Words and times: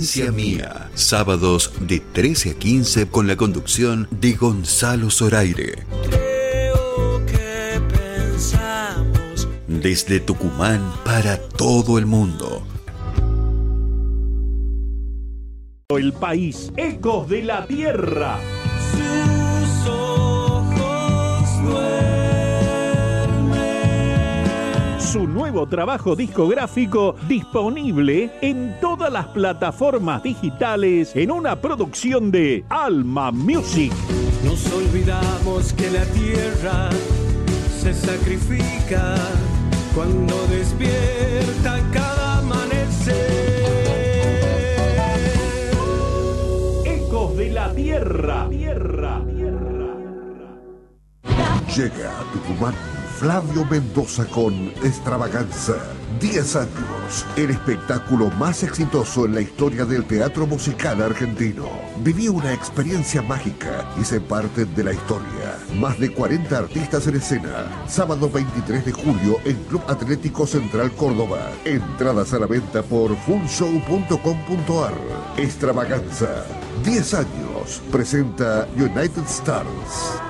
Provincia 0.00 0.32
Mía. 0.32 0.90
Sábados 0.94 1.74
de 1.78 2.00
13 2.00 2.52
a 2.52 2.54
15 2.54 3.08
con 3.08 3.26
la 3.26 3.36
conducción 3.36 4.08
de 4.10 4.32
Gonzalo 4.32 5.10
Zoraire. 5.10 5.84
Desde 9.68 10.20
Tucumán 10.20 10.80
para 11.04 11.36
todo 11.36 11.98
el 11.98 12.06
mundo. 12.06 12.66
El 15.90 16.14
país, 16.14 16.72
ecos 16.78 17.28
de 17.28 17.42
la 17.42 17.66
tierra. 17.66 18.38
Su 25.10 25.26
nuevo 25.26 25.66
trabajo 25.66 26.14
discográfico 26.14 27.16
disponible 27.26 28.30
en 28.42 28.76
todas 28.80 29.12
las 29.12 29.26
plataformas 29.26 30.22
digitales 30.22 31.16
en 31.16 31.32
una 31.32 31.56
producción 31.56 32.30
de 32.30 32.64
Alma 32.68 33.32
Music. 33.32 33.92
Nos 34.44 34.72
olvidamos 34.72 35.72
que 35.72 35.90
la 35.90 36.04
tierra 36.04 36.90
se 37.76 37.92
sacrifica 37.92 39.16
cuando 39.96 40.46
despierta 40.46 41.80
cada 41.92 42.38
amanecer. 42.38 43.16
Ecos 46.84 47.36
de 47.36 47.50
la 47.50 47.74
tierra, 47.74 48.46
tierra, 48.48 49.20
tierra. 49.26 49.86
Llega 51.74 52.20
a 52.20 52.22
Tucumán 52.32 52.99
Flavio 53.20 53.66
Mendoza 53.66 54.24
con 54.24 54.68
Extravaganza. 54.82 55.74
10 56.20 56.56
años, 56.56 57.26
el 57.36 57.50
espectáculo 57.50 58.30
más 58.30 58.62
exitoso 58.62 59.26
en 59.26 59.34
la 59.34 59.42
historia 59.42 59.84
del 59.84 60.06
teatro 60.06 60.46
musical 60.46 61.02
argentino. 61.02 61.68
Viví 61.98 62.28
una 62.28 62.54
experiencia 62.54 63.20
mágica 63.20 63.86
y 64.00 64.04
se 64.04 64.22
parte 64.22 64.64
de 64.64 64.84
la 64.84 64.94
historia. 64.94 65.58
Más 65.78 65.98
de 65.98 66.14
40 66.14 66.56
artistas 66.56 67.06
en 67.08 67.16
escena. 67.16 67.84
Sábado 67.86 68.30
23 68.30 68.86
de 68.86 68.92
julio 68.92 69.36
en 69.44 69.56
Club 69.64 69.82
Atlético 69.86 70.46
Central 70.46 70.90
Córdoba. 70.92 71.50
Entradas 71.66 72.32
a 72.32 72.38
la 72.38 72.46
venta 72.46 72.82
por 72.82 73.14
fullshow.com.ar. 73.16 74.94
Extravaganza. 75.36 76.46
10 76.84 77.14
años. 77.14 77.82
Presenta 77.92 78.66
United 78.78 79.24
Stars. 79.28 80.29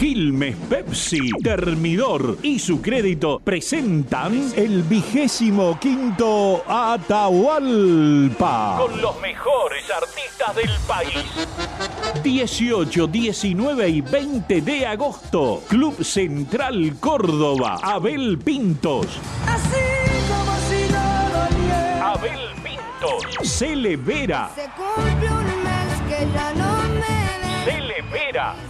Quilmes 0.00 0.56
Pepsi, 0.70 1.30
Termidor 1.42 2.38
y 2.42 2.58
su 2.58 2.80
crédito 2.80 3.38
presentan 3.38 4.50
el 4.56 4.82
vigésimo 4.84 5.78
quinto 5.78 6.64
Atahualpa. 6.66 7.98
Con 8.78 8.98
los 9.02 9.20
mejores 9.20 9.84
artistas 9.90 10.56
del 10.56 10.70
país. 10.88 11.22
18, 12.22 13.08
19 13.08 13.88
y 13.90 14.00
20 14.00 14.62
de 14.62 14.86
agosto. 14.86 15.62
Club 15.68 16.02
Central 16.02 16.96
Córdoba. 16.98 17.76
Abel 17.82 18.38
Pintos. 18.38 19.06
Así 19.46 19.84
como 20.30 20.56
si 20.70 20.90
no. 20.90 22.06
Abel 22.06 22.40
Pintos. 22.64 23.22
Cele 23.46 23.98
Vera. 23.98 24.50
Se 24.54 24.66
cumple 24.70 25.30
un 25.30 25.44
mes 25.62 26.00
que 26.08 26.26
ya 26.32 26.54
no 26.54 26.88
me 26.88 27.00
ves. 27.00 28.69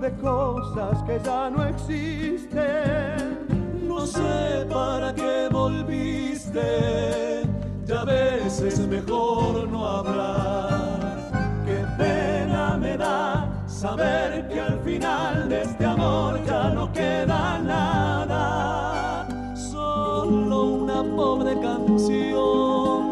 de 0.02 0.12
cosas 0.17 1.00
que 1.05 1.21
ya 1.25 1.49
no 1.49 1.64
existen. 1.64 3.38
No 3.87 4.05
sé 4.05 4.67
para 4.69 5.14
qué 5.14 5.49
volviste, 5.49 7.43
ya 7.87 8.01
a 8.01 8.05
veces 8.05 8.79
es 8.79 8.87
mejor 8.87 9.69
no 9.69 9.87
hablar. 9.87 11.31
Qué 11.65 11.85
pena 11.99 12.77
me 12.79 12.97
da 12.97 13.49
saber 13.67 14.49
que 14.49 14.61
al 14.61 14.81
final 14.81 15.49
de 15.49 15.62
este 15.62 15.85
amor 15.85 16.41
ya 16.45 16.71
no 16.71 16.93
queda 16.93 17.59
nada. 17.59 19.27
Solo 19.55 20.65
una 20.65 21.03
pobre 21.17 21.59
canción 21.61 23.12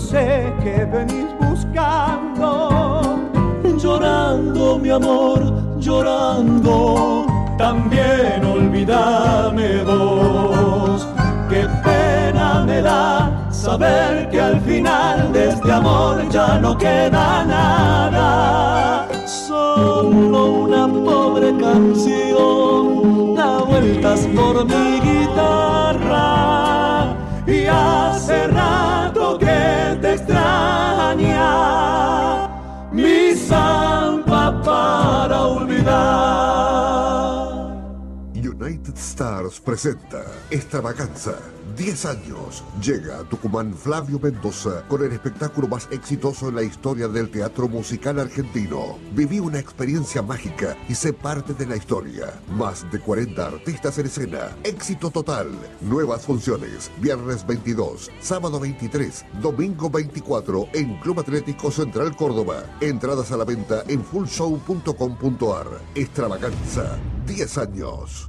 Sé 0.00 0.52
qué 0.62 0.84
venís 0.84 1.28
buscando. 1.38 3.28
Llorando, 3.78 4.78
mi 4.78 4.90
amor, 4.90 5.40
llorando, 5.78 7.26
también 7.56 8.44
olvídame 8.44 9.84
vos. 9.84 11.06
Qué 11.48 11.66
pena 11.84 12.64
me 12.66 12.80
da 12.82 13.48
saber 13.50 14.28
que 14.30 14.40
al 14.40 14.60
final 14.60 15.32
de 15.32 15.48
este 15.48 15.72
amor 15.72 16.28
ya 16.30 16.58
no 16.58 16.76
queda 16.76 17.44
nada. 17.44 19.08
Solo 19.26 20.46
una 20.64 20.86
pobre 20.88 21.56
canción 21.56 23.34
da 23.34 23.58
vueltas 23.58 24.28
por 24.34 24.64
mi 24.64 24.99
zampa 33.50 34.52
para 34.64 35.42
olvidar. 35.42 35.90
United 38.34 38.96
Stars 38.96 39.58
presenta 39.58 40.24
Extravaganza. 40.50 41.59
10 41.76 42.06
años. 42.06 42.64
Llega 42.82 43.18
a 43.18 43.24
Tucumán 43.24 43.74
Flavio 43.74 44.18
Mendoza 44.18 44.82
con 44.88 45.04
el 45.04 45.12
espectáculo 45.12 45.68
más 45.68 45.88
exitoso 45.90 46.48
en 46.48 46.56
la 46.56 46.62
historia 46.62 47.08
del 47.08 47.30
teatro 47.30 47.68
musical 47.68 48.18
argentino. 48.18 48.98
Viví 49.12 49.40
una 49.40 49.58
experiencia 49.58 50.22
mágica 50.22 50.76
y 50.88 50.94
sé 50.94 51.12
parte 51.12 51.54
de 51.54 51.66
la 51.66 51.76
historia. 51.76 52.40
Más 52.50 52.90
de 52.90 53.00
40 53.00 53.46
artistas 53.46 53.98
en 53.98 54.06
escena. 54.06 54.56
Éxito 54.64 55.10
total. 55.10 55.48
Nuevas 55.80 56.22
funciones. 56.22 56.90
Viernes 56.98 57.46
22, 57.46 58.10
sábado 58.20 58.60
23, 58.60 59.24
domingo 59.40 59.90
24 59.90 60.68
en 60.74 60.98
Club 61.00 61.20
Atlético 61.20 61.70
Central 61.70 62.16
Córdoba. 62.16 62.64
Entradas 62.80 63.32
a 63.32 63.36
la 63.36 63.44
venta 63.44 63.82
en 63.88 64.04
fullshow.com.ar. 64.04 65.66
Extravaganza. 65.94 66.98
10 67.26 67.58
años. 67.58 68.28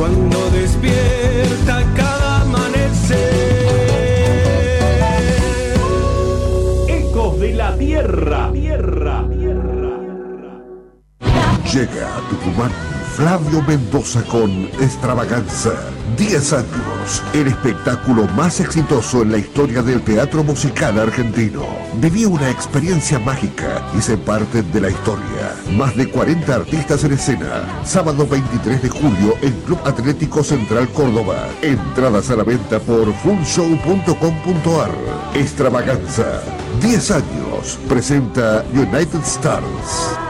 cuando 0.00 0.50
despierta 0.52 1.84
cada 1.94 2.40
amanecer. 2.40 3.18
Ecos 6.88 7.38
de 7.38 7.52
la 7.52 7.76
tierra, 7.76 8.50
tierra, 8.50 9.26
tierra. 9.28 9.90
Llega 11.70 12.16
a 12.16 12.20
Tucumán 12.30 12.72
Flavio 13.20 13.60
Mendoza 13.60 14.22
con 14.22 14.50
Extravaganza. 14.80 15.72
10 16.16 16.52
años. 16.54 17.22
El 17.34 17.48
espectáculo 17.48 18.26
más 18.28 18.60
exitoso 18.60 19.20
en 19.20 19.32
la 19.32 19.36
historia 19.36 19.82
del 19.82 20.00
teatro 20.00 20.42
musical 20.42 20.98
argentino. 20.98 21.66
Viví 21.96 22.24
una 22.24 22.48
experiencia 22.48 23.18
mágica 23.18 23.86
y 23.94 24.00
se 24.00 24.16
parte 24.16 24.62
de 24.62 24.80
la 24.80 24.88
historia. 24.88 25.54
Más 25.76 25.94
de 25.98 26.10
40 26.10 26.54
artistas 26.54 27.04
en 27.04 27.12
escena. 27.12 27.82
Sábado 27.84 28.26
23 28.26 28.84
de 28.84 28.88
julio 28.88 29.34
en 29.42 29.52
Club 29.66 29.80
Atlético 29.84 30.42
Central 30.42 30.88
Córdoba. 30.88 31.46
Entradas 31.60 32.30
a 32.30 32.36
la 32.36 32.42
venta 32.42 32.80
por 32.80 33.12
fullshow.com.ar. 33.12 34.92
Extravaganza. 35.34 36.40
10 36.80 37.10
años. 37.10 37.78
Presenta 37.86 38.64
United 38.72 39.20
Stars. 39.24 40.29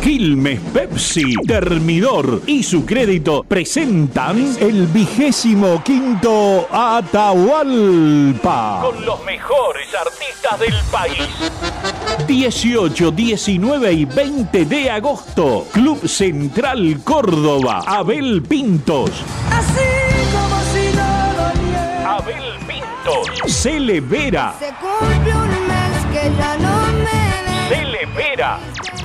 Quilmes 0.00 0.60
Pepsi, 0.72 1.34
Termidor 1.46 2.40
y 2.46 2.62
su 2.62 2.86
crédito 2.86 3.44
presentan 3.46 4.56
el 4.60 4.86
vigésimo 4.86 5.82
quinto 5.82 6.66
Atahualpa. 6.70 8.80
Con 8.82 9.04
los 9.04 9.22
mejores 9.24 9.88
artistas 9.94 10.60
del 10.60 10.74
país. 10.90 11.28
18, 12.26 13.10
19 13.10 13.92
y 13.92 14.04
20 14.04 14.64
de 14.64 14.90
agosto. 14.90 15.66
Club 15.72 16.06
Central 16.08 17.00
Córdoba. 17.04 17.82
Abel 17.86 18.42
Pintos. 18.42 19.10
Así 19.50 19.80
como 20.32 20.60
si 20.72 20.96
nada 20.96 21.52
viera. 21.54 22.16
Abel 22.16 22.54
Pintos. 22.66 23.28
Cele 23.46 24.00
Vera. 24.00 24.54
Se 24.58 24.72
cumple 24.74 25.34
un 25.34 25.66
mes 25.66 26.06
que 26.12 26.30
ya 26.38 26.56
no 26.58 26.86
me 26.92 27.02
ves. 27.02 27.18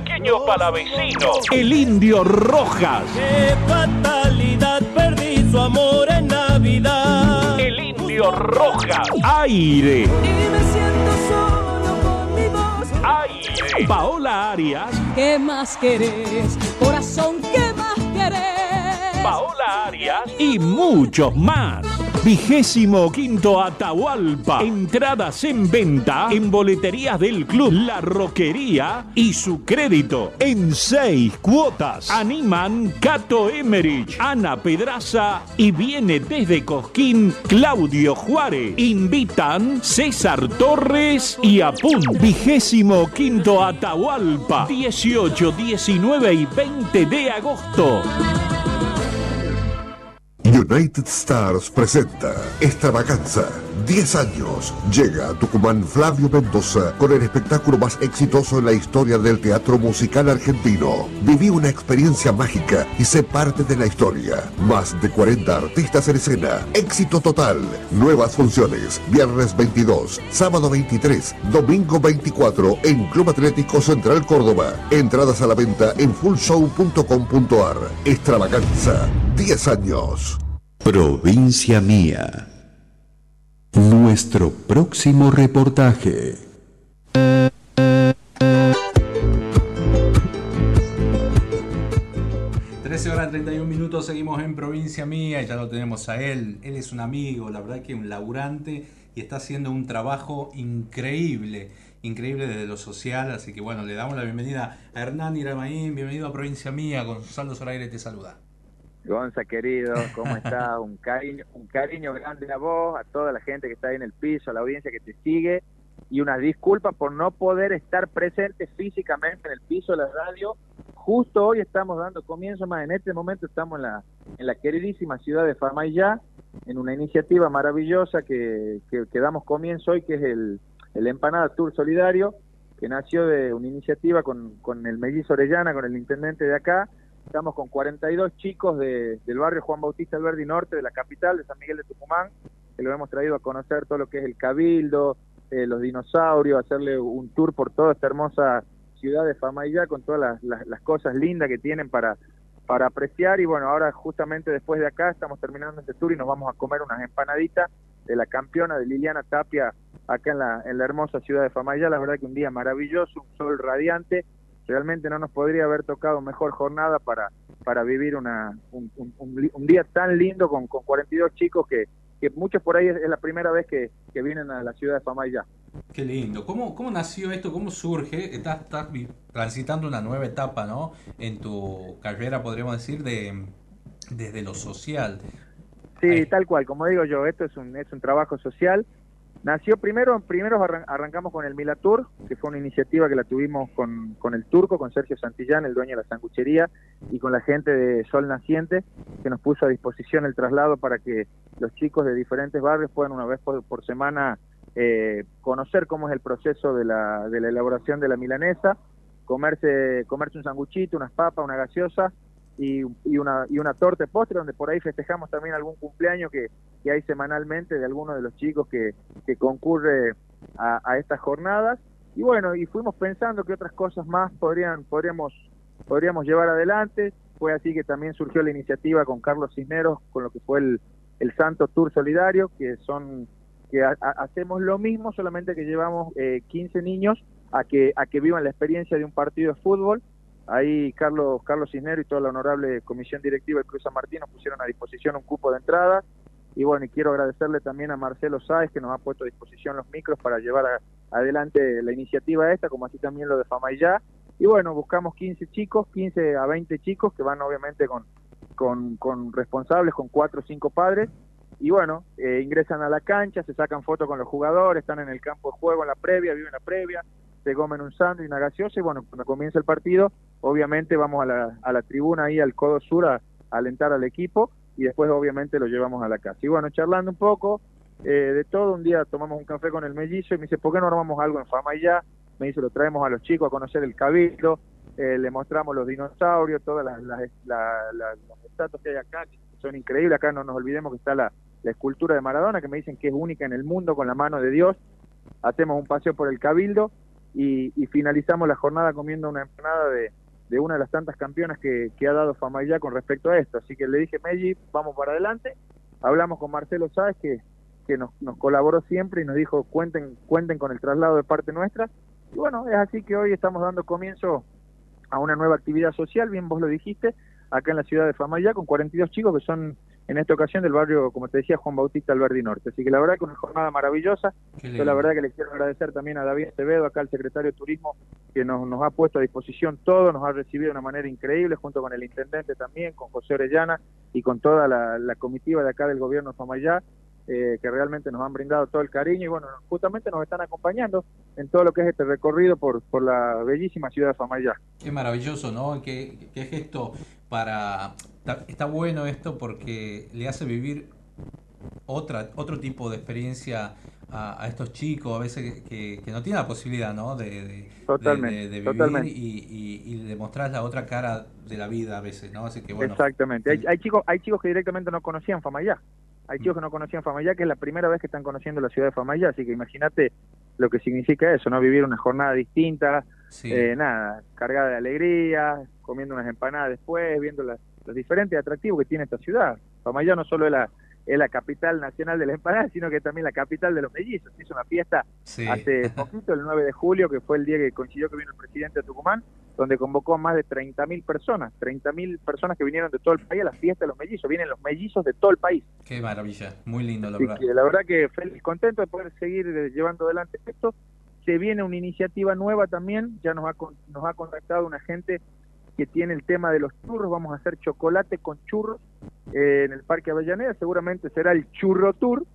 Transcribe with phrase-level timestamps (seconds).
[0.00, 1.32] El chaqueño palavecino.
[1.52, 3.02] El indio Rojas.
[3.14, 7.60] Qué fatalidad, perdí su amor en Navidad.
[7.60, 9.08] El indio Rojas.
[9.22, 10.04] Aire.
[10.04, 12.88] Y me siento solo con mi voz.
[13.04, 13.86] Aire.
[13.86, 14.90] Paola Arias.
[15.14, 16.56] ¿Qué más querés?
[16.78, 18.69] Corazón, ¿qué más querés?
[19.22, 21.86] Paola Arias y muchos más.
[22.24, 24.62] Vigésimo quinto Atahualpa.
[24.62, 32.10] Entradas en venta en boleterías del club La Roquería y su crédito en seis cuotas.
[32.10, 38.74] Animan Cato Emerich, Ana Pedraza y viene desde Cosquín Claudio Juárez.
[38.78, 42.02] Invitan César Torres y Apun.
[42.20, 44.66] Vigésimo quinto Atahualpa.
[44.66, 48.02] 18, 19 y 20 de agosto.
[50.52, 53.69] United Stars presenta Extravaganza.
[53.86, 54.74] 10 años.
[54.92, 59.78] Llega a Tucumán Flavio Mendoza con el espectáculo más exitoso en la historia del teatro
[59.78, 61.08] musical argentino.
[61.22, 64.50] Viví una experiencia mágica y sé parte de la historia.
[64.66, 66.66] Más de 40 artistas en escena.
[66.74, 67.60] Éxito total.
[67.90, 69.00] Nuevas funciones.
[69.08, 74.74] Viernes 22, sábado 23, domingo 24 en Club Atlético Central Córdoba.
[74.90, 77.76] Entradas a la venta en fullshow.com.ar.
[78.04, 79.08] Extravaganza.
[79.36, 80.38] 10 años.
[80.82, 82.49] Provincia Mía.
[83.72, 86.34] Nuestro próximo reportaje.
[92.82, 96.58] 13 horas 31 minutos, seguimos en provincia mía y ya lo tenemos a él.
[96.62, 101.70] Él es un amigo, la verdad que un laburante y está haciendo un trabajo increíble,
[102.02, 103.30] increíble desde lo social.
[103.30, 107.04] Así que bueno, le damos la bienvenida a Hernán Iramaín, bienvenido a provincia mía.
[107.04, 108.38] Gonzalo Zoraire te saluda.
[109.04, 110.78] Gonza, querido, ¿cómo estás?
[110.78, 114.02] Un cariño, un cariño grande a vos, a toda la gente que está ahí en
[114.02, 115.62] el piso, a la audiencia que te sigue
[116.10, 120.56] y una disculpa por no poder estar presente físicamente en el piso de la radio.
[120.94, 124.02] Justo hoy estamos dando comienzo, más en este momento estamos en la,
[124.38, 126.20] en la queridísima ciudad de Famayá,
[126.66, 130.60] en una iniciativa maravillosa que, que, que damos comienzo hoy, que es el,
[130.94, 132.34] el Empanada Tour Solidario,
[132.78, 136.88] que nació de una iniciativa con, con el mellizo Orellana, con el intendente de acá,
[137.26, 141.44] Estamos con 42 chicos de- del barrio Juan Bautista Alberdi Norte, de la capital, de
[141.44, 142.28] San Miguel de Tucumán,
[142.76, 145.16] que lo hemos traído a conocer todo lo que es el cabildo,
[145.50, 148.64] eh, los dinosaurios, hacerle un tour por toda esta hermosa
[148.96, 152.16] ciudad de Famayá con todas las, cosas lindas que tienen para,
[152.66, 153.40] para apreciar.
[153.40, 156.56] Y bueno, ahora justamente después de acá estamos terminando este tour y nos vamos a
[156.58, 157.70] comer unas empanaditas
[158.06, 159.72] de la campeona de Liliana Tapia
[160.08, 161.88] acá en la, en la hermosa ciudad de Famayá.
[161.88, 164.24] La verdad que un día maravilloso, un sol radiante.
[164.70, 167.30] Realmente no nos podría haber tocado mejor jornada para,
[167.64, 171.66] para vivir una, un, un- un li- un día tan lindo con, con 42 chicos
[171.68, 171.86] que,
[172.20, 174.94] que muchos por ahí es, es la primera vez que, que vienen a la ciudad
[174.96, 175.44] de Famayá.
[175.92, 176.46] Qué lindo.
[176.46, 177.52] ¿Cómo, cómo nació esto?
[177.52, 178.34] ¿Cómo surge?
[178.34, 178.68] Estás,
[179.32, 180.92] transitando una nueva etapa, ¿no?
[181.18, 183.46] En tu carrera, podríamos decir, de
[184.10, 185.20] desde lo social.
[186.00, 186.26] Sí, Ahí.
[186.26, 188.86] tal cual, como digo yo, esto es un, es un trabajo social.
[189.42, 193.70] Nació primero, primero arran- arrancamos con el Milatur, que fue una iniciativa que la tuvimos
[193.70, 196.68] con, con el turco, con Sergio Santillán, el dueño de la sanguchería,
[197.10, 198.84] y con la gente de Sol Naciente,
[199.22, 201.26] que nos puso a disposición el traslado para que
[201.58, 204.38] los chicos de diferentes barrios puedan una vez por, por semana
[204.74, 208.76] eh, conocer cómo es el proceso de la, de la elaboración de la milanesa,
[209.24, 212.12] comerse, comerse un sanguchito, unas papas, una gaseosa,
[212.64, 216.48] y, una y una torta postre donde por ahí festejamos también algún cumpleaños que,
[216.82, 218.94] que hay semanalmente de alguno de los chicos que,
[219.26, 220.12] que concurre
[220.58, 221.78] a, a estas jornadas.
[222.16, 225.32] Y bueno y fuimos pensando que otras cosas más podrían podríamos
[225.88, 227.12] podríamos llevar adelante.
[227.38, 230.80] Fue así que también surgió la iniciativa con Carlos Cisneros con lo que fue el,
[231.20, 233.26] el Santo Tour Solidario que son
[233.70, 238.20] que ha- hacemos lo mismo solamente que llevamos eh, 15 niños a que a que
[238.20, 240.02] vivan la experiencia de un partido de fútbol
[240.50, 244.30] Ahí Carlos Carlos Cisnero y toda la honorable comisión directiva de Cruz San Martín nos
[244.30, 246.02] pusieron a disposición un cupo de entrada.
[246.56, 249.76] Y bueno, y quiero agradecerle también a Marcelo Sáez que nos ha puesto a disposición
[249.76, 250.80] los micros para llevar
[251.12, 254.02] adelante la iniciativa esta, como así también lo de Famayá.
[254.40, 258.04] Y bueno, buscamos 15 chicos, 15 a 20 chicos que van obviamente con,
[258.56, 261.08] con, con responsables, con cuatro o cinco padres.
[261.60, 265.10] Y bueno, eh, ingresan a la cancha, se sacan fotos con los jugadores, están en
[265.10, 267.04] el campo de juego en la previa, viven la previa,
[267.44, 271.72] se comen un sándwich, una gaseosa y bueno, cuando comienza el partido, obviamente vamos a
[271.72, 276.02] la, tribuna ahí al codo sur a, alentar al equipo y después obviamente lo llevamos
[276.02, 276.38] a la casa.
[276.42, 277.60] Y bueno, charlando un poco
[278.04, 280.72] eh, de todo, un día tomamos un café con el mellizo y me dice, ¿por
[280.72, 282.02] qué no armamos algo en Fama y ya?
[282.38, 284.60] Me dice, lo traemos a los chicos a conocer el cabildo,
[284.96, 289.74] eh, le mostramos los dinosaurios, todas las, las, las estatuas que hay acá, que son
[289.74, 292.96] increíbles, acá no nos olvidemos que está la, la escultura de Maradona, que me dicen
[292.96, 294.76] que es única en el mundo con la mano de Dios.
[295.42, 296.90] Hacemos un paseo por el Cabildo
[297.34, 300.12] y, finalizamos la jornada comiendo una empanada de,
[300.48, 303.58] de una de las tantas campeonas que, que ha dado Famayá con respecto a esto.
[303.58, 305.54] Así que le dije, Meji, vamos para adelante.
[306.02, 307.40] Hablamos con Marcelo Sáez, que,
[307.86, 311.52] que nos, nos colaboró siempre y nos dijo, cuenten, cuenten con el traslado de parte
[311.52, 311.90] nuestra.
[312.32, 314.44] Y bueno, es así que hoy estamos dando comienzo
[315.10, 317.14] a una nueva actividad social, bien vos lo dijiste,
[317.50, 319.76] acá en la ciudad de Famayá, con 42 chicos que son
[320.10, 322.70] en esta ocasión del barrio, como te decía, Juan Bautista Alberdi Norte.
[322.70, 324.34] Así que la verdad que una jornada maravillosa.
[324.60, 327.56] Yo la verdad que le quiero agradecer también a David Acevedo, acá el secretario de
[327.56, 327.94] Turismo,
[328.34, 331.54] que nos, nos ha puesto a disposición todo, nos ha recibido de una manera increíble,
[331.54, 333.80] junto con el intendente también, con José Orellana
[334.12, 336.82] y con toda la, comitiva de acá del gobierno de Famayá.
[337.32, 341.04] Eh, que realmente nos han brindado todo el cariño y bueno, justamente nos están acompañando
[341.36, 344.54] en todo lo que es este recorrido por, por la bellísima ciudad de Famayá.
[344.80, 345.80] Qué maravilloso, ¿no?
[345.80, 346.92] Qué, qué gesto
[347.28, 347.94] para
[348.48, 350.88] Está, bueno esto porque le hace vivir
[351.86, 353.74] otra, otro tipo de experiencia
[354.10, 357.14] a, estos chicos, a veces que, no tienen la posibilidad ¿no?
[357.14, 362.32] de, de, vivir Y, y, demostrar la otra cara de la vida a veces.
[362.32, 362.46] ¿no?
[362.46, 363.52] Así que, bueno, Exactamente.
[363.52, 365.80] Hay, hay, chicos, hay chicos que directamente no conocían Famayá.
[366.30, 368.68] Hay chicos que no conocían Famayá, que es la primera vez que están conociendo la
[368.68, 369.30] ciudad de Famayá.
[369.30, 370.12] Así que imagínate
[370.58, 371.60] lo que significa eso, ¿no?
[371.60, 373.04] Vivir una jornada distinta,
[373.44, 378.84] eh, nada, cargada de alegría, comiendo unas empanadas después, viendo las los diferentes atractivos que
[378.84, 379.58] tiene esta ciudad.
[379.82, 380.70] Famayá no solo es la,
[381.06, 384.32] es la capital nacional de la empanada, sino que también la capital de los mellizos.
[384.38, 388.08] Hizo una fiesta hace poquito, el 9 de julio, que fue el día que coincidió
[388.08, 389.22] que vino el presidente de Tucumán,
[389.56, 393.42] donde convocó a más de 30.000 personas, 30.000 personas que vinieron de todo el país
[393.42, 394.28] a la fiesta de los mellizos.
[394.28, 395.64] Vienen los mellizos de todo el país.
[395.84, 397.38] Qué maravilla, muy lindo, la verdad.
[397.40, 400.74] la verdad que feliz, contento de poder seguir eh, llevando adelante esto.
[401.24, 403.54] Se viene una iniciativa nueva también, ya nos ha,
[403.88, 405.20] nos ha contactado una gente
[405.80, 408.78] que tiene el tema de los churros, vamos a hacer chocolate con churros
[409.32, 412.26] eh, en el Parque Avellaneda, seguramente será el Churro Tour,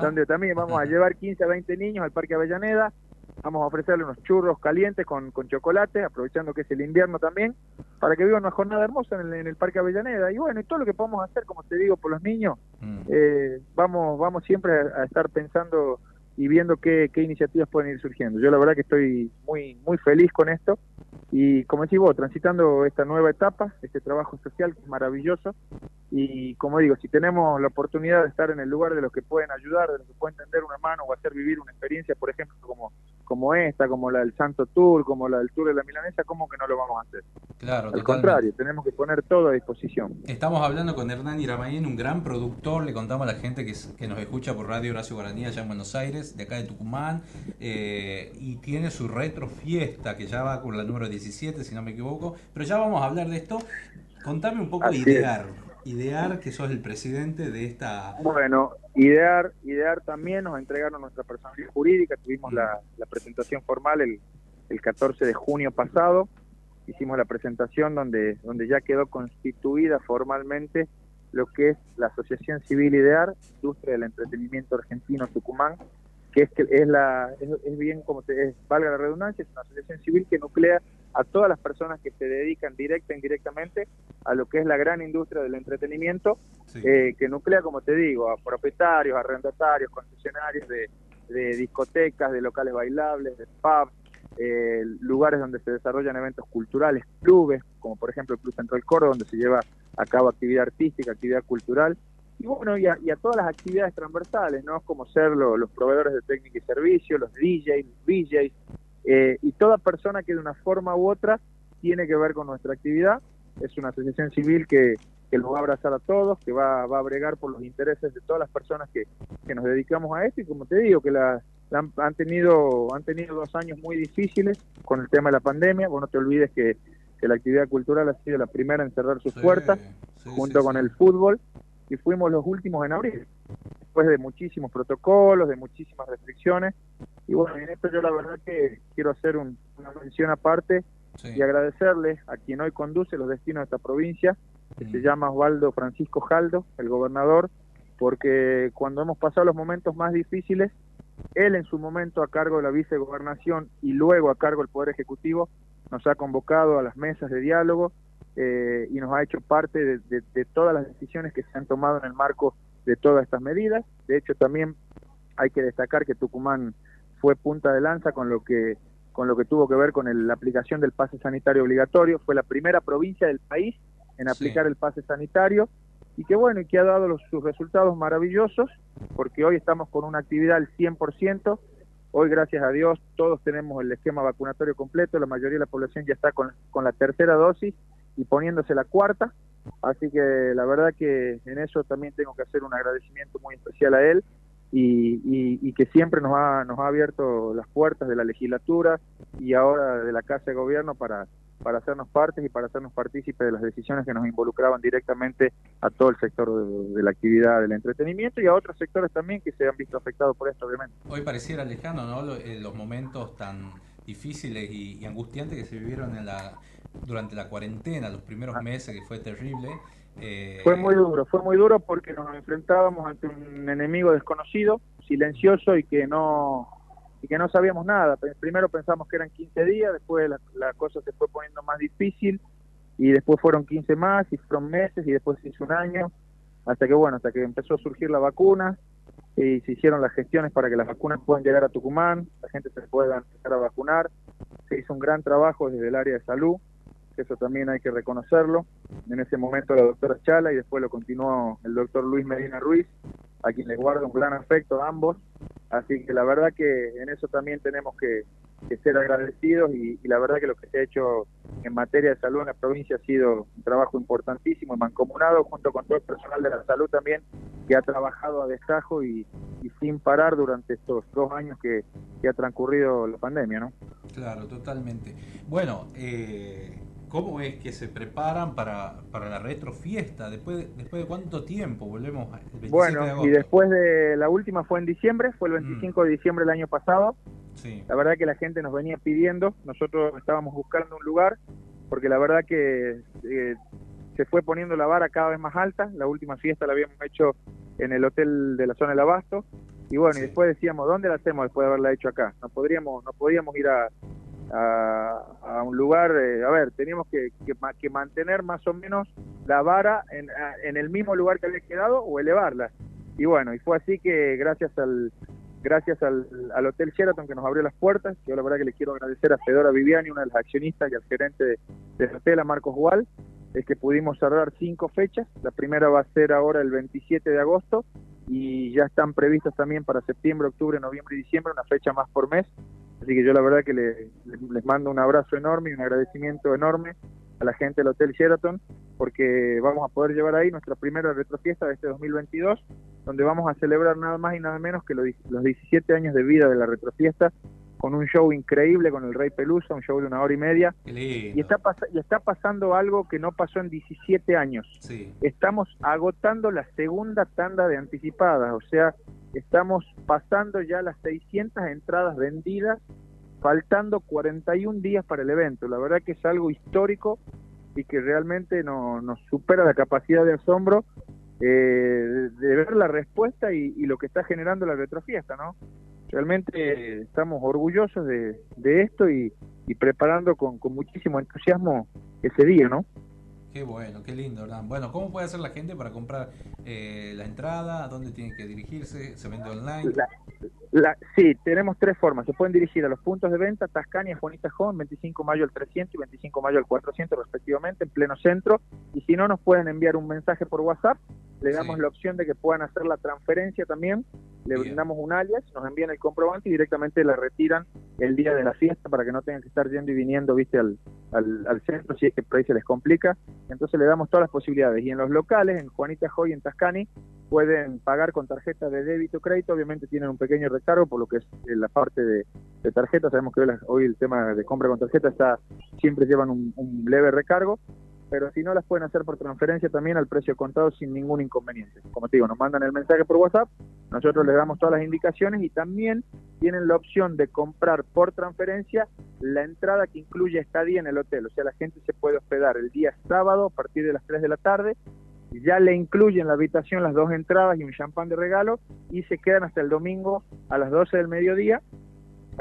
[0.00, 2.94] donde también vamos a llevar 15 a 20 niños al Parque Avellaneda,
[3.42, 7.54] vamos a ofrecerle unos churros calientes con, con chocolate, aprovechando que es el invierno también,
[8.00, 10.32] para que vivan una jornada hermosa en el, Parque Avellaneda.
[10.32, 13.00] Y bueno, y todo lo que podamos hacer, como te digo, por los niños, mm.
[13.10, 16.00] eh, vamos, vamos siempre a, a estar pensando
[16.36, 18.40] y viendo qué, qué, iniciativas pueden ir surgiendo.
[18.40, 20.78] Yo la verdad que estoy muy muy feliz con esto
[21.30, 25.54] y como decís vos, transitando esta nueva etapa, este trabajo social que es maravilloso
[26.10, 29.22] y como digo, si tenemos la oportunidad de estar en el lugar de los que
[29.22, 32.30] pueden ayudar, de los que pueden tender una mano o hacer vivir una experiencia, por
[32.30, 32.92] ejemplo, como
[33.26, 36.48] como esta, como la del Santo Tour, como la del Tour de la Milanesa, ¿cómo
[36.48, 37.24] que no lo vamos a hacer?
[37.58, 40.18] Claro, Al contrario, tenemos que poner todo a disposición.
[40.26, 44.06] Estamos hablando con Hernán Iramayén, un gran productor, le contamos a la gente que, que
[44.06, 47.22] nos escucha por Radio Horacio Guaraní allá en Buenos Aires, de acá de Tucumán,
[47.58, 51.82] eh, y tiene su retro fiesta, que ya va con la número 17, si no
[51.82, 53.58] me equivoco, pero ya vamos a hablar de esto.
[54.24, 55.46] Contame un poco de Idear,
[55.84, 58.16] Idear, que sos el presidente de esta...
[58.22, 64.20] Bueno, Idear, Idear también nos entregaron nuestra personalidad jurídica, tuvimos la, presentación formal el,
[64.68, 66.28] el 14 de junio pasado,
[66.86, 70.88] hicimos la presentación donde, donde ya quedó constituida formalmente
[71.32, 75.76] lo que es la Asociación Civil Idear, Industria del Entretenimiento Argentino Tucumán,
[76.32, 80.00] que es, que es, la, es, bien como te valga la redundancia, es una asociación
[80.00, 80.80] civil que nuclea
[81.16, 83.88] a todas las personas que se dedican directa e indirectamente
[84.24, 86.38] a lo que es la gran industria del entretenimiento,
[86.74, 90.88] eh, que nuclea, como te digo, a propietarios, arrendatarios, concesionarios de,
[91.56, 93.92] discotecas, de locales bailables, de pubs,
[94.38, 99.10] eh, lugares donde se desarrollan eventos culturales, clubes, como por ejemplo el Club Central Córdoba,
[99.10, 99.60] donde se lleva
[99.96, 101.96] a cabo actividad artística, actividad cultural,
[102.38, 104.80] y bueno, y a, todas las actividades transversales, ¿no?
[104.80, 108.52] Como ser los proveedores de técnica y servicio, los DJs, los DJs,
[109.06, 111.40] eh, y toda persona que de una forma u otra
[111.80, 113.20] tiene que ver con nuestra actividad.
[113.60, 114.96] Es una asociación civil que,
[115.30, 118.12] que los va a abrazar a todos, que va, va a bregar por los intereses
[118.12, 119.04] de todas las personas que,
[119.46, 121.42] que nos dedicamos a esto, y como te digo, que la,
[121.72, 125.88] han, tenido han tenido dos años muy difíciles con el tema de la pandemia.
[125.88, 126.76] Vos no te olvides que
[127.18, 129.78] que la actividad cultural ha sido la primera en cerrar sus puertas,
[130.24, 131.40] junto con el fútbol,
[131.88, 133.26] y fuimos los últimos en abrir,
[133.80, 136.74] después de muchísimos protocolos, de muchísimas restricciones,
[137.26, 139.56] y bueno, en esto yo la verdad que quiero hacer una
[140.00, 140.84] mención aparte
[141.24, 144.36] y agradecerle a quien hoy conduce los destinos de esta provincia,
[144.78, 145.02] que se mm.
[145.02, 147.50] llama Osvaldo Francisco Jaldo, el gobernador,
[147.98, 150.70] porque cuando hemos pasado los momentos más difíciles,
[151.34, 154.90] él en su momento a cargo de la vicegobernación y luego a cargo del Poder
[154.90, 155.48] Ejecutivo
[155.90, 157.92] nos ha convocado a las mesas de diálogo
[158.36, 162.04] eh, y nos ha hecho parte de, todas las decisiones que se han tomado en
[162.04, 162.54] el marco
[162.86, 163.84] de todas estas medidas.
[164.06, 164.74] De hecho, también
[165.36, 166.74] hay que destacar que Tucumán
[167.20, 168.78] fue punta de lanza con lo que
[169.12, 172.18] con lo que tuvo que ver con la aplicación del pase sanitario obligatorio.
[172.18, 173.74] Fue la primera provincia del país
[174.18, 175.70] en aplicar el pase sanitario.
[176.18, 178.70] Y que bueno, y que ha dado los, sus resultados maravillosos,
[179.14, 181.58] porque hoy estamos con una actividad al 100%,
[182.12, 186.04] hoy gracias a Dios todos tenemos el esquema vacunatorio completo, la mayoría de la población
[186.06, 187.74] ya está con, con la tercera dosis
[188.16, 189.32] y poniéndose la cuarta,
[189.82, 193.94] así que la verdad que en eso también tengo que hacer un agradecimiento muy especial
[193.94, 194.24] a él
[194.72, 195.20] y,
[195.62, 199.00] y, que siempre nos ha, nos ha abierto las puertas de la legislatura
[199.38, 201.26] y ahora de la Casa de Gobierno para
[201.62, 205.90] para hacernos partes y para hacernos partícipes de las decisiones que nos involucraban directamente a
[205.90, 209.66] todo el sector de, la actividad del entretenimiento y a otros sectores también que se
[209.66, 210.94] han visto afectados por esto, obviamente.
[211.08, 212.34] Hoy pareciera lejano, ¿no?
[212.34, 213.72] Eh, los momentos tan
[214.06, 216.54] difíciles y, angustiantes que se vivieron en la,
[217.04, 218.62] durante la cuarentena, los primeros ah.
[218.62, 219.68] meses, que fue terrible.
[220.20, 225.76] Eh, fue muy duro, fue muy duro porque nos enfrentábamos ante un enemigo desconocido, silencioso
[225.76, 226.68] y que no
[227.22, 228.16] y que no sabíamos nada.
[228.40, 232.40] Primero pensamos que eran 15 días, después la, cosa se fue poniendo más difícil
[232.98, 236.10] y después fueron 15 más y fueron meses y después se hizo un año,
[236.64, 238.78] hasta que bueno, hasta que empezó a surgir la vacuna
[239.36, 242.70] y se hicieron las gestiones para que las vacunas puedan llegar a Tucumán, la gente
[242.70, 244.10] se pueda empezar a vacunar.
[244.68, 246.56] Se hizo un gran trabajo desde el área de salud,
[247.22, 248.66] eso también hay que reconocerlo.
[249.10, 252.86] En ese momento la doctora Chala y después lo continuó el doctor Luis Medina Ruiz,
[253.42, 255.16] a quien les guardo un gran afecto a ambos.
[255.70, 258.24] Así que la verdad que en eso también tenemos que,
[258.82, 261.26] ser agradecidos y, la verdad que lo que se ha hecho
[261.62, 265.72] en materia de salud en la provincia ha sido un trabajo importantísimo y mancomunado junto
[265.72, 267.22] con todo el personal de la salud también
[267.68, 269.26] que ha trabajado a destajo y,
[269.80, 271.84] sin parar durante estos dos años que,
[272.22, 273.72] que, ha transcurrido la pandemia, ¿no?
[274.14, 275.14] Claro, totalmente.
[275.48, 280.28] Bueno, eh, ¿Cómo es que se preparan para, para la retrofiesta?
[280.28, 281.86] ¿Después de, ¿Después de cuánto tiempo?
[281.86, 283.28] Volvemos el 27 bueno, de agosto.
[283.28, 286.04] y después de la última fue en diciembre, fue el 25 mm.
[286.04, 287.16] de diciembre del año pasado.
[287.54, 287.84] Sí.
[287.88, 291.38] La verdad que la gente nos venía pidiendo, nosotros estábamos buscando un lugar,
[291.88, 293.54] porque la verdad que eh,
[294.16, 295.90] se fue poniendo la vara cada vez más alta.
[295.94, 297.36] La última fiesta la habíamos hecho
[297.78, 299.44] en el hotel de la zona del Abasto.
[299.90, 302.34] Y bueno, y después decíamos, ¿dónde la hacemos después de haberla hecho acá?
[302.42, 303.88] No podríamos, no podíamos ir a,
[304.52, 309.08] a, un lugar, eh, a ver, teníamos que, que, mantener más o menos
[309.46, 310.28] la vara en,
[310.64, 312.70] en, el mismo lugar que había quedado o elevarla.
[313.18, 315.12] Y bueno, y fue así que gracias al
[315.62, 318.72] gracias al, al Hotel Sheraton que nos abrió las puertas, yo la verdad que le
[318.72, 321.58] quiero agradecer a Fedora Viviani, una de las accionistas, y al gerente de,
[321.98, 323.08] del hotel, a Marcos Gual,
[323.52, 325.26] es que pudimos cerrar cinco fechas.
[325.42, 327.84] La primera va a ser ahora el 27 de agosto
[328.28, 332.28] y ya están previstas también para septiembre, octubre, noviembre y diciembre, una fecha más por
[332.30, 332.46] mes.
[333.02, 336.96] Así que yo la verdad que les mando un abrazo enorme y un agradecimiento enorme
[337.40, 338.60] a la gente del Hotel Sheraton,
[338.96, 342.64] porque vamos a poder llevar ahí nuestra primera retrofiesta de este 2022,
[343.04, 346.48] donde vamos a celebrar nada más y nada menos que los, 17 años de vida
[346.48, 347.32] de la retrofiesta,
[347.78, 350.74] con un show increíble con el Rey Pelusa, un show de una hora y media.
[350.84, 351.56] Y está,
[351.92, 354.66] y está pasando algo que no pasó en 17 años.
[355.20, 358.94] Estamos agotando la segunda tanda de anticipadas, o sea,
[359.36, 362.80] Estamos pasando ya las 600 entradas vendidas,
[363.42, 365.68] faltando 41 días para el evento.
[365.68, 367.18] La verdad que es algo histórico
[367.74, 370.86] y que realmente no, nos supera la capacidad de asombro
[371.40, 375.54] eh, de, ver la respuesta y, lo que está generando la retrofiesta, ¿no?
[376.16, 379.34] Realmente estamos orgullosos de, esto y,
[379.78, 381.88] preparando con, con muchísimo entusiasmo
[382.22, 382.86] ese día, ¿no?
[383.56, 384.62] Qué bueno, qué lindo, ¿verdad?
[384.64, 386.28] Bueno, ¿cómo puede hacer la gente para comprar
[386.66, 387.84] eh, la entrada?
[387.84, 389.16] ¿A dónde tiene que dirigirse?
[389.16, 389.94] ¿Se vende online?
[391.16, 392.26] sí, tenemos tres formas.
[392.26, 395.94] Se pueden dirigir a los puntos de venta, Tascania, Juanita Jón, 25 mayo al 300
[395.94, 398.60] y 25 mayo al 400 respectivamente, en pleno centro.
[398.92, 400.98] Y si no, nos pueden enviar un mensaje por WhatsApp.
[401.40, 404.04] Le damos la opción de que puedan hacer la transferencia también.
[404.44, 407.66] Le brindamos un alias, nos envían el comprobante y directamente la retiran
[407.98, 410.58] el día de la fiesta para que no tengan que estar yendo y viniendo, viste,
[410.58, 410.78] al,
[411.12, 413.16] al, centro si es que por ahí se les complica.
[413.48, 414.84] Entonces le damos todas las posibilidades.
[414.84, 416.88] Y en los locales, en Juanita Joy, en Tascani,
[417.28, 421.06] pueden pagar con tarjeta de débito o crédito, obviamente tienen un pequeño recargo por lo
[421.06, 422.24] que es eh, la parte de,
[422.62, 425.38] de tarjeta, sabemos que hoy, el tema de compra con tarjeta está
[425.80, 427.58] siempre llevan un leve recargo,
[428.18, 431.82] pero si no las pueden hacer por transferencia también al precio contado sin ningún inconveniente.
[431.92, 433.46] Como te digo, nos mandan el mensaje por WhatsApp,
[433.90, 436.02] nosotros les damos todas las indicaciones y también
[436.40, 438.88] tienen la opción de comprar por transferencia
[439.20, 442.56] la entrada que incluye estadía en el hotel, o sea, la gente se puede hospedar
[442.56, 444.78] el día sábado a partir de las 3 de la tarde
[445.44, 448.60] ya le incluyen la habitación las dos entradas y un champán de regalo
[448.90, 451.60] y se quedan hasta el domingo a las 12 del mediodía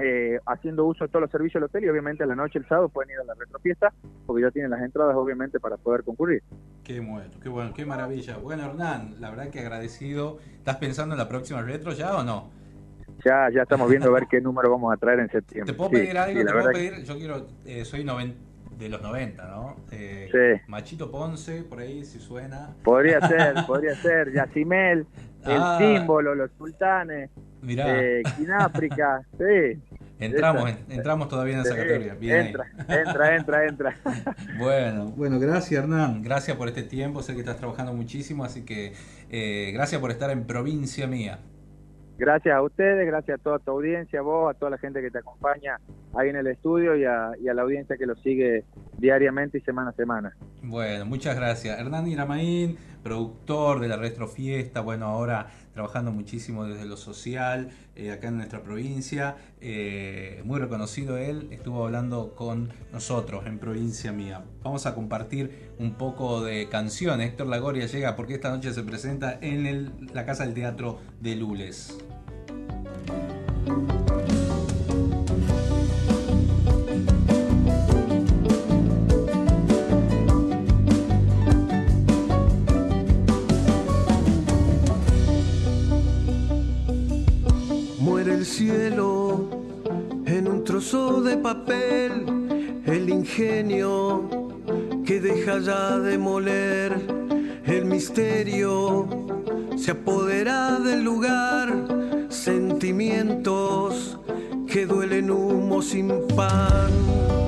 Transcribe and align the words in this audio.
eh, 0.01 0.39
haciendo 0.45 0.85
uso 0.85 1.05
de 1.05 1.09
todos 1.09 1.21
los 1.21 1.31
servicios 1.31 1.55
del 1.61 1.63
hotel 1.65 1.83
y 1.85 1.89
obviamente 1.89 2.23
a 2.23 2.27
la 2.27 2.35
noche 2.35 2.59
el 2.59 2.67
sábado 2.67 2.89
pueden 2.89 3.11
ir 3.11 3.17
a 3.19 3.23
la 3.23 3.33
retrofiesta 3.33 3.93
porque 4.25 4.43
ya 4.43 4.51
tienen 4.51 4.71
las 4.71 4.81
entradas 4.81 5.15
obviamente 5.15 5.59
para 5.59 5.77
poder 5.77 6.03
concurrir. 6.03 6.43
Qué 6.83 6.99
bueno, 6.99 7.29
qué 7.41 7.49
bueno, 7.49 7.73
qué 7.73 7.85
maravilla. 7.85 8.37
Bueno, 8.37 8.65
Hernán, 8.65 9.15
la 9.19 9.29
verdad 9.29 9.49
que 9.49 9.59
agradecido. 9.59 10.37
¿Estás 10.57 10.77
pensando 10.77 11.15
en 11.15 11.19
la 11.19 11.27
próxima 11.29 11.61
retro 11.61 11.91
ya 11.93 12.15
o 12.17 12.23
no? 12.23 12.49
Ya, 13.23 13.49
ya 13.51 13.63
estamos 13.63 13.89
viendo 13.89 14.09
a 14.09 14.13
ver 14.13 14.23
qué 14.29 14.39
número 14.41 14.69
vamos 14.69 14.93
a 14.93 14.97
traer 14.97 15.19
en 15.19 15.29
septiembre. 15.29 15.71
¿Te 15.73 15.77
puedo 15.77 15.89
Sí, 15.89 15.95
pedir 15.95 16.17
algo? 16.17 16.37
sí, 16.39 16.43
la 16.43 16.51
¿Te 16.51 16.51
puedo 16.51 16.65
verdad 16.67 16.79
que- 16.79 16.89
pedir? 16.91 17.05
Yo 17.05 17.15
quiero, 17.17 17.47
eh, 17.65 17.85
soy 17.85 18.03
noven- 18.03 18.35
de 18.77 18.89
los 18.89 19.01
90, 19.01 19.47
¿no? 19.47 19.77
Eh, 19.89 20.27
Sí. 20.31 20.61
Machito 20.67 21.09
Ponce, 21.09 21.63
por 21.63 21.79
ahí, 21.79 22.03
si 22.03 22.19
suena. 22.19 22.75
Podría 22.83 23.25
ser, 23.25 23.55
podría 23.67 23.95
ser, 23.95 24.33
Yacimel, 24.33 25.07
el 25.45 25.57
Ah. 25.61 25.77
símbolo, 25.79 26.35
los 26.35 26.51
sultanes, 26.57 27.29
Mirá. 27.61 27.85
eh, 28.01 28.23
Quináfrica, 28.37 29.21
sí. 29.37 29.79
Entramos, 30.17 30.69
esa. 30.69 30.79
entramos 30.89 31.27
todavía 31.27 31.55
en 31.55 31.59
esa 31.61 31.75
categoría. 31.75 32.13
Bien 32.15 32.35
ahí. 32.37 32.47
entra, 32.47 32.65
entra, 32.87 33.35
entra, 33.35 33.65
entra. 33.67 33.95
Bueno, 34.57 35.07
bueno, 35.07 35.39
gracias 35.39 35.83
Hernán, 35.83 36.21
gracias 36.21 36.55
por 36.55 36.67
este 36.69 36.83
tiempo, 36.83 37.21
sé 37.21 37.33
que 37.33 37.39
estás 37.41 37.57
trabajando 37.57 37.93
muchísimo, 37.93 38.45
así 38.45 38.61
que 38.63 38.93
eh, 39.29 39.71
gracias 39.73 39.99
por 39.99 40.11
estar 40.11 40.29
en 40.31 40.45
provincia 40.45 41.05
mía. 41.07 41.39
Gracias 42.17 42.55
a 42.55 42.61
ustedes, 42.61 43.05
gracias 43.05 43.39
a 43.39 43.43
toda 43.43 43.59
tu 43.59 43.71
audiencia, 43.71 44.19
a 44.19 44.23
vos, 44.23 44.55
a 44.55 44.57
toda 44.57 44.71
la 44.71 44.77
gente 44.77 45.01
que 45.01 45.11
te 45.11 45.17
acompaña 45.17 45.79
ahí 46.13 46.29
en 46.29 46.37
el 46.37 46.47
estudio 46.47 46.95
y 46.95 47.03
a, 47.03 47.31
y 47.41 47.49
a 47.49 47.53
la 47.53 47.63
audiencia 47.63 47.97
que 47.97 48.05
lo 48.05 48.15
sigue 48.15 48.63
diariamente 48.97 49.57
y 49.57 49.61
semana 49.61 49.89
a 49.89 49.93
semana. 49.93 50.35
Bueno, 50.63 51.05
muchas 51.05 51.35
gracias. 51.35 51.77
Hernán 51.77 52.07
Iramaín, 52.07 52.77
productor 53.03 53.81
de 53.81 53.89
la 53.89 53.97
Retrofiesta, 53.97 54.79
bueno, 54.79 55.07
ahora 55.07 55.47
trabajando 55.75 56.11
muchísimo 56.11 56.63
desde 56.65 56.85
lo 56.85 56.95
social, 56.95 57.69
eh, 57.97 58.11
acá 58.11 58.29
en 58.29 58.37
nuestra 58.37 58.63
provincia, 58.63 59.35
eh, 59.59 60.41
muy 60.45 60.57
reconocido 60.57 61.17
él, 61.17 61.49
estuvo 61.51 61.85
hablando 61.85 62.33
con 62.33 62.71
nosotros 62.93 63.45
en 63.45 63.59
provincia 63.59 64.13
mía. 64.13 64.45
Vamos 64.63 64.85
a 64.85 64.95
compartir 64.95 65.73
un 65.77 65.95
poco 65.95 66.41
de 66.41 66.69
canción. 66.69 67.19
Héctor 67.19 67.47
Lagoria 67.47 67.87
llega 67.87 68.15
porque 68.15 68.35
esta 68.35 68.49
noche 68.49 68.73
se 68.73 68.83
presenta 68.83 69.37
en 69.41 70.09
la 70.13 70.25
Casa 70.25 70.45
del 70.45 70.53
Teatro 70.53 70.99
de 71.19 71.35
Lules. 71.35 71.97
Ingenio 93.35 94.29
que 95.05 95.19
deja 95.19 95.59
ya 95.59 95.99
de 95.99 96.17
moler, 96.17 96.93
el 97.65 97.83
misterio 97.83 99.09
se 99.75 99.91
apodera 99.91 100.79
del 100.79 101.03
lugar, 101.03 101.67
sentimientos 102.29 104.17
que 104.67 104.85
duelen 104.85 105.31
humo 105.31 105.81
sin 105.81 106.25
pan. 106.33 107.44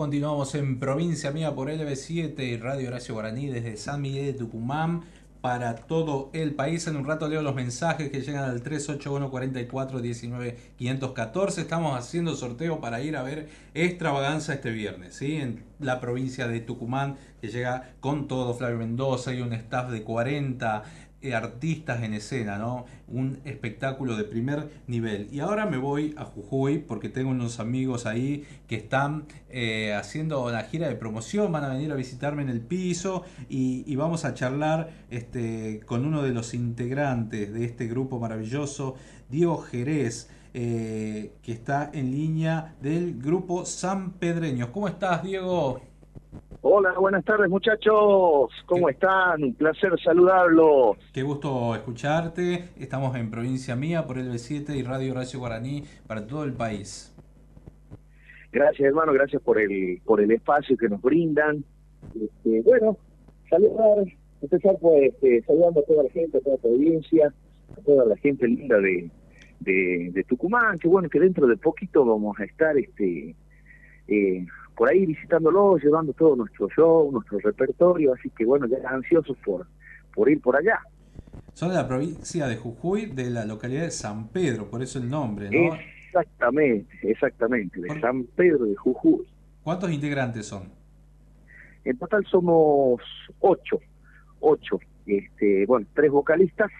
Continuamos 0.00 0.54
en 0.54 0.78
Provincia 0.78 1.30
Mía 1.30 1.54
por 1.54 1.68
LB7 1.68 2.58
Radio 2.58 2.88
Horacio 2.88 3.12
Guaraní 3.12 3.48
desde 3.48 3.76
San 3.76 4.00
Miguel 4.00 4.32
de 4.32 4.32
Tucumán 4.32 5.02
para 5.42 5.74
todo 5.74 6.30
el 6.32 6.54
país. 6.54 6.86
En 6.86 6.96
un 6.96 7.04
rato 7.04 7.28
leo 7.28 7.42
los 7.42 7.54
mensajes 7.54 8.08
que 8.08 8.22
llegan 8.22 8.44
al 8.44 8.62
381 8.62 9.30
44 9.30 10.00
19 10.00 10.56
514. 10.78 11.60
Estamos 11.60 11.98
haciendo 11.98 12.34
sorteo 12.34 12.80
para 12.80 13.02
ir 13.02 13.14
a 13.14 13.22
ver 13.22 13.50
Extravaganza 13.74 14.54
este 14.54 14.70
viernes, 14.70 15.16
¿sí? 15.16 15.36
En 15.36 15.64
la 15.78 16.00
provincia 16.00 16.48
de 16.48 16.60
Tucumán, 16.60 17.16
que 17.42 17.48
llega 17.48 17.92
con 18.00 18.26
todo 18.26 18.54
Flavio 18.54 18.78
Mendoza 18.78 19.34
y 19.34 19.42
un 19.42 19.52
staff 19.52 19.90
de 19.90 20.02
40 20.02 20.82
eh, 20.82 21.09
artistas 21.34 22.02
en 22.02 22.14
escena, 22.14 22.58
¿no? 22.58 22.86
Un 23.06 23.40
espectáculo 23.44 24.16
de 24.16 24.24
primer 24.24 24.70
nivel. 24.86 25.28
Y 25.30 25.40
ahora 25.40 25.66
me 25.66 25.76
voy 25.76 26.14
a 26.16 26.24
Jujuy 26.24 26.78
porque 26.78 27.08
tengo 27.08 27.30
unos 27.30 27.60
amigos 27.60 28.06
ahí 28.06 28.44
que 28.66 28.76
están 28.76 29.26
eh, 29.50 29.92
haciendo 29.94 30.44
una 30.46 30.62
gira 30.62 30.88
de 30.88 30.96
promoción, 30.96 31.52
van 31.52 31.64
a 31.64 31.68
venir 31.68 31.92
a 31.92 31.94
visitarme 31.94 32.42
en 32.42 32.48
el 32.48 32.60
piso 32.60 33.24
y, 33.48 33.94
vamos 33.96 34.24
a 34.24 34.32
charlar 34.32 34.90
este, 35.10 35.80
con 35.84 36.06
uno 36.06 36.22
de 36.22 36.30
los 36.30 36.54
integrantes 36.54 37.52
de 37.52 37.66
este 37.66 37.86
grupo 37.86 38.18
maravilloso, 38.18 38.94
Diego 39.28 39.58
Jerez. 39.58 40.30
Eh, 40.52 41.36
que 41.44 41.52
está 41.52 41.92
en 41.94 42.10
línea 42.10 42.74
del 42.82 43.20
grupo 43.20 43.64
San 43.64 44.14
Pedreños. 44.14 44.70
¿Cómo 44.70 44.88
estás, 44.88 45.22
Diego? 45.22 45.80
Hola, 46.62 46.92
buenas 46.98 47.24
tardes 47.24 47.48
muchachos, 47.48 48.50
¿cómo 48.66 48.90
están? 48.90 49.42
Un 49.42 49.54
placer 49.54 49.98
saludarlos. 50.04 50.98
Qué 51.10 51.22
gusto 51.22 51.74
escucharte. 51.74 52.68
Estamos 52.78 53.16
en 53.16 53.30
Provincia 53.30 53.74
Mía 53.74 54.06
por 54.06 54.18
el 54.18 54.30
B7 54.30 54.76
y 54.76 54.82
Radio 54.82 55.12
Horacio 55.12 55.38
Guaraní 55.40 55.84
para 56.06 56.26
todo 56.26 56.44
el 56.44 56.52
país. 56.52 57.16
Gracias 58.52 58.86
hermano, 58.86 59.14
gracias 59.14 59.40
por 59.40 59.58
el 59.58 60.02
por 60.04 60.20
el 60.20 60.30
espacio 60.32 60.76
que 60.76 60.90
nos 60.90 61.00
brindan. 61.00 61.64
Este, 62.14 62.60
bueno, 62.60 62.98
saludar, 63.48 64.04
empezar 64.42 64.76
pues 64.82 65.14
este, 65.14 65.42
saludando 65.46 65.80
a 65.80 65.84
toda 65.84 66.02
la 66.02 66.10
gente, 66.10 66.36
a 66.36 66.40
toda 66.42 66.56
la 66.56 66.62
provincia, 66.62 67.32
a 67.74 67.80
toda 67.80 68.04
la 68.04 68.16
gente 68.18 68.46
linda 68.46 68.76
de, 68.76 69.08
de, 69.60 70.10
de 70.12 70.24
Tucumán, 70.24 70.78
que 70.78 70.88
bueno 70.88 71.08
que 71.08 71.20
dentro 71.20 71.46
de 71.46 71.56
poquito 71.56 72.04
vamos 72.04 72.38
a 72.38 72.44
estar 72.44 72.76
este 72.76 73.34
eh, 74.08 74.46
por 74.76 74.88
ahí 74.88 75.06
visitándolo, 75.06 75.76
llevando 75.76 76.12
todo 76.12 76.36
nuestro 76.36 76.68
show, 76.68 77.10
nuestro 77.12 77.38
repertorio, 77.38 78.14
así 78.14 78.30
que 78.30 78.44
bueno, 78.44 78.66
ya 78.66 78.76
ansiosos 78.88 79.36
por, 79.44 79.66
por 80.14 80.28
ir 80.30 80.40
por 80.40 80.56
allá. 80.56 80.80
Son 81.52 81.68
de 81.68 81.74
la 81.74 81.86
provincia 81.86 82.46
de 82.46 82.56
Jujuy, 82.56 83.06
de 83.06 83.30
la 83.30 83.44
localidad 83.44 83.82
de 83.82 83.90
San 83.90 84.28
Pedro, 84.28 84.68
por 84.70 84.82
eso 84.82 84.98
el 84.98 85.08
nombre, 85.08 85.50
¿no? 85.50 85.74
Exactamente, 86.06 86.96
exactamente, 87.02 87.80
de 87.80 88.00
San 88.00 88.24
Pedro 88.24 88.64
de 88.64 88.74
Jujuy. 88.76 89.26
¿Cuántos 89.62 89.92
integrantes 89.92 90.46
son? 90.46 90.72
En 91.84 91.98
total 91.98 92.24
somos 92.26 93.00
ocho, 93.40 93.80
ocho, 94.40 94.80
este, 95.06 95.66
bueno, 95.66 95.86
tres 95.94 96.10
vocalistas, 96.10 96.70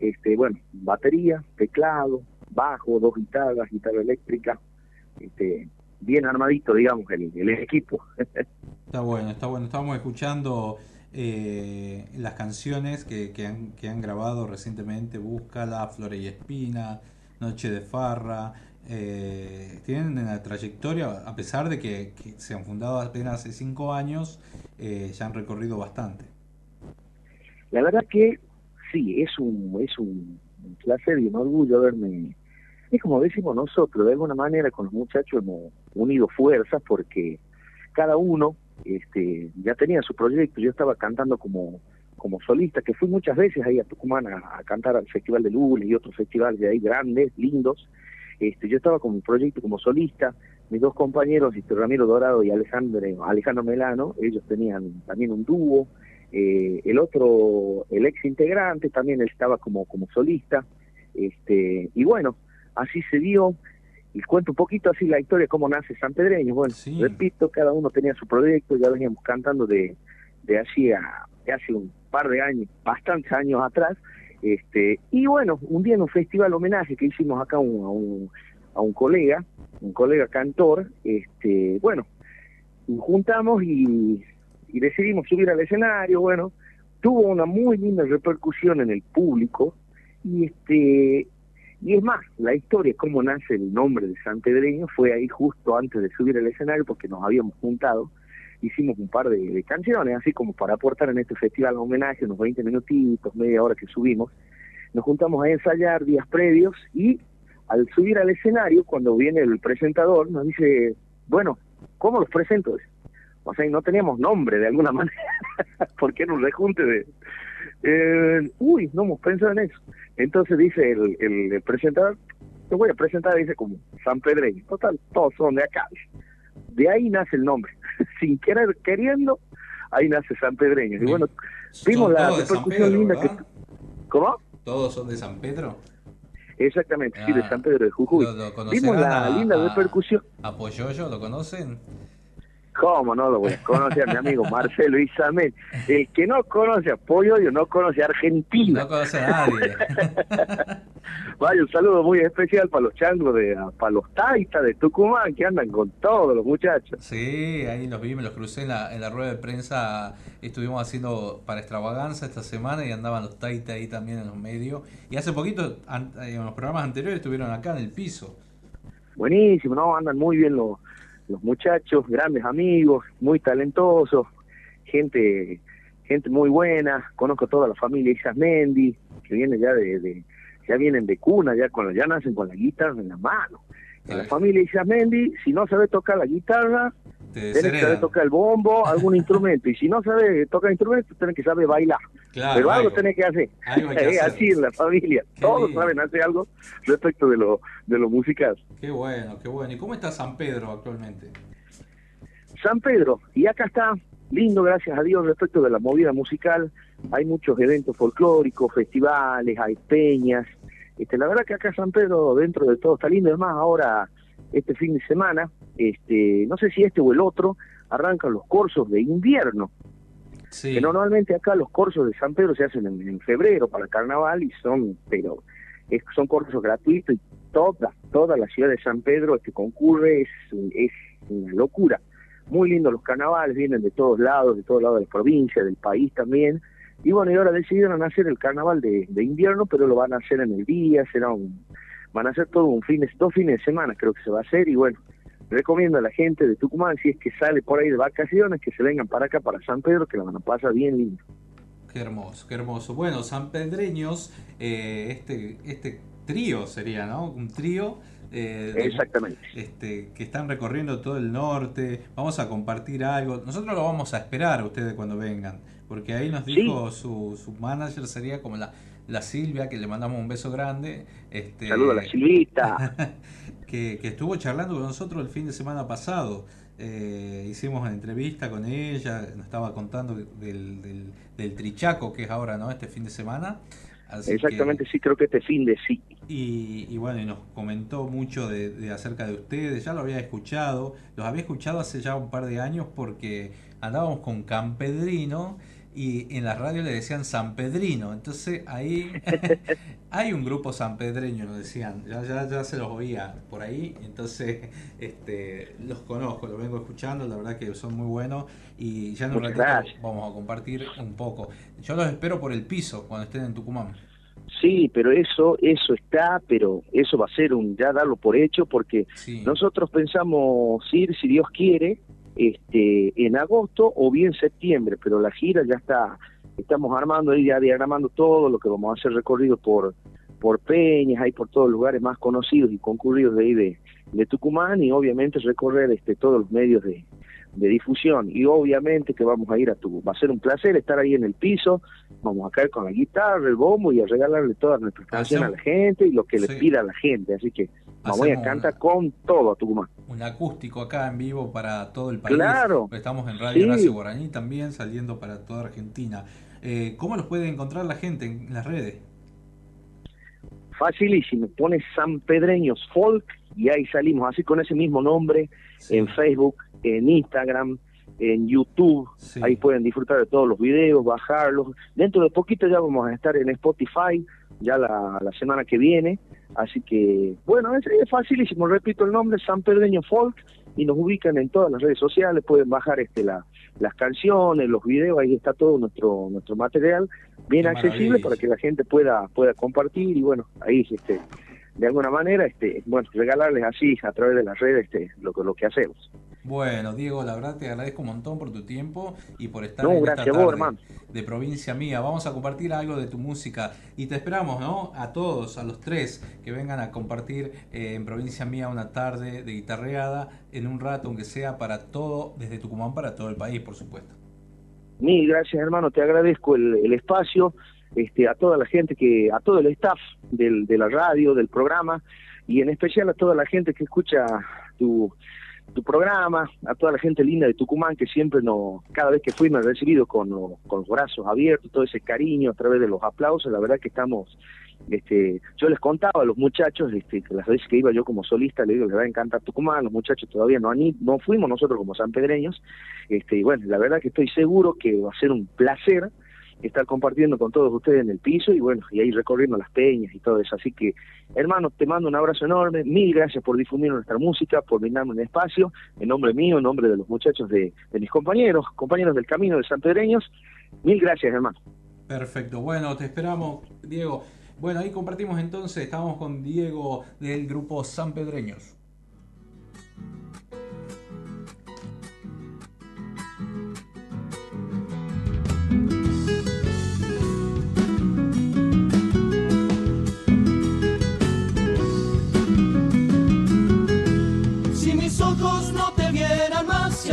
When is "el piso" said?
167.78-168.36, 312.52-313.08, 341.24-341.82, 448.10-448.52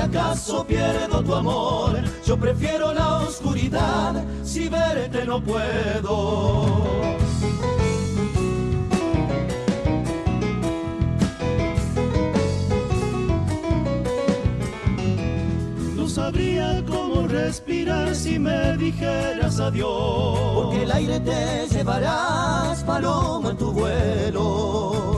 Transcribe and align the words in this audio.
Acaso 0.05 0.65
pierdo 0.65 1.23
tu 1.23 1.33
amor, 1.33 1.99
yo 2.25 2.37
prefiero 2.37 2.93
la 2.93 3.17
oscuridad. 3.17 4.23
Si 4.43 4.69
verte 4.69 5.25
no 5.25 5.41
puedo. 5.41 6.65
No 15.95 16.07
sabría 16.07 16.83
cómo 16.87 17.27
respirar 17.27 18.15
si 18.15 18.39
me 18.39 18.77
dijeras 18.77 19.59
adiós. 19.59 20.39
Porque 20.55 20.83
el 20.83 20.91
aire 20.91 21.19
te 21.19 21.67
llevarás, 21.69 22.83
paloma, 22.83 23.51
en 23.51 23.57
tu 23.57 23.71
vuelo. 23.71 25.14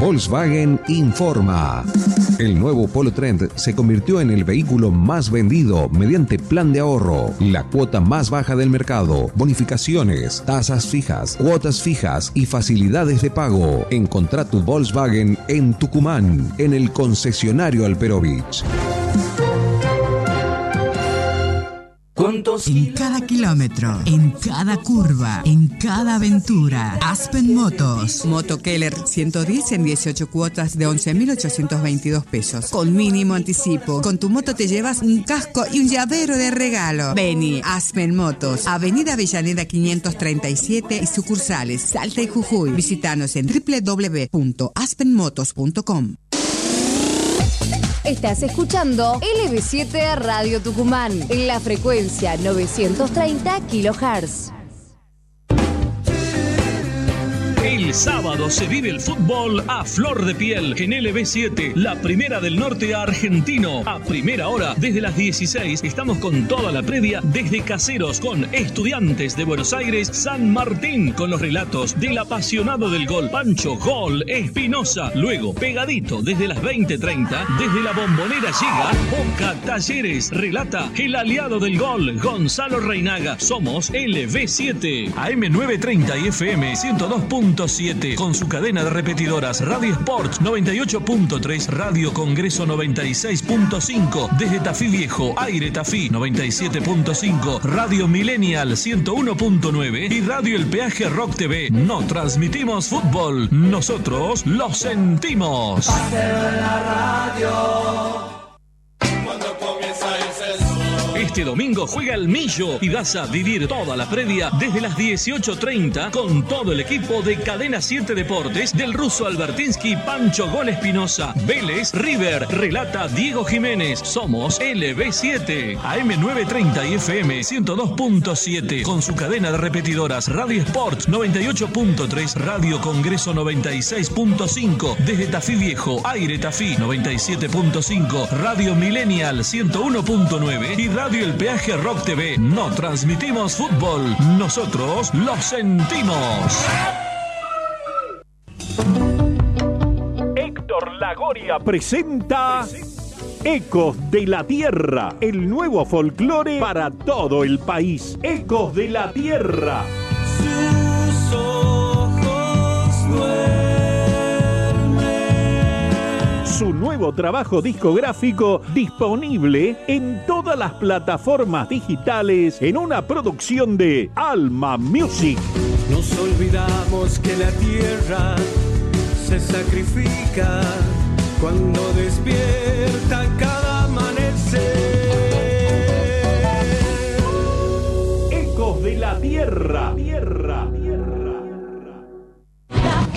Volkswagen 0.00 0.80
informa. 0.88 1.84
El 2.38 2.58
nuevo 2.58 2.88
Polo 2.88 3.12
Trend 3.12 3.50
se 3.54 3.74
convirtió 3.74 4.20
en 4.20 4.30
el 4.30 4.44
vehículo 4.44 4.90
más 4.90 5.30
vendido 5.30 5.88
mediante 5.88 6.38
plan 6.38 6.72
de 6.72 6.80
ahorro, 6.80 7.32
la 7.40 7.64
cuota 7.64 8.00
más 8.00 8.30
baja 8.30 8.56
del 8.56 8.70
mercado, 8.70 9.30
bonificaciones, 9.34 10.42
tasas 10.44 10.86
fijas, 10.86 11.36
cuotas 11.36 11.80
fijas 11.80 12.32
y 12.34 12.46
facilidades 12.46 13.22
de 13.22 13.30
pago. 13.30 13.86
Encontrá 13.90 14.44
tu 14.44 14.60
Volkswagen 14.62 15.38
en 15.48 15.74
Tucumán, 15.74 16.52
en 16.58 16.74
el 16.74 16.90
concesionario 16.92 17.86
Alperovich. 17.86 18.64
En 22.16 22.92
cada 22.92 23.26
kilómetro, 23.26 24.00
en 24.06 24.30
cada 24.30 24.76
curva, 24.76 25.42
en 25.44 25.66
cada 25.66 26.14
aventura. 26.14 26.96
Aspen 27.02 27.52
Motos. 27.54 28.24
Moto 28.24 28.62
Keller 28.62 28.94
110 29.04 29.72
en 29.72 29.82
18 29.82 30.30
cuotas 30.30 30.78
de 30.78 30.86
11.822 30.86 32.24
pesos. 32.24 32.70
Con 32.70 32.94
mínimo 32.94 33.34
anticipo. 33.34 34.00
Con 34.00 34.18
tu 34.18 34.30
moto 34.30 34.54
te 34.54 34.68
llevas 34.68 35.02
un 35.02 35.24
casco 35.24 35.64
y 35.72 35.80
un 35.80 35.88
llavero 35.88 36.36
de 36.36 36.52
regalo. 36.52 37.16
Vení, 37.16 37.60
Aspen 37.64 38.14
Motos. 38.14 38.68
Avenida 38.68 39.14
Avellaneda 39.14 39.64
537 39.64 41.00
y 41.02 41.06
sucursales 41.06 41.82
Salta 41.82 42.22
y 42.22 42.28
Jujuy. 42.28 42.70
Visítanos 42.70 43.34
en 43.34 43.48
www.aspenmotos.com. 43.48 46.14
Estás 48.04 48.42
escuchando 48.42 49.18
LB7 49.20 50.16
Radio 50.16 50.60
Tucumán 50.60 51.10
en 51.30 51.46
la 51.46 51.58
frecuencia 51.58 52.36
930 52.36 53.60
kHz. 53.60 54.63
El 57.74 57.92
sábado 57.92 58.50
se 58.50 58.68
vive 58.68 58.88
el 58.88 59.00
fútbol 59.00 59.64
a 59.66 59.84
flor 59.84 60.24
de 60.24 60.36
piel 60.36 60.76
en 60.78 60.92
LB7, 60.92 61.74
la 61.74 61.96
primera 61.96 62.40
del 62.40 62.56
norte 62.56 62.94
argentino. 62.94 63.82
A 63.84 63.98
primera 63.98 64.46
hora, 64.46 64.76
desde 64.76 65.00
las 65.00 65.16
16, 65.16 65.82
estamos 65.82 66.18
con 66.18 66.46
toda 66.46 66.70
la 66.70 66.84
previa 66.84 67.20
desde 67.20 67.62
Caseros 67.62 68.20
con 68.20 68.44
Estudiantes 68.54 69.36
de 69.36 69.44
Buenos 69.44 69.72
Aires, 69.72 70.08
San 70.12 70.52
Martín, 70.52 71.14
con 71.14 71.30
los 71.30 71.40
relatos 71.40 71.98
del 71.98 72.16
apasionado 72.16 72.88
del 72.90 73.06
gol, 73.06 73.28
Pancho 73.28 73.74
Gol 73.74 74.22
Espinosa. 74.28 75.10
Luego, 75.16 75.52
pegadito 75.52 76.22
desde 76.22 76.46
las 76.46 76.62
20.30, 76.62 77.58
desde 77.58 77.82
la 77.82 77.90
bombonera 77.90 78.52
llega 78.52 78.92
Boca 79.10 79.54
Talleres, 79.66 80.30
relata 80.30 80.92
el 80.96 81.16
aliado 81.16 81.58
del 81.58 81.76
gol, 81.76 82.20
Gonzalo 82.20 82.78
Reinaga. 82.78 83.40
Somos 83.40 83.92
LB7, 83.92 85.12
AM930 85.12 86.22
y 86.22 86.28
FM 86.28 86.76
102. 86.76 87.63
97.7 87.64 88.14
con 88.14 88.34
su 88.34 88.46
cadena 88.46 88.84
de 88.84 88.90
repetidoras 88.90 89.62
Radio 89.62 89.92
Sports 89.92 90.40
98.3, 90.42 91.66
Radio 91.68 92.12
Congreso 92.12 92.66
96.5 92.66 94.36
desde 94.36 94.60
Tafí 94.60 94.88
Viejo, 94.88 95.34
Aire 95.38 95.70
Tafí 95.70 96.10
97.5, 96.10 97.62
Radio 97.62 98.06
Millennial 98.06 98.72
101.9 98.72 100.12
y 100.12 100.20
Radio 100.20 100.56
El 100.56 100.66
Peaje 100.66 101.08
Rock 101.08 101.36
TV. 101.36 101.70
No 101.70 102.06
transmitimos 102.06 102.88
fútbol, 102.88 103.48
nosotros 103.50 104.44
lo 104.46 104.72
sentimos. 104.74 105.86
Comienza 105.86 107.34
el 107.36 107.42
censo. 107.42 108.43
Este 111.34 111.46
domingo 111.46 111.88
juega 111.88 112.14
el 112.14 112.28
Millo 112.28 112.78
y 112.80 112.90
vas 112.90 113.16
a 113.16 113.26
vivir 113.26 113.66
toda 113.66 113.96
la 113.96 114.08
previa 114.08 114.52
desde 114.56 114.80
las 114.80 114.96
18.30 114.96 116.12
con 116.12 116.46
todo 116.46 116.70
el 116.70 116.78
equipo 116.78 117.22
de 117.22 117.34
Cadena 117.38 117.80
7 117.80 118.14
Deportes 118.14 118.72
del 118.72 118.92
ruso 118.92 119.26
Albertinsky, 119.26 119.96
Pancho 119.96 120.48
Gol 120.48 120.68
Espinosa, 120.68 121.34
Vélez, 121.44 121.92
River, 121.92 122.46
relata 122.50 123.08
Diego 123.08 123.44
Jiménez. 123.44 123.98
Somos 123.98 124.60
LB7, 124.60 125.76
AM930 125.76 126.90
y 126.90 126.94
FM 126.94 127.40
102.7 127.40 128.82
con 128.84 129.02
su 129.02 129.16
cadena 129.16 129.50
de 129.50 129.58
repetidoras 129.58 130.28
Radio 130.28 130.62
Sports 130.62 131.08
98.3, 131.08 132.34
Radio 132.34 132.80
Congreso 132.80 133.34
96.5 133.34 134.98
desde 134.98 135.26
Tafí 135.26 135.56
Viejo, 135.56 136.00
Aire 136.06 136.38
Tafí 136.38 136.76
97.5, 136.76 138.30
Radio 138.30 138.76
Millennial 138.76 139.40
101.9 139.40 140.78
y 140.78 140.86
Radio 140.90 141.23
El 141.24 141.32
Peaje 141.36 141.74
Rock 141.78 142.04
TV. 142.04 142.36
No 142.36 142.70
transmitimos 142.74 143.56
fútbol, 143.56 144.14
nosotros 144.36 145.14
lo 145.14 145.34
sentimos. 145.36 146.66
Héctor 150.36 150.92
Lagoria 151.00 151.58
presenta 151.60 152.66
Ecos 153.42 154.10
de 154.10 154.26
la 154.26 154.44
Tierra, 154.44 155.14
el 155.22 155.48
nuevo 155.48 155.86
folclore 155.86 156.60
para 156.60 156.90
todo 156.90 157.42
el 157.42 157.58
país. 157.58 158.18
Ecos 158.22 158.74
de 158.74 158.90
la 158.90 159.10
Tierra. 159.10 159.82
Su 166.58 166.72
nuevo 166.72 167.12
trabajo 167.12 167.60
discográfico 167.60 168.62
disponible 168.72 169.76
en 169.88 170.22
todas 170.24 170.56
las 170.56 170.72
plataformas 170.74 171.68
digitales 171.68 172.62
en 172.62 172.76
una 172.76 173.02
producción 173.02 173.76
de 173.76 174.12
Alma 174.14 174.78
Music. 174.78 175.36
Nos 175.90 176.16
olvidamos 176.16 177.18
que 177.18 177.36
la 177.38 177.50
tierra 177.50 178.36
se 179.26 179.40
sacrifica 179.40 180.60
cuando 181.40 181.92
despierta 181.94 183.26
cada 183.36 183.86
amanecer. 183.86 184.60
Ecos 188.30 188.80
de 188.80 188.96
la 188.96 189.18
Tierra. 189.18 189.92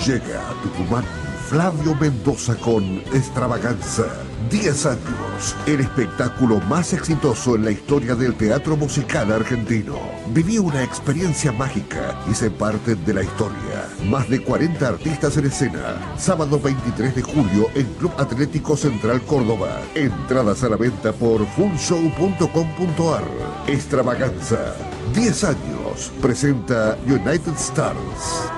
Llega 0.04 0.48
a 0.48 0.54
Tucumán 0.62 1.27
Flavio 1.48 1.94
Mendoza 1.94 2.54
con 2.56 2.98
Extravaganza. 3.14 4.04
10 4.50 4.84
años, 4.84 5.56
el 5.66 5.80
espectáculo 5.80 6.60
más 6.60 6.92
exitoso 6.92 7.56
en 7.56 7.64
la 7.64 7.70
historia 7.70 8.14
del 8.14 8.34
teatro 8.34 8.76
musical 8.76 9.32
argentino. 9.32 9.98
Viví 10.34 10.58
una 10.58 10.82
experiencia 10.82 11.50
mágica 11.50 12.20
y 12.30 12.34
sé 12.34 12.50
parte 12.50 12.96
de 12.96 13.14
la 13.14 13.22
historia. 13.22 13.88
Más 14.04 14.28
de 14.28 14.42
40 14.42 14.88
artistas 14.88 15.38
en 15.38 15.46
escena. 15.46 15.96
Sábado 16.18 16.60
23 16.60 17.14
de 17.14 17.22
julio 17.22 17.70
en 17.74 17.86
Club 17.94 18.12
Atlético 18.18 18.76
Central 18.76 19.22
Córdoba. 19.22 19.80
Entradas 19.94 20.62
a 20.64 20.68
la 20.68 20.76
venta 20.76 21.14
por 21.14 21.46
fullshow.com.ar. 21.46 23.24
Extravaganza. 23.66 24.74
10 25.14 25.44
años. 25.44 26.12
Presenta 26.20 26.98
United 27.06 27.54
Stars. 27.56 28.57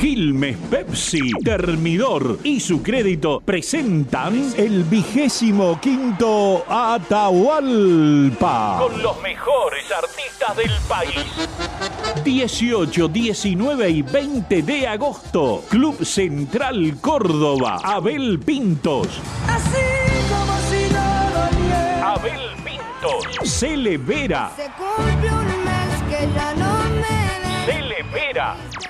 Quilmes 0.00 0.56
Pepsi, 0.70 1.30
Termidor 1.44 2.38
y 2.42 2.58
su 2.58 2.82
crédito 2.82 3.42
presentan 3.44 4.54
el 4.56 4.82
vigésimo 4.84 5.78
quinto 5.78 6.64
Atahualpa. 6.66 8.78
Con 8.80 9.02
los 9.02 9.20
mejores 9.20 9.84
artistas 9.92 10.56
del 10.56 10.72
país. 10.88 11.26
18, 12.24 13.08
19 13.08 13.90
y 13.90 14.00
20 14.00 14.62
de 14.62 14.88
agosto. 14.88 15.64
Club 15.68 16.02
Central 16.02 16.96
Córdoba. 17.02 17.78
Abel 17.84 18.38
Pintos. 18.38 19.20
Así 19.46 19.84
como 20.30 20.56
si 20.70 20.88
niega. 21.60 22.14
Abel 22.14 22.40
Pintos. 22.64 23.26
Cele 23.44 23.98
Vera. 23.98 24.50
Se 24.56 24.64
cumple 24.78 25.30
un 25.30 25.46
mes 25.62 25.92
que 26.08 26.26
ya 26.34 26.54
no 26.54 26.88
me 26.88 27.66
Cele 27.66 28.02
Vera. 28.14 28.56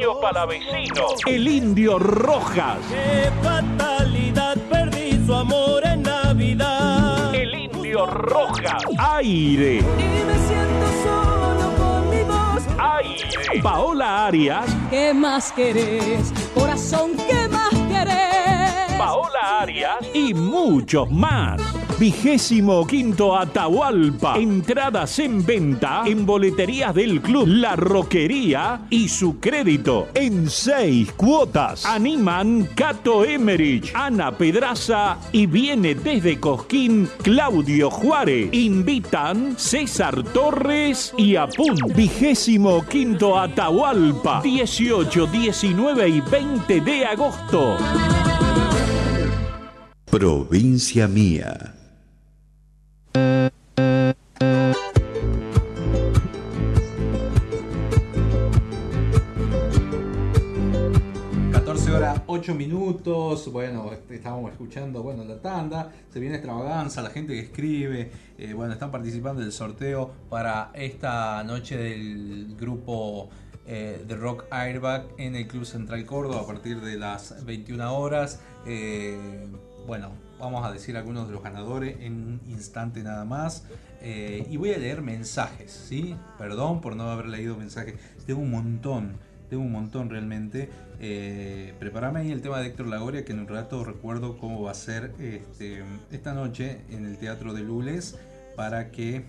El 0.00 0.06
chaqueño 0.06 0.20
palavecino. 0.20 1.06
El 1.26 1.48
indio 1.48 1.98
Rojas. 1.98 2.78
Qué 2.88 3.30
fatalidad, 3.42 4.56
perdí 4.70 5.20
su 5.26 5.34
amor 5.34 5.84
en 5.84 6.02
Navidad. 6.02 7.34
El 7.34 7.54
indio 7.54 8.06
Rojas. 8.06 8.82
Aire. 8.96 9.76
Y 9.76 9.82
me 9.82 10.38
siento 10.38 10.86
solo 11.04 11.76
con 11.76 12.08
mi 12.08 12.22
voz. 12.22 12.62
Aire. 12.78 13.62
Paola 13.62 14.26
Arias. 14.26 14.64
¿Qué 14.88 15.12
más 15.12 15.52
querés? 15.52 16.32
Corazón. 16.54 17.10
Paola 19.00 19.62
Arias 19.62 19.96
y 20.12 20.34
muchos 20.34 21.10
más. 21.10 21.58
Vigésimo 21.98 22.86
quinto 22.86 23.34
Atahualpa. 23.34 24.36
Entradas 24.36 25.18
en 25.20 25.42
venta 25.44 26.02
en 26.04 26.26
boleterías 26.26 26.94
del 26.94 27.22
club 27.22 27.46
La 27.46 27.76
Roquería 27.76 28.82
y 28.90 29.08
su 29.08 29.40
crédito 29.40 30.08
en 30.12 30.50
seis 30.50 31.12
cuotas. 31.12 31.86
Animan 31.86 32.68
Cato 32.74 33.24
Emerich, 33.24 33.90
Ana 33.94 34.32
Pedraza 34.32 35.16
y 35.32 35.46
viene 35.46 35.94
desde 35.94 36.38
Cosquín 36.38 37.08
Claudio 37.22 37.90
Juárez. 37.90 38.52
Invitan 38.52 39.58
César 39.58 40.22
Torres 40.24 41.14
y 41.16 41.36
Apun. 41.36 41.74
Vigésimo 41.96 42.84
quinto 42.84 43.38
Atahualpa. 43.38 44.42
18, 44.42 45.26
19 45.26 46.06
y 46.06 46.20
20 46.20 46.80
de 46.82 47.06
agosto. 47.06 47.78
Provincia 50.10 51.06
mía. 51.06 51.72
14 61.52 61.92
horas 61.92 62.22
8 62.26 62.54
minutos. 62.56 63.52
Bueno, 63.52 63.92
estábamos 64.10 64.50
escuchando 64.50 65.00
bueno, 65.04 65.22
la 65.24 65.40
tanda. 65.40 65.92
Se 66.12 66.18
viene 66.18 66.34
extravaganza, 66.34 67.02
la 67.02 67.10
gente 67.10 67.34
que 67.34 67.40
escribe. 67.40 68.10
eh, 68.36 68.52
bueno, 68.52 68.72
están 68.72 68.90
participando 68.90 69.42
del 69.42 69.52
sorteo 69.52 70.10
para 70.28 70.72
esta 70.74 71.44
noche 71.44 71.76
del 71.76 72.56
grupo 72.58 73.30
eh, 73.64 74.04
de 74.04 74.16
Rock 74.16 74.46
Airbag 74.50 75.06
en 75.18 75.36
el 75.36 75.46
Club 75.46 75.64
Central 75.64 76.04
Córdoba 76.04 76.40
a 76.40 76.46
partir 76.48 76.80
de 76.80 76.98
las 76.98 77.44
21 77.44 77.96
horas. 77.96 78.40
Eh, 78.66 79.16
bueno, 79.90 80.12
vamos 80.38 80.64
a 80.64 80.70
decir 80.70 80.96
algunos 80.96 81.26
de 81.26 81.32
los 81.32 81.42
ganadores 81.42 81.96
en 81.98 82.12
un 82.12 82.40
instante 82.46 83.02
nada 83.02 83.24
más. 83.24 83.64
Eh, 84.00 84.46
y 84.48 84.56
voy 84.56 84.72
a 84.72 84.78
leer 84.78 85.02
mensajes, 85.02 85.72
¿sí? 85.72 86.14
Perdón 86.38 86.80
por 86.80 86.94
no 86.94 87.10
haber 87.10 87.26
leído 87.26 87.56
mensajes. 87.56 87.96
Tengo 88.24 88.40
un 88.40 88.52
montón, 88.52 89.16
tengo 89.48 89.64
un 89.64 89.72
montón 89.72 90.08
realmente. 90.08 90.70
Eh, 91.00 91.74
preparame 91.80 92.20
ahí 92.20 92.30
el 92.30 92.40
tema 92.40 92.60
de 92.60 92.68
Héctor 92.68 92.86
Lagoria, 92.86 93.24
que 93.24 93.32
en 93.32 93.40
un 93.40 93.48
rato 93.48 93.82
recuerdo 93.82 94.38
cómo 94.38 94.62
va 94.62 94.70
a 94.70 94.74
ser 94.74 95.12
este, 95.18 95.82
esta 96.12 96.34
noche 96.34 96.82
en 96.90 97.04
el 97.04 97.18
Teatro 97.18 97.52
de 97.52 97.62
Lules 97.62 98.16
para 98.54 98.92
que 98.92 99.24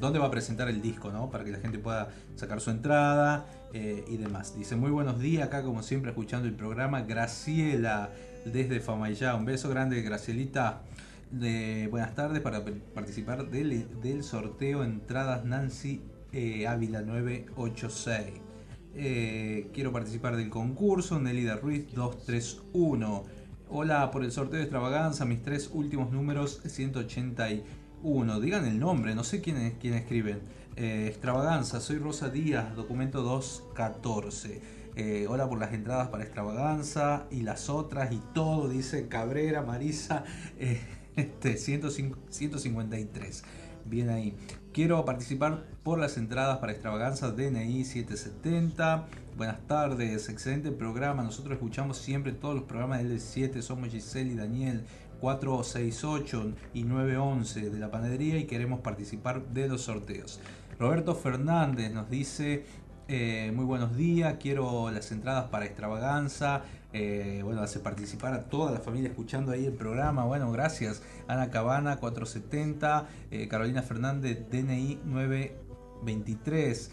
dónde 0.00 0.18
va 0.18 0.28
a 0.28 0.30
presentar 0.30 0.70
el 0.70 0.80
disco, 0.80 1.10
¿no? 1.10 1.28
Para 1.28 1.44
que 1.44 1.50
la 1.50 1.58
gente 1.58 1.78
pueda 1.78 2.08
sacar 2.34 2.62
su 2.62 2.70
entrada 2.70 3.44
eh, 3.74 4.06
y 4.08 4.16
demás. 4.16 4.56
Dice, 4.56 4.74
muy 4.74 4.90
buenos 4.90 5.20
días, 5.20 5.46
acá 5.46 5.62
como 5.62 5.82
siempre 5.82 6.12
escuchando 6.12 6.48
el 6.48 6.54
programa. 6.54 7.02
Graciela 7.02 8.08
desde 8.44 8.80
Famayá, 8.80 9.34
un 9.34 9.44
beso 9.44 9.68
grande, 9.68 10.02
Gracielita. 10.02 10.82
De, 11.30 11.88
buenas 11.90 12.14
tardes 12.14 12.40
para 12.40 12.64
participar 12.94 13.50
del, 13.50 14.00
del 14.00 14.24
sorteo 14.24 14.82
entradas 14.82 15.44
Nancy 15.44 16.00
eh, 16.32 16.66
Ávila 16.66 17.02
986. 17.02 18.48
Eh, 18.94 19.70
quiero 19.72 19.92
participar 19.92 20.36
del 20.36 20.50
concurso, 20.50 21.20
Nelida 21.20 21.56
Ruiz 21.56 21.92
231. 21.94 23.24
Hola 23.70 24.10
por 24.10 24.24
el 24.24 24.32
sorteo 24.32 24.58
de 24.58 24.64
extravaganza, 24.64 25.24
mis 25.24 25.42
tres 25.42 25.70
últimos 25.72 26.10
números 26.10 26.60
181. 26.64 28.40
Digan 28.40 28.64
el 28.66 28.78
nombre, 28.78 29.14
no 29.14 29.24
sé 29.24 29.40
quién, 29.40 29.76
quién 29.80 29.94
escriben. 29.94 30.40
Eh, 30.76 31.06
extravaganza, 31.08 31.80
soy 31.80 31.98
Rosa 31.98 32.28
Díaz, 32.30 32.74
documento 32.76 33.22
214. 33.22 34.77
Eh, 35.00 35.26
hola 35.28 35.48
por 35.48 35.60
las 35.60 35.72
entradas 35.72 36.08
para 36.08 36.24
extravaganza 36.24 37.28
y 37.30 37.42
las 37.42 37.70
otras 37.70 38.10
y 38.10 38.20
todo, 38.34 38.68
dice 38.68 39.06
Cabrera, 39.06 39.62
Marisa, 39.62 40.24
eh, 40.58 40.80
este, 41.14 41.56
153. 41.56 43.44
Bien 43.84 44.08
ahí. 44.08 44.34
Quiero 44.72 45.04
participar 45.04 45.66
por 45.84 46.00
las 46.00 46.16
entradas 46.16 46.58
para 46.58 46.72
extravaganza 46.72 47.30
DNI 47.30 47.84
770. 47.84 49.06
Buenas 49.36 49.64
tardes, 49.68 50.28
excelente 50.28 50.72
programa. 50.72 51.22
Nosotros 51.22 51.52
escuchamos 51.52 51.98
siempre 51.98 52.32
todos 52.32 52.56
los 52.56 52.64
programas 52.64 53.04
del 53.04 53.20
7 53.20 53.62
Somos 53.62 53.90
Giselle 53.90 54.32
y 54.32 54.36
Daniel 54.36 54.82
468 55.20 56.54
y 56.74 56.82
911 56.82 57.70
de 57.70 57.78
la 57.78 57.92
panadería 57.92 58.36
y 58.36 58.46
queremos 58.46 58.80
participar 58.80 59.46
de 59.50 59.68
los 59.68 59.82
sorteos. 59.82 60.40
Roberto 60.80 61.14
Fernández 61.14 61.92
nos 61.92 62.10
dice 62.10 62.64
eh, 63.10 63.50
muy 63.54 63.64
buenos 63.64 63.96
días, 63.96 64.36
quiero 64.38 64.90
las 64.90 65.10
entradas 65.12 65.48
para 65.48 65.64
extravaganza. 65.64 66.64
Eh, 66.92 67.40
bueno, 67.42 67.62
hace 67.62 67.80
participar 67.80 68.34
a 68.34 68.44
toda 68.44 68.70
la 68.70 68.80
familia 68.80 69.08
escuchando 69.08 69.50
ahí 69.50 69.64
el 69.64 69.72
programa. 69.72 70.26
Bueno, 70.26 70.52
gracias. 70.52 71.02
Ana 71.26 71.48
Cabana 71.48 71.96
470, 71.96 73.08
eh, 73.30 73.48
Carolina 73.48 73.82
Fernández 73.82 74.50
DNI 74.50 75.00
923. 75.06 76.90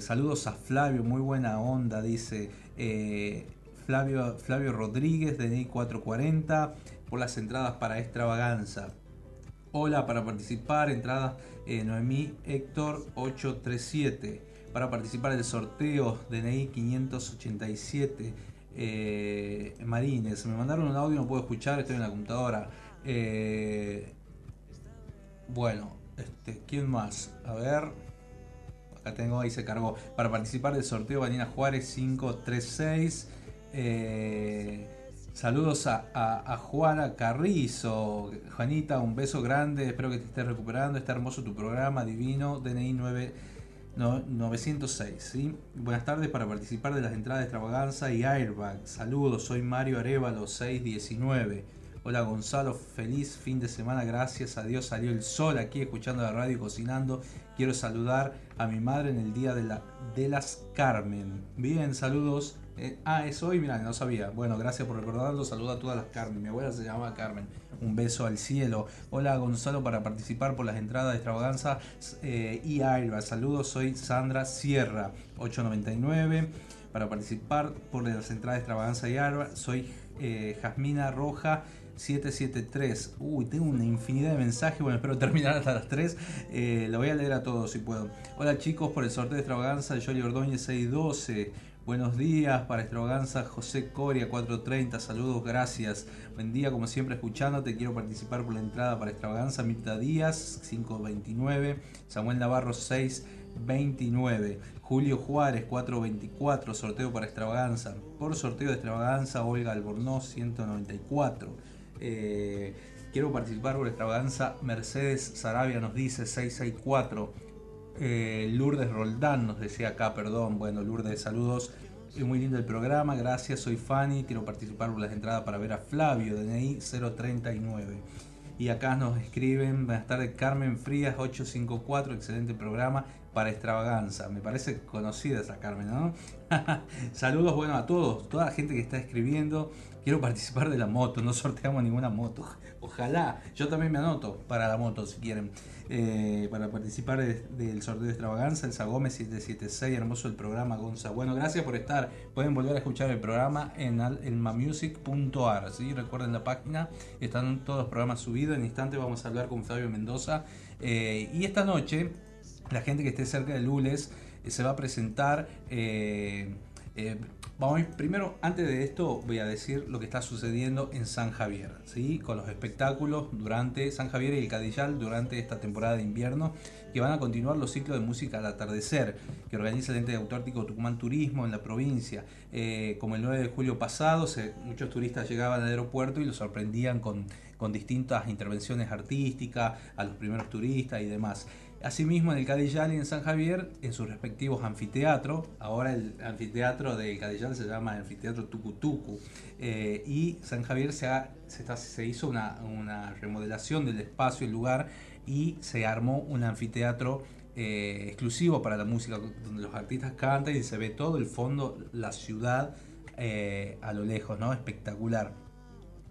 saludos 0.00 0.46
a 0.46 0.52
Flavio, 0.52 1.02
muy 1.02 1.20
buena 1.20 1.60
onda, 1.60 2.00
dice 2.00 2.50
Flavio, 3.86 4.38
Flavio 4.38 4.72
Rodríguez 4.72 5.36
DNI 5.36 5.64
440 5.64 6.74
por 7.10 7.18
las 7.18 7.36
entradas 7.38 7.72
para 7.72 7.98
extravaganza. 7.98 8.94
Hola 9.72 10.06
para 10.06 10.24
participar, 10.24 10.90
entradas 10.90 11.34
Noemí 11.66 12.34
Héctor 12.44 13.04
837 13.16 14.53
para 14.74 14.90
participar 14.90 15.36
del 15.36 15.44
sorteo 15.44 16.18
DNI 16.30 16.66
587 16.66 18.34
eh, 18.74 19.76
Marines. 19.86 20.44
Me 20.46 20.56
mandaron 20.56 20.88
un 20.88 20.96
audio, 20.96 21.20
no 21.20 21.28
puedo 21.28 21.42
escuchar, 21.42 21.78
estoy 21.78 21.94
en 21.94 22.02
la 22.02 22.08
computadora. 22.08 22.68
Eh, 23.04 24.12
bueno, 25.46 25.92
este, 26.16 26.60
¿quién 26.66 26.90
más? 26.90 27.32
A 27.46 27.54
ver. 27.54 27.84
Acá 28.98 29.14
tengo, 29.14 29.38
ahí 29.38 29.50
se 29.52 29.64
cargó. 29.64 29.94
Para 30.16 30.28
participar 30.28 30.74
del 30.74 30.82
sorteo, 30.82 31.20
Vanina 31.20 31.46
Juárez 31.46 31.94
536. 31.94 33.28
Eh, 33.74 34.88
saludos 35.34 35.86
a, 35.86 36.08
a, 36.14 36.56
Juana 36.56 37.14
Carrizo. 37.14 38.32
Juanita, 38.56 38.98
un 38.98 39.14
beso 39.14 39.40
grande. 39.40 39.86
Espero 39.86 40.10
que 40.10 40.18
te 40.18 40.24
estés 40.24 40.46
recuperando. 40.46 40.98
Está 40.98 41.12
hermoso 41.12 41.44
tu 41.44 41.54
programa, 41.54 42.04
divino. 42.04 42.58
DNI 42.58 42.92
9. 42.92 43.53
No, 43.96 44.24
906, 44.26 45.22
¿sí? 45.22 45.56
Buenas 45.76 46.04
tardes 46.04 46.28
para 46.28 46.48
participar 46.48 46.94
de 46.94 47.00
las 47.00 47.12
entradas 47.12 47.42
de 47.42 47.44
extravaganza 47.44 48.12
y 48.12 48.24
Airbag. 48.24 48.80
Saludos, 48.82 49.44
soy 49.44 49.62
Mario 49.62 50.00
Arevalo 50.00 50.48
619. 50.48 51.64
Hola 52.02 52.22
Gonzalo, 52.22 52.74
feliz 52.74 53.36
fin 53.36 53.60
de 53.60 53.68
semana, 53.68 54.02
gracias 54.02 54.58
a 54.58 54.64
Dios 54.64 54.86
salió 54.86 55.12
el 55.12 55.22
sol 55.22 55.58
aquí 55.58 55.80
escuchando 55.80 56.24
la 56.24 56.32
radio 56.32 56.56
y 56.56 56.58
cocinando. 56.58 57.22
Quiero 57.56 57.72
saludar 57.72 58.34
a 58.58 58.66
mi 58.66 58.80
madre 58.80 59.10
en 59.10 59.20
el 59.20 59.32
día 59.32 59.54
de, 59.54 59.62
la, 59.62 59.82
de 60.16 60.28
las 60.28 60.64
Carmen. 60.74 61.44
Bien, 61.56 61.94
saludos. 61.94 62.56
Eh, 62.76 62.98
ah, 63.04 63.24
es 63.24 63.40
hoy, 63.44 63.60
mira, 63.60 63.78
no 63.78 63.92
sabía. 63.92 64.30
Bueno, 64.30 64.58
gracias 64.58 64.88
por 64.88 64.98
recordarlo. 64.98 65.44
Saludo 65.44 65.72
a 65.72 65.78
todas 65.78 65.96
las 65.96 66.06
Carmen. 66.06 66.42
Mi 66.42 66.48
abuela 66.48 66.72
se 66.72 66.82
llamaba 66.82 67.14
Carmen. 67.14 67.46
Un 67.80 67.94
beso 67.94 68.26
al 68.26 68.36
cielo. 68.36 68.88
Hola 69.10 69.36
Gonzalo 69.36 69.84
para 69.84 70.02
participar 70.02 70.56
por 70.56 70.66
las 70.66 70.76
entradas 70.76 71.12
de 71.12 71.16
extravaganza 71.16 71.78
eh, 72.22 72.60
y 72.64 72.82
Aira. 72.82 73.22
Saludos, 73.22 73.68
soy 73.68 73.94
Sandra 73.94 74.44
Sierra, 74.44 75.12
899. 75.38 76.48
Para 76.92 77.08
participar 77.08 77.72
por 77.92 78.02
las 78.08 78.30
entradas 78.30 78.56
de 78.56 78.58
extravaganza 78.58 79.08
y 79.08 79.18
Aira, 79.18 79.54
soy 79.54 79.88
eh, 80.20 80.58
Jasmina 80.60 81.12
Roja. 81.12 81.62
773. 81.96 83.14
Uy, 83.20 83.44
tengo 83.44 83.66
una 83.66 83.84
infinidad 83.84 84.32
de 84.32 84.38
mensajes. 84.38 84.80
Bueno, 84.80 84.96
espero 84.96 85.16
terminar 85.16 85.56
hasta 85.56 85.74
las 85.74 85.88
3. 85.88 86.16
Eh, 86.50 86.88
lo 86.90 86.98
voy 86.98 87.10
a 87.10 87.14
leer 87.14 87.32
a 87.34 87.44
todos 87.44 87.70
si 87.70 87.78
puedo. 87.78 88.10
Hola 88.36 88.58
chicos, 88.58 88.90
por 88.90 89.04
el 89.04 89.12
sorteo 89.12 89.34
de 89.34 89.40
extravaganza, 89.42 89.94
Jolly 90.04 90.22
Ordóñez 90.22 90.62
612. 90.62 91.52
Buenos 91.86 92.16
días 92.16 92.62
para 92.62 92.80
extravaganza 92.80 93.44
José 93.44 93.90
Coria 93.90 94.30
430, 94.30 94.98
saludos, 95.00 95.44
gracias. 95.44 96.06
Buen 96.34 96.50
día, 96.50 96.70
como 96.70 96.86
siempre 96.86 97.16
escuchándote, 97.16 97.76
quiero 97.76 97.92
participar 97.92 98.42
por 98.42 98.54
la 98.54 98.60
entrada 98.60 98.98
para 98.98 99.10
extravaganza 99.10 99.62
Mirta 99.64 99.98
Díaz 99.98 100.62
529, 100.66 101.76
Samuel 102.08 102.38
Navarro 102.38 102.72
629, 102.72 104.60
Julio 104.80 105.18
Juárez 105.18 105.66
424, 105.66 106.72
sorteo 106.72 107.12
para 107.12 107.26
extravaganza. 107.26 107.94
Por 108.18 108.34
sorteo 108.34 108.68
de 108.68 108.74
extravaganza 108.76 109.44
Olga 109.44 109.72
Albornoz 109.72 110.30
194. 110.30 111.54
Eh, 112.00 112.74
quiero 113.12 113.30
participar 113.30 113.76
por 113.76 113.88
extravaganza 113.88 114.56
Mercedes 114.62 115.32
Sarabia 115.34 115.80
nos 115.80 115.92
dice 115.92 116.24
664. 116.24 117.53
Eh, 118.00 118.48
Lourdes 118.52 118.90
Roldán 118.90 119.46
nos 119.46 119.60
decía 119.60 119.88
acá, 119.88 120.14
perdón. 120.14 120.58
Bueno, 120.58 120.82
Lourdes, 120.82 121.22
saludos. 121.22 121.72
Es 122.16 122.24
muy 122.24 122.38
lindo 122.38 122.58
el 122.58 122.64
programa, 122.64 123.14
gracias. 123.14 123.60
Soy 123.60 123.76
Fanny, 123.76 124.24
quiero 124.24 124.44
participar 124.44 124.90
por 124.90 125.00
las 125.00 125.12
entradas 125.12 125.42
para 125.42 125.58
ver 125.58 125.72
a 125.72 125.78
Flavio, 125.78 126.36
DNI 126.36 126.78
039. 126.78 127.96
Y 128.56 128.68
acá 128.68 128.94
nos 128.94 129.18
escriben, 129.18 129.86
buenas 129.86 130.06
tardes, 130.06 130.32
Carmen 130.36 130.78
Frías 130.78 131.16
854, 131.18 132.14
excelente 132.14 132.54
programa 132.54 133.04
para 133.32 133.50
extravaganza. 133.50 134.28
Me 134.28 134.40
parece 134.40 134.82
conocida 134.82 135.40
esa 135.40 135.58
Carmen, 135.58 135.88
¿no? 135.88 136.14
Saludos, 137.12 137.56
bueno, 137.56 137.74
a 137.74 137.84
todos, 137.84 138.28
toda 138.28 138.46
la 138.46 138.52
gente 138.52 138.74
que 138.74 138.80
está 138.80 138.96
escribiendo. 138.96 139.72
Quiero 140.04 140.20
participar 140.20 140.70
de 140.70 140.78
la 140.78 140.86
moto, 140.86 141.20
no 141.20 141.32
sorteamos 141.32 141.82
ninguna 141.82 142.10
moto. 142.10 142.46
Ojalá, 142.80 143.42
yo 143.56 143.66
también 143.68 143.90
me 143.90 143.98
anoto 143.98 144.38
para 144.46 144.68
la 144.68 144.76
moto 144.76 145.04
si 145.04 145.18
quieren. 145.20 145.50
Eh, 145.90 146.48
para 146.50 146.70
participar 146.70 147.20
del 147.20 147.82
sorteo 147.82 148.04
de 148.04 148.10
extravaganza, 148.10 148.66
el 148.66 148.88
Gómez 148.88 149.14
776, 149.14 149.96
hermoso 149.96 150.28
el 150.28 150.34
programa 150.34 150.76
Gonza. 150.76 151.10
Bueno, 151.10 151.34
gracias 151.34 151.64
por 151.64 151.76
estar. 151.76 152.10
Pueden 152.34 152.54
volver 152.54 152.74
a 152.74 152.78
escuchar 152.78 153.10
el 153.10 153.20
programa 153.20 153.72
en 153.76 154.00
elmamusic.ar. 154.00 155.70
¿sí? 155.72 155.92
Recuerden 155.92 156.32
la 156.32 156.42
página, 156.42 156.88
están 157.20 157.64
todos 157.64 157.80
los 157.80 157.88
programas 157.88 158.20
subidos. 158.20 158.56
En 158.56 158.64
instante 158.64 158.96
vamos 158.96 159.24
a 159.24 159.28
hablar 159.28 159.48
con 159.48 159.64
Fabio 159.64 159.90
Mendoza. 159.90 160.44
Eh, 160.80 161.30
y 161.34 161.44
esta 161.44 161.64
noche, 161.64 162.10
la 162.70 162.80
gente 162.80 163.02
que 163.02 163.10
esté 163.10 163.26
cerca 163.26 163.52
de 163.52 163.60
Lules 163.60 164.10
eh, 164.44 164.50
se 164.50 164.62
va 164.62 164.70
a 164.70 164.76
presentar. 164.76 165.48
Vamos 167.56 167.82
primero, 167.96 168.36
antes 168.42 168.66
de 168.66 168.82
esto, 168.82 169.22
voy 169.24 169.38
a 169.38 169.44
decir 169.44 169.86
lo 169.88 170.00
que 170.00 170.06
está 170.06 170.22
sucediendo 170.22 170.90
en 170.92 171.06
San 171.06 171.30
Javier, 171.30 171.70
¿sí? 171.84 172.18
con 172.18 172.36
los 172.36 172.48
espectáculos 172.48 173.28
durante 173.30 173.92
San 173.92 174.08
Javier 174.08 174.34
y 174.34 174.38
el 174.38 174.48
Cadillal 174.48 174.98
durante 174.98 175.38
esta 175.38 175.60
temporada 175.60 175.96
de 175.96 176.02
invierno, 176.02 176.52
que 176.92 177.00
van 177.00 177.12
a 177.12 177.20
continuar 177.20 177.56
los 177.56 177.70
ciclos 177.70 178.00
de 178.00 178.04
música 178.04 178.38
al 178.38 178.46
atardecer, 178.46 179.18
que 179.48 179.56
organiza 179.56 179.92
el 179.92 179.98
ente 179.98 180.10
de 180.10 180.18
autórtico 180.18 180.66
Tucumán 180.66 180.98
Turismo 180.98 181.44
en 181.44 181.52
la 181.52 181.62
provincia. 181.62 182.24
Eh, 182.52 182.96
como 183.00 183.14
el 183.14 183.22
9 183.22 183.38
de 183.38 183.48
julio 183.48 183.78
pasado, 183.78 184.26
muchos 184.64 184.90
turistas 184.90 185.28
llegaban 185.28 185.62
al 185.62 185.68
aeropuerto 185.68 186.20
y 186.20 186.24
los 186.24 186.34
sorprendían 186.34 186.98
con 186.98 187.26
con 187.56 187.72
distintas 187.72 188.28
intervenciones 188.28 188.90
artísticas, 188.90 189.78
a 189.96 190.04
los 190.04 190.16
primeros 190.16 190.50
turistas 190.50 191.00
y 191.00 191.06
demás. 191.06 191.46
Asimismo, 191.84 192.32
en 192.32 192.38
el 192.38 192.46
Cadillal 192.46 192.94
y 192.94 192.96
en 192.96 193.04
San 193.04 193.22
Javier, 193.22 193.70
en 193.82 193.92
sus 193.92 194.08
respectivos 194.08 194.64
anfiteatros, 194.64 195.46
ahora 195.58 195.92
el 195.92 196.14
anfiteatro 196.24 196.96
del 196.96 197.18
Cadillal 197.18 197.54
se 197.54 197.66
llama 197.66 197.92
Anfiteatro 197.92 198.46
Tucutucu, 198.46 199.20
eh, 199.58 200.02
y 200.06 200.38
San 200.40 200.62
Javier 200.62 200.94
se, 200.94 201.10
se, 201.46 202.06
hizo 202.06 202.26
una, 202.28 203.14
remodelación 203.20 203.84
del 203.84 204.00
espacio, 204.00 204.46
el 204.46 204.52
lugar, 204.54 204.88
y 205.26 205.58
se 205.60 205.84
armó 205.84 206.20
un 206.20 206.44
anfiteatro 206.44 207.22
eh, 207.54 208.06
exclusivo 208.06 208.62
para 208.62 208.78
la 208.78 208.86
música, 208.86 209.18
donde 209.18 209.60
los 209.62 209.74
artistas 209.74 210.12
cantan 210.12 210.56
y 210.56 210.62
se 210.62 210.78
ve 210.78 210.88
todo 210.88 211.18
el 211.18 211.26
fondo, 211.26 211.76
la 211.92 212.12
ciudad 212.12 212.76
eh, 213.18 213.76
a 213.82 213.92
lo 213.92 214.06
lejos, 214.06 214.38
¿no? 214.38 214.54
Espectacular. 214.54 215.34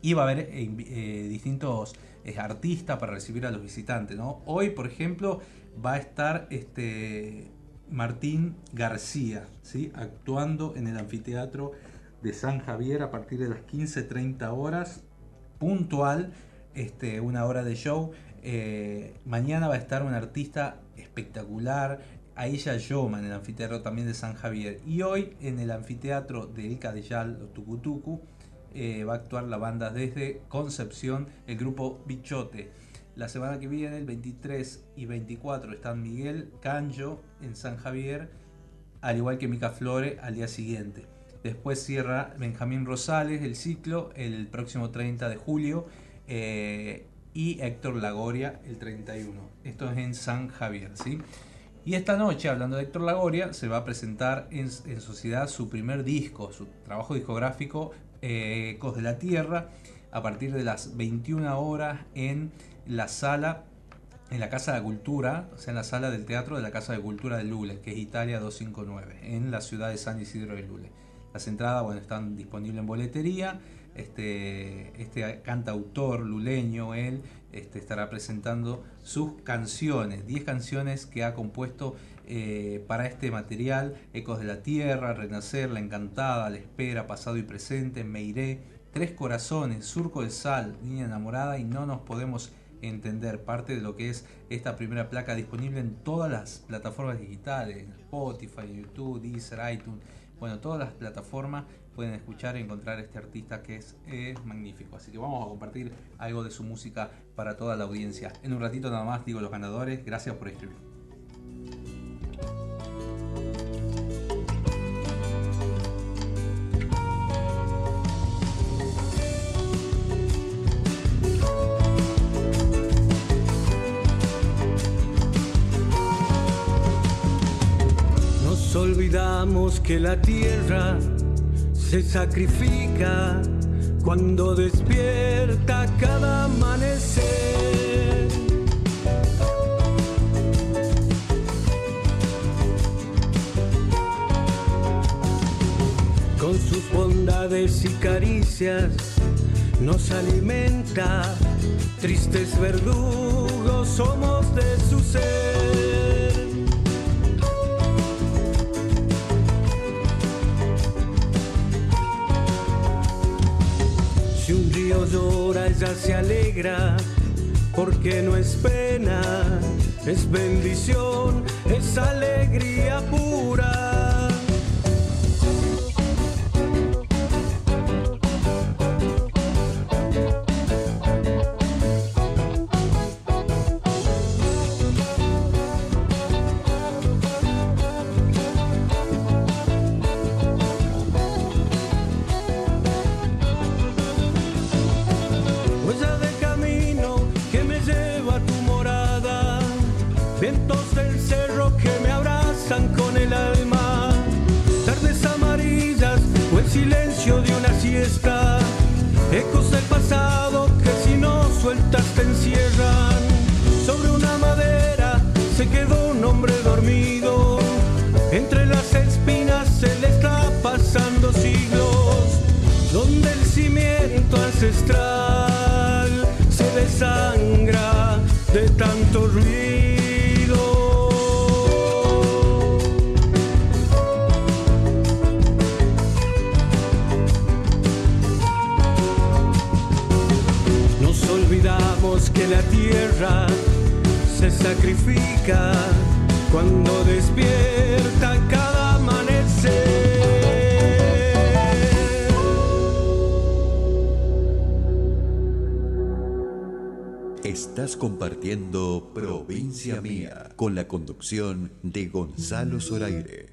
Y 0.03 0.13
va 0.13 0.21
a 0.21 0.29
haber 0.29 0.51
distintos 0.51 1.95
artistas 2.37 2.99
para 2.99 3.13
recibir 3.13 3.45
a 3.45 3.51
los 3.51 3.61
visitantes, 3.61 4.17
¿no? 4.17 4.41
Hoy, 4.45 4.69
por 4.69 4.85
ejemplo, 4.85 5.41
va 5.83 5.93
a 5.93 5.97
estar 5.97 6.47
este 6.49 7.51
Martín 7.89 8.55
García, 8.73 9.45
¿sí? 9.61 9.91
actuando 9.95 10.75
en 10.75 10.87
el 10.87 10.97
anfiteatro 10.97 11.71
de 12.21 12.33
San 12.33 12.59
Javier 12.59 13.03
a 13.03 13.11
partir 13.11 13.39
de 13.39 13.49
las 13.49 13.59
15.30 13.67 14.51
horas, 14.57 15.03
puntual, 15.59 16.33
este, 16.73 17.19
una 17.19 17.45
hora 17.45 17.63
de 17.63 17.75
show. 17.75 18.11
Eh, 18.41 19.13
mañana 19.25 19.67
va 19.67 19.75
a 19.75 19.77
estar 19.77 20.03
un 20.03 20.13
artista 20.13 20.79
espectacular, 20.97 22.01
Aisha 22.35 22.77
Yoma, 22.77 23.19
en 23.19 23.25
el 23.25 23.33
anfiteatro 23.33 23.81
también 23.81 24.07
de 24.07 24.13
San 24.13 24.33
Javier. 24.33 24.79
Y 24.85 25.03
hoy 25.03 25.35
en 25.39 25.59
el 25.59 25.69
anfiteatro 25.69 26.47
del 26.47 26.79
Cadellal, 26.79 27.49
Tucutucu, 27.53 28.21
eh, 28.73 29.03
va 29.03 29.13
a 29.13 29.15
actuar 29.17 29.43
la 29.43 29.57
banda 29.57 29.91
desde 29.91 30.41
Concepción, 30.47 31.27
el 31.45 31.57
grupo 31.57 32.01
Bichote. 32.07 32.71
La 33.15 33.29
semana 33.29 33.59
que 33.59 33.67
viene, 33.67 33.97
el 33.97 34.05
23 34.05 34.85
y 34.95 35.05
24, 35.05 35.73
están 35.73 36.01
Miguel 36.01 36.51
Canjo 36.61 37.21
en 37.41 37.55
San 37.55 37.77
Javier, 37.77 38.29
al 39.01 39.17
igual 39.17 39.37
que 39.37 39.47
Mica 39.47 39.69
Flore 39.69 40.17
al 40.21 40.33
día 40.33 40.47
siguiente. 40.47 41.05
Después 41.43 41.83
cierra 41.83 42.33
Benjamín 42.39 42.85
Rosales 42.85 43.43
el 43.43 43.55
ciclo 43.55 44.11
el 44.15 44.47
próximo 44.47 44.89
30 44.89 45.29
de 45.29 45.35
julio 45.35 45.85
eh, 46.27 47.05
y 47.35 47.61
Héctor 47.61 47.97
Lagoria 47.97 48.61
el 48.65 48.79
31. 48.79 49.31
Esto 49.63 49.91
es 49.91 49.97
en 49.97 50.15
San 50.15 50.47
Javier, 50.47 50.91
¿sí? 50.95 51.19
Y 51.85 51.95
esta 51.95 52.17
noche, 52.17 52.49
hablando 52.49 52.77
de 52.77 52.83
Héctor 52.83 53.03
Lagoria, 53.03 53.53
se 53.53 53.67
va 53.67 53.77
a 53.77 53.85
presentar 53.85 54.47
en, 54.49 54.71
sociedad 54.71 55.47
su 55.49 55.69
primer 55.69 56.03
disco, 56.03 56.51
su 56.51 56.65
trabajo 56.83 57.13
discográfico 57.13 57.91
eh, 58.21 58.71
Ecos 58.75 58.95
de 58.95 59.01
la 59.03 59.19
Tierra, 59.19 59.69
a 60.11 60.23
partir 60.23 60.53
de 60.53 60.63
las 60.63 60.95
21 60.95 61.59
horas 61.59 61.99
en 62.15 62.51
la 62.85 63.07
sala, 63.07 63.63
en 64.29 64.39
la 64.39 64.49
Casa 64.49 64.73
de 64.73 64.81
Cultura, 64.81 65.49
o 65.53 65.57
sea, 65.57 65.71
en 65.71 65.75
la 65.75 65.83
sala 65.83 66.09
del 66.09 66.25
teatro 66.25 66.55
de 66.55 66.61
la 66.61 66.71
Casa 66.71 66.93
de 66.93 66.99
Cultura 66.99 67.37
de 67.37 67.43
Lule, 67.43 67.79
que 67.81 67.91
es 67.91 67.97
Italia 67.97 68.39
259, 68.39 69.35
en 69.35 69.51
la 69.51 69.61
ciudad 69.61 69.89
de 69.89 69.97
San 69.97 70.19
Isidro 70.19 70.55
de 70.55 70.63
Lule. 70.63 70.91
Las 71.33 71.47
entradas, 71.47 71.83
bueno, 71.83 71.99
están 71.99 72.35
disponibles 72.35 72.79
en 72.79 72.85
boletería. 72.85 73.59
Este, 73.95 74.99
este 75.01 75.41
cantautor 75.43 76.21
luleño, 76.21 76.95
él, 76.95 77.21
este, 77.51 77.77
estará 77.77 78.09
presentando 78.09 78.83
sus 79.03 79.41
canciones, 79.43 80.25
10 80.25 80.43
canciones 80.43 81.05
que 81.05 81.23
ha 81.23 81.35
compuesto 81.35 81.95
eh, 82.25 82.83
para 82.87 83.05
este 83.05 83.29
material, 83.29 83.95
Ecos 84.13 84.39
de 84.39 84.45
la 84.45 84.63
Tierra, 84.63 85.13
Renacer, 85.13 85.69
La 85.69 85.79
Encantada, 85.79 86.49
La 86.49 86.57
Espera, 86.57 87.05
Pasado 87.05 87.37
y 87.37 87.43
Presente, 87.43 88.03
Me 88.03 88.23
Iré, 88.23 88.61
Tres 88.91 89.11
Corazones, 89.11 89.85
Surco 89.85 90.23
de 90.23 90.29
Sal, 90.31 90.77
Niña 90.81 91.05
Enamorada 91.05 91.59
y 91.59 91.63
No 91.63 91.85
Nos 91.85 92.01
Podemos 92.01 92.51
entender 92.87 93.43
parte 93.43 93.75
de 93.75 93.81
lo 93.81 93.95
que 93.95 94.09
es 94.09 94.25
esta 94.49 94.75
primera 94.75 95.09
placa 95.09 95.35
disponible 95.35 95.79
en 95.79 95.95
todas 95.95 96.31
las 96.31 96.59
plataformas 96.67 97.19
digitales, 97.19 97.87
Spotify, 97.99 98.73
YouTube, 98.73 99.21
Deezer, 99.21 99.59
iTunes, 99.73 99.99
bueno, 100.39 100.59
todas 100.59 100.79
las 100.79 100.91
plataformas 100.91 101.65
pueden 101.95 102.13
escuchar 102.13 102.57
y 102.57 102.61
encontrar 102.61 102.99
este 102.99 103.17
artista 103.17 103.63
que 103.63 103.77
es, 103.77 103.95
es, 104.07 104.43
magnífico. 104.45 104.97
Así 104.97 105.11
que 105.11 105.17
vamos 105.17 105.45
a 105.45 105.47
compartir 105.47 105.93
algo 106.17 106.43
de 106.43 106.51
su 106.51 106.63
música 106.63 107.11
para 107.35 107.55
toda 107.55 107.75
la 107.77 107.85
audiencia. 107.85 108.33
En 108.43 108.53
un 108.53 108.59
ratito 108.59 108.89
nada 108.89 109.05
más 109.05 109.25
digo 109.25 109.39
los 109.39 109.51
ganadores. 109.51 110.03
Gracias 110.03 110.35
por 110.35 110.49
escribir. 110.49 112.02
Olvidamos 128.75 129.79
que 129.79 129.99
la 129.99 130.19
tierra 130.21 130.97
se 131.73 132.01
sacrifica 132.01 133.41
cuando 134.03 134.55
despierta 134.55 135.85
cada 135.99 136.45
amanecer. 136.45 138.27
Con 146.39 146.57
sus 146.59 146.91
bondades 146.91 147.85
y 147.85 147.89
caricias 147.95 148.91
nos 149.81 150.11
alimenta, 150.11 151.35
tristes 152.01 152.59
verdugos 152.59 153.87
somos 153.87 154.55
de 154.55 154.79
su 154.89 154.99
ser. 154.99 156.52
Llora, 164.89 165.67
ella 165.67 165.93
se 165.95 166.13
alegra, 166.13 166.97
porque 167.75 168.21
no 168.21 168.35
es 168.35 168.55
pena, 168.55 169.21
es 170.05 170.29
bendición, 170.29 171.43
es 171.65 171.97
alegría 171.97 172.99
pura. 173.09 174.02
Sueltas 211.63 212.03
te 212.15 212.23
encierran. 212.23 213.21
Sobre 213.85 214.09
una 214.11 214.37
madera 214.37 215.21
se 215.55 215.65
quedó 215.69 216.09
un 216.09 216.21
hombre 216.25 216.53
dormido, 216.61 217.57
entre 218.33 218.65
las 218.65 218.93
espinas 218.93 219.69
se 219.79 219.87
le 220.01 220.07
está 220.09 220.51
pasando 220.61 221.31
siglos, 221.31 222.25
donde 222.91 223.31
el 223.31 223.45
cimiento 223.45 224.35
ancestral 224.35 226.11
se 226.49 226.65
desangra 226.81 228.19
de 228.53 228.69
tanto 228.71 229.27
ruido. 229.27 229.62
Tierra 242.93 243.47
se 244.37 244.51
sacrifica 244.51 245.73
cuando 246.51 247.03
despierta 247.05 248.39
cada 248.49 248.95
amanecer. 248.95 249.71
Estás 257.43 257.97
compartiendo 257.97 259.11
Provincia 259.15 259.99
Mía 259.99 260.51
con 260.55 260.75
la 260.75 260.87
conducción 260.87 261.71
de 261.81 262.07
Gonzalo 262.09 262.79
Zoraire. 262.79 263.52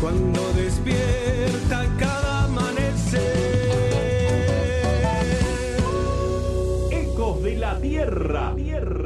cuando 0.00 0.52
despierta 0.52 1.86
cada 1.98 2.44
amanecer. 2.44 3.20
Ecos 6.90 7.42
de 7.42 7.56
la 7.56 7.78
Tierra, 7.80 8.52
Tierra. 8.56 9.05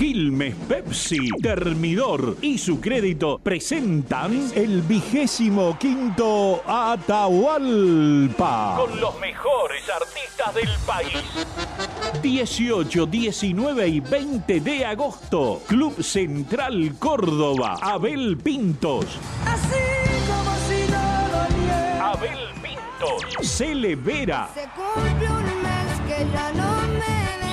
Quilmes 0.00 0.54
Pepsi, 0.66 1.28
Termidor 1.42 2.38
y 2.40 2.56
su 2.56 2.80
crédito 2.80 3.38
presentan 3.38 4.50
el 4.54 4.80
vigésimo 4.80 5.76
quinto 5.78 6.62
Atahualpa. 6.66 7.16
Con 8.78 8.98
los 8.98 9.20
mejores 9.20 9.82
artistas 9.90 10.54
del 10.54 10.70
país. 10.86 11.22
18, 12.22 13.04
19 13.04 13.88
y 13.88 14.00
20 14.00 14.60
de 14.60 14.86
agosto. 14.86 15.60
Club 15.66 16.02
Central 16.02 16.94
Córdoba. 16.98 17.76
Abel 17.82 18.38
Pintos. 18.38 19.04
Así 19.44 19.76
como 20.26 20.56
si 20.66 20.90
nada 20.90 21.46
niega. 21.58 22.12
Abel 22.12 22.38
Pintos. 22.62 23.22
Cele 23.46 23.96
Vera. 23.96 24.48
Se 24.54 24.62
cumple 24.62 25.28
un 25.28 25.44
mes 25.62 26.00
que 26.08 26.26
ya 26.32 26.52
no 26.54 26.88
me. 26.88 27.19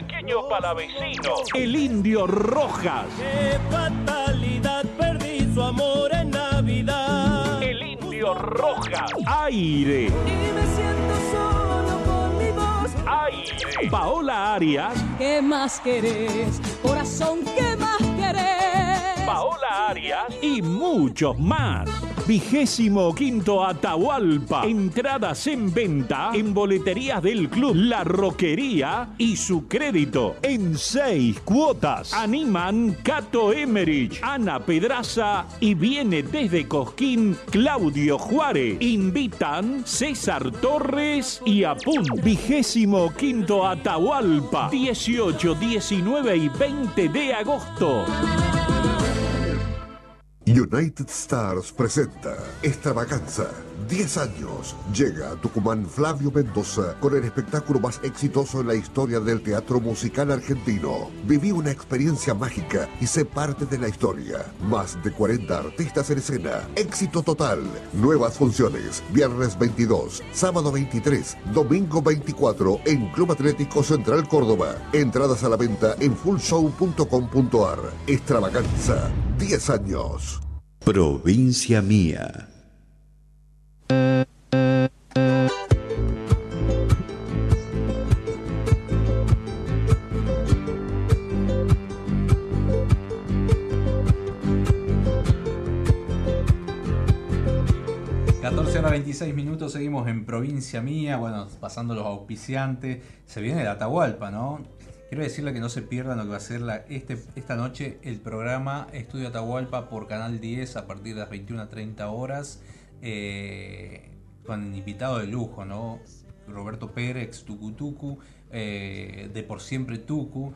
El 0.00 0.06
chaqueño 0.06 0.48
palavecino. 0.48 1.34
El 1.54 1.76
indio 1.76 2.26
Rojas. 2.26 3.04
Qué 3.18 3.58
fatalidad, 3.70 4.84
perdí 4.98 5.52
su 5.52 5.62
amor 5.62 6.10
en 6.14 6.30
Navidad. 6.30 7.62
El 7.62 7.82
indio 7.82 8.32
Rojas. 8.32 9.10
Aire. 9.26 10.06
Y 10.06 10.52
me 10.54 10.66
siento 10.74 11.14
solo 11.30 11.98
con 12.06 12.38
mi 12.38 12.50
voz. 12.50 12.90
Aire. 13.06 13.90
Paola 13.90 14.54
Arias. 14.54 14.94
¿Qué 15.18 15.42
más 15.42 15.80
querés? 15.80 16.62
Corazón, 16.82 17.40
¿qué 17.44 17.76
más 17.76 17.98
querés? 18.16 18.89
Paola 19.32 19.88
Arias 19.90 20.24
y 20.42 20.60
muchos 20.60 21.38
más. 21.38 21.88
Vigésimo 22.26 23.14
quinto 23.14 23.64
Atahualpa. 23.64 24.66
Entradas 24.66 25.46
en 25.46 25.72
venta 25.72 26.32
en 26.34 26.52
boleterías 26.52 27.22
del 27.22 27.48
club 27.48 27.76
La 27.76 28.02
Roquería 28.02 29.10
y 29.18 29.36
su 29.36 29.68
crédito 29.68 30.34
en 30.42 30.76
seis 30.76 31.38
cuotas. 31.40 32.12
Animan 32.12 32.96
Cato 33.04 33.52
Emerich, 33.52 34.18
Ana 34.20 34.58
Pedraza 34.58 35.46
y 35.60 35.74
viene 35.74 36.24
desde 36.24 36.66
Cosquín 36.66 37.36
Claudio 37.52 38.18
Juárez. 38.18 38.78
Invitan 38.80 39.86
César 39.86 40.50
Torres 40.50 41.40
y 41.44 41.62
Apun. 41.62 42.04
Vigésimo 42.24 43.14
quinto 43.14 43.64
Atahualpa. 43.64 44.70
18, 44.70 45.54
19 45.54 46.36
y 46.36 46.48
20 46.48 47.08
de 47.08 47.34
agosto. 47.34 48.04
United 50.46 51.08
Stars 51.08 51.70
presenta 51.72 52.36
Extravaganza. 52.62 53.69
10 53.88 54.16
años. 54.18 54.76
Llega 54.94 55.30
a 55.30 55.36
Tucumán 55.36 55.86
Flavio 55.86 56.30
Mendoza 56.30 56.96
con 57.00 57.16
el 57.16 57.24
espectáculo 57.24 57.80
más 57.80 58.00
exitoso 58.02 58.60
en 58.60 58.68
la 58.68 58.74
historia 58.74 59.20
del 59.20 59.42
teatro 59.42 59.80
musical 59.80 60.30
argentino. 60.30 61.10
Viví 61.24 61.52
una 61.52 61.70
experiencia 61.70 62.34
mágica 62.34 62.88
y 63.00 63.06
sé 63.06 63.24
parte 63.24 63.66
de 63.66 63.78
la 63.78 63.88
historia. 63.88 64.44
Más 64.62 65.02
de 65.02 65.12
40 65.12 65.58
artistas 65.58 66.10
en 66.10 66.18
escena. 66.18 66.68
Éxito 66.76 67.22
total. 67.22 67.60
Nuevas 67.92 68.36
funciones. 68.36 69.02
Viernes 69.12 69.58
22, 69.58 70.22
sábado 70.32 70.72
23, 70.72 71.36
domingo 71.54 72.02
24 72.02 72.80
en 72.86 73.10
Club 73.12 73.32
Atlético 73.32 73.82
Central 73.82 74.28
Córdoba. 74.28 74.76
Entradas 74.92 75.44
a 75.44 75.48
la 75.48 75.56
venta 75.56 75.94
en 76.00 76.16
fullshow.com.ar. 76.16 77.78
Extravaganza. 78.06 79.10
10 79.38 79.70
años. 79.70 80.40
Provincia 80.84 81.82
mía. 81.82 82.49
Horas 98.80 98.92
26 98.92 99.34
minutos, 99.34 99.72
seguimos 99.72 100.08
en 100.08 100.24
provincia 100.24 100.80
mía, 100.80 101.16
bueno, 101.16 101.46
pasando 101.60 101.94
los 101.94 102.06
auspiciantes. 102.06 102.98
Se 103.26 103.40
viene 103.40 103.62
el 103.62 103.68
Atahualpa, 103.68 104.30
¿no? 104.30 104.60
Quiero 105.08 105.22
decirle 105.22 105.52
que 105.52 105.60
no 105.60 105.68
se 105.68 105.82
pierdan 105.82 106.18
lo 106.18 106.24
que 106.24 106.30
va 106.30 106.36
a 106.36 106.40
ser 106.40 106.60
la, 106.60 106.76
este, 106.88 107.18
esta 107.34 107.56
noche 107.56 107.98
el 108.02 108.20
programa 108.20 108.86
Estudio 108.92 109.28
Atahualpa 109.28 109.90
por 109.90 110.06
Canal 110.06 110.40
10 110.40 110.76
a 110.76 110.86
partir 110.86 111.14
de 111.14 111.20
las 111.20 111.30
21.30 111.30 112.10
horas. 112.10 112.60
Eh, 113.02 114.10
con 114.44 114.74
invitado 114.74 115.18
de 115.18 115.26
lujo, 115.26 115.64
¿no? 115.64 116.00
Roberto 116.48 116.92
Pérez, 116.92 117.44
Tucutucu, 117.44 118.18
eh, 118.50 119.30
de 119.32 119.42
Por 119.42 119.60
Siempre 119.60 119.98
Tucu, 119.98 120.52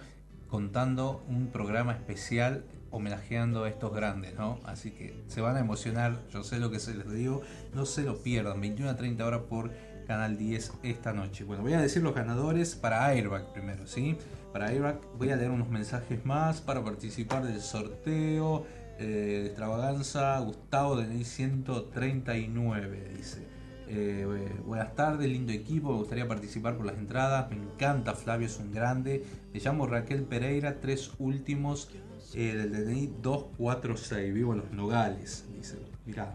contando 0.49 1.25
un 1.29 1.49
programa 1.49 1.93
especial 1.93 2.65
homenajeando 2.91 3.65
a 3.65 3.69
estos 3.69 3.93
grandes, 3.93 4.35
¿no? 4.35 4.61
Así 4.65 4.93
que 4.93 5.15
se 5.27 5.41
van 5.41 5.57
a 5.57 5.61
emocionar, 5.61 6.21
yo 6.33 6.45
sé 6.45 6.59
lo 6.59 6.71
que 6.71 6.79
se 6.79 6.95
les 6.95 7.11
digo, 7.11 7.43
no 7.75 7.87
se 7.87 8.03
lo 8.03 8.23
pierdan, 8.23 8.61
21 8.61 8.91
a 8.91 8.97
30 8.97 9.27
horas 9.27 9.41
por 9.49 9.73
Canal 10.07 10.37
10 10.37 10.73
esta 10.83 11.13
noche. 11.13 11.45
Bueno, 11.45 11.63
voy 11.63 11.73
a 11.73 11.81
decir 11.81 12.03
los 12.03 12.15
ganadores 12.15 12.77
para 12.77 13.07
Airbag 13.07 13.53
primero, 13.53 13.87
¿sí? 13.87 14.17
Para 14.53 14.69
Airbag 14.69 15.01
voy 15.19 15.31
a 15.31 15.37
leer 15.37 15.51
unos 15.51 15.71
mensajes 15.71 16.25
más 16.25 16.61
para 16.61 16.85
participar 16.85 17.45
del 17.45 17.61
sorteo 17.61 18.65
eh, 18.99 19.05
de 19.43 19.47
extravaganza. 19.47 20.39
Gustavo 20.41 20.97
de 20.97 21.25
139 21.25 23.13
dice. 23.17 23.55
Eh, 23.87 24.27
buenas 24.65 24.95
tardes, 24.95 25.29
lindo 25.29 25.53
equipo, 25.53 25.93
me 25.93 25.99
gustaría 25.99 26.27
participar 26.27 26.77
por 26.77 26.87
las 26.87 26.97
entradas, 26.97 27.51
me 27.51 27.57
encanta 27.57 28.15
Flavio, 28.15 28.47
es 28.47 28.59
un 28.59 28.73
grande. 28.73 29.25
Me 29.53 29.61
llamo 29.61 29.87
Raquel 29.87 30.23
Pereira, 30.23 30.81
tres 30.81 31.13
últimos 31.19 31.91
eh, 32.35 32.55
del 32.55 32.73
DNI 32.73 33.15
246, 33.21 34.35
vivo 34.35 34.55
en 34.55 34.61
los 34.61 34.71
Nogales, 34.73 35.45
dice. 35.55 35.79
Mirá, 36.07 36.35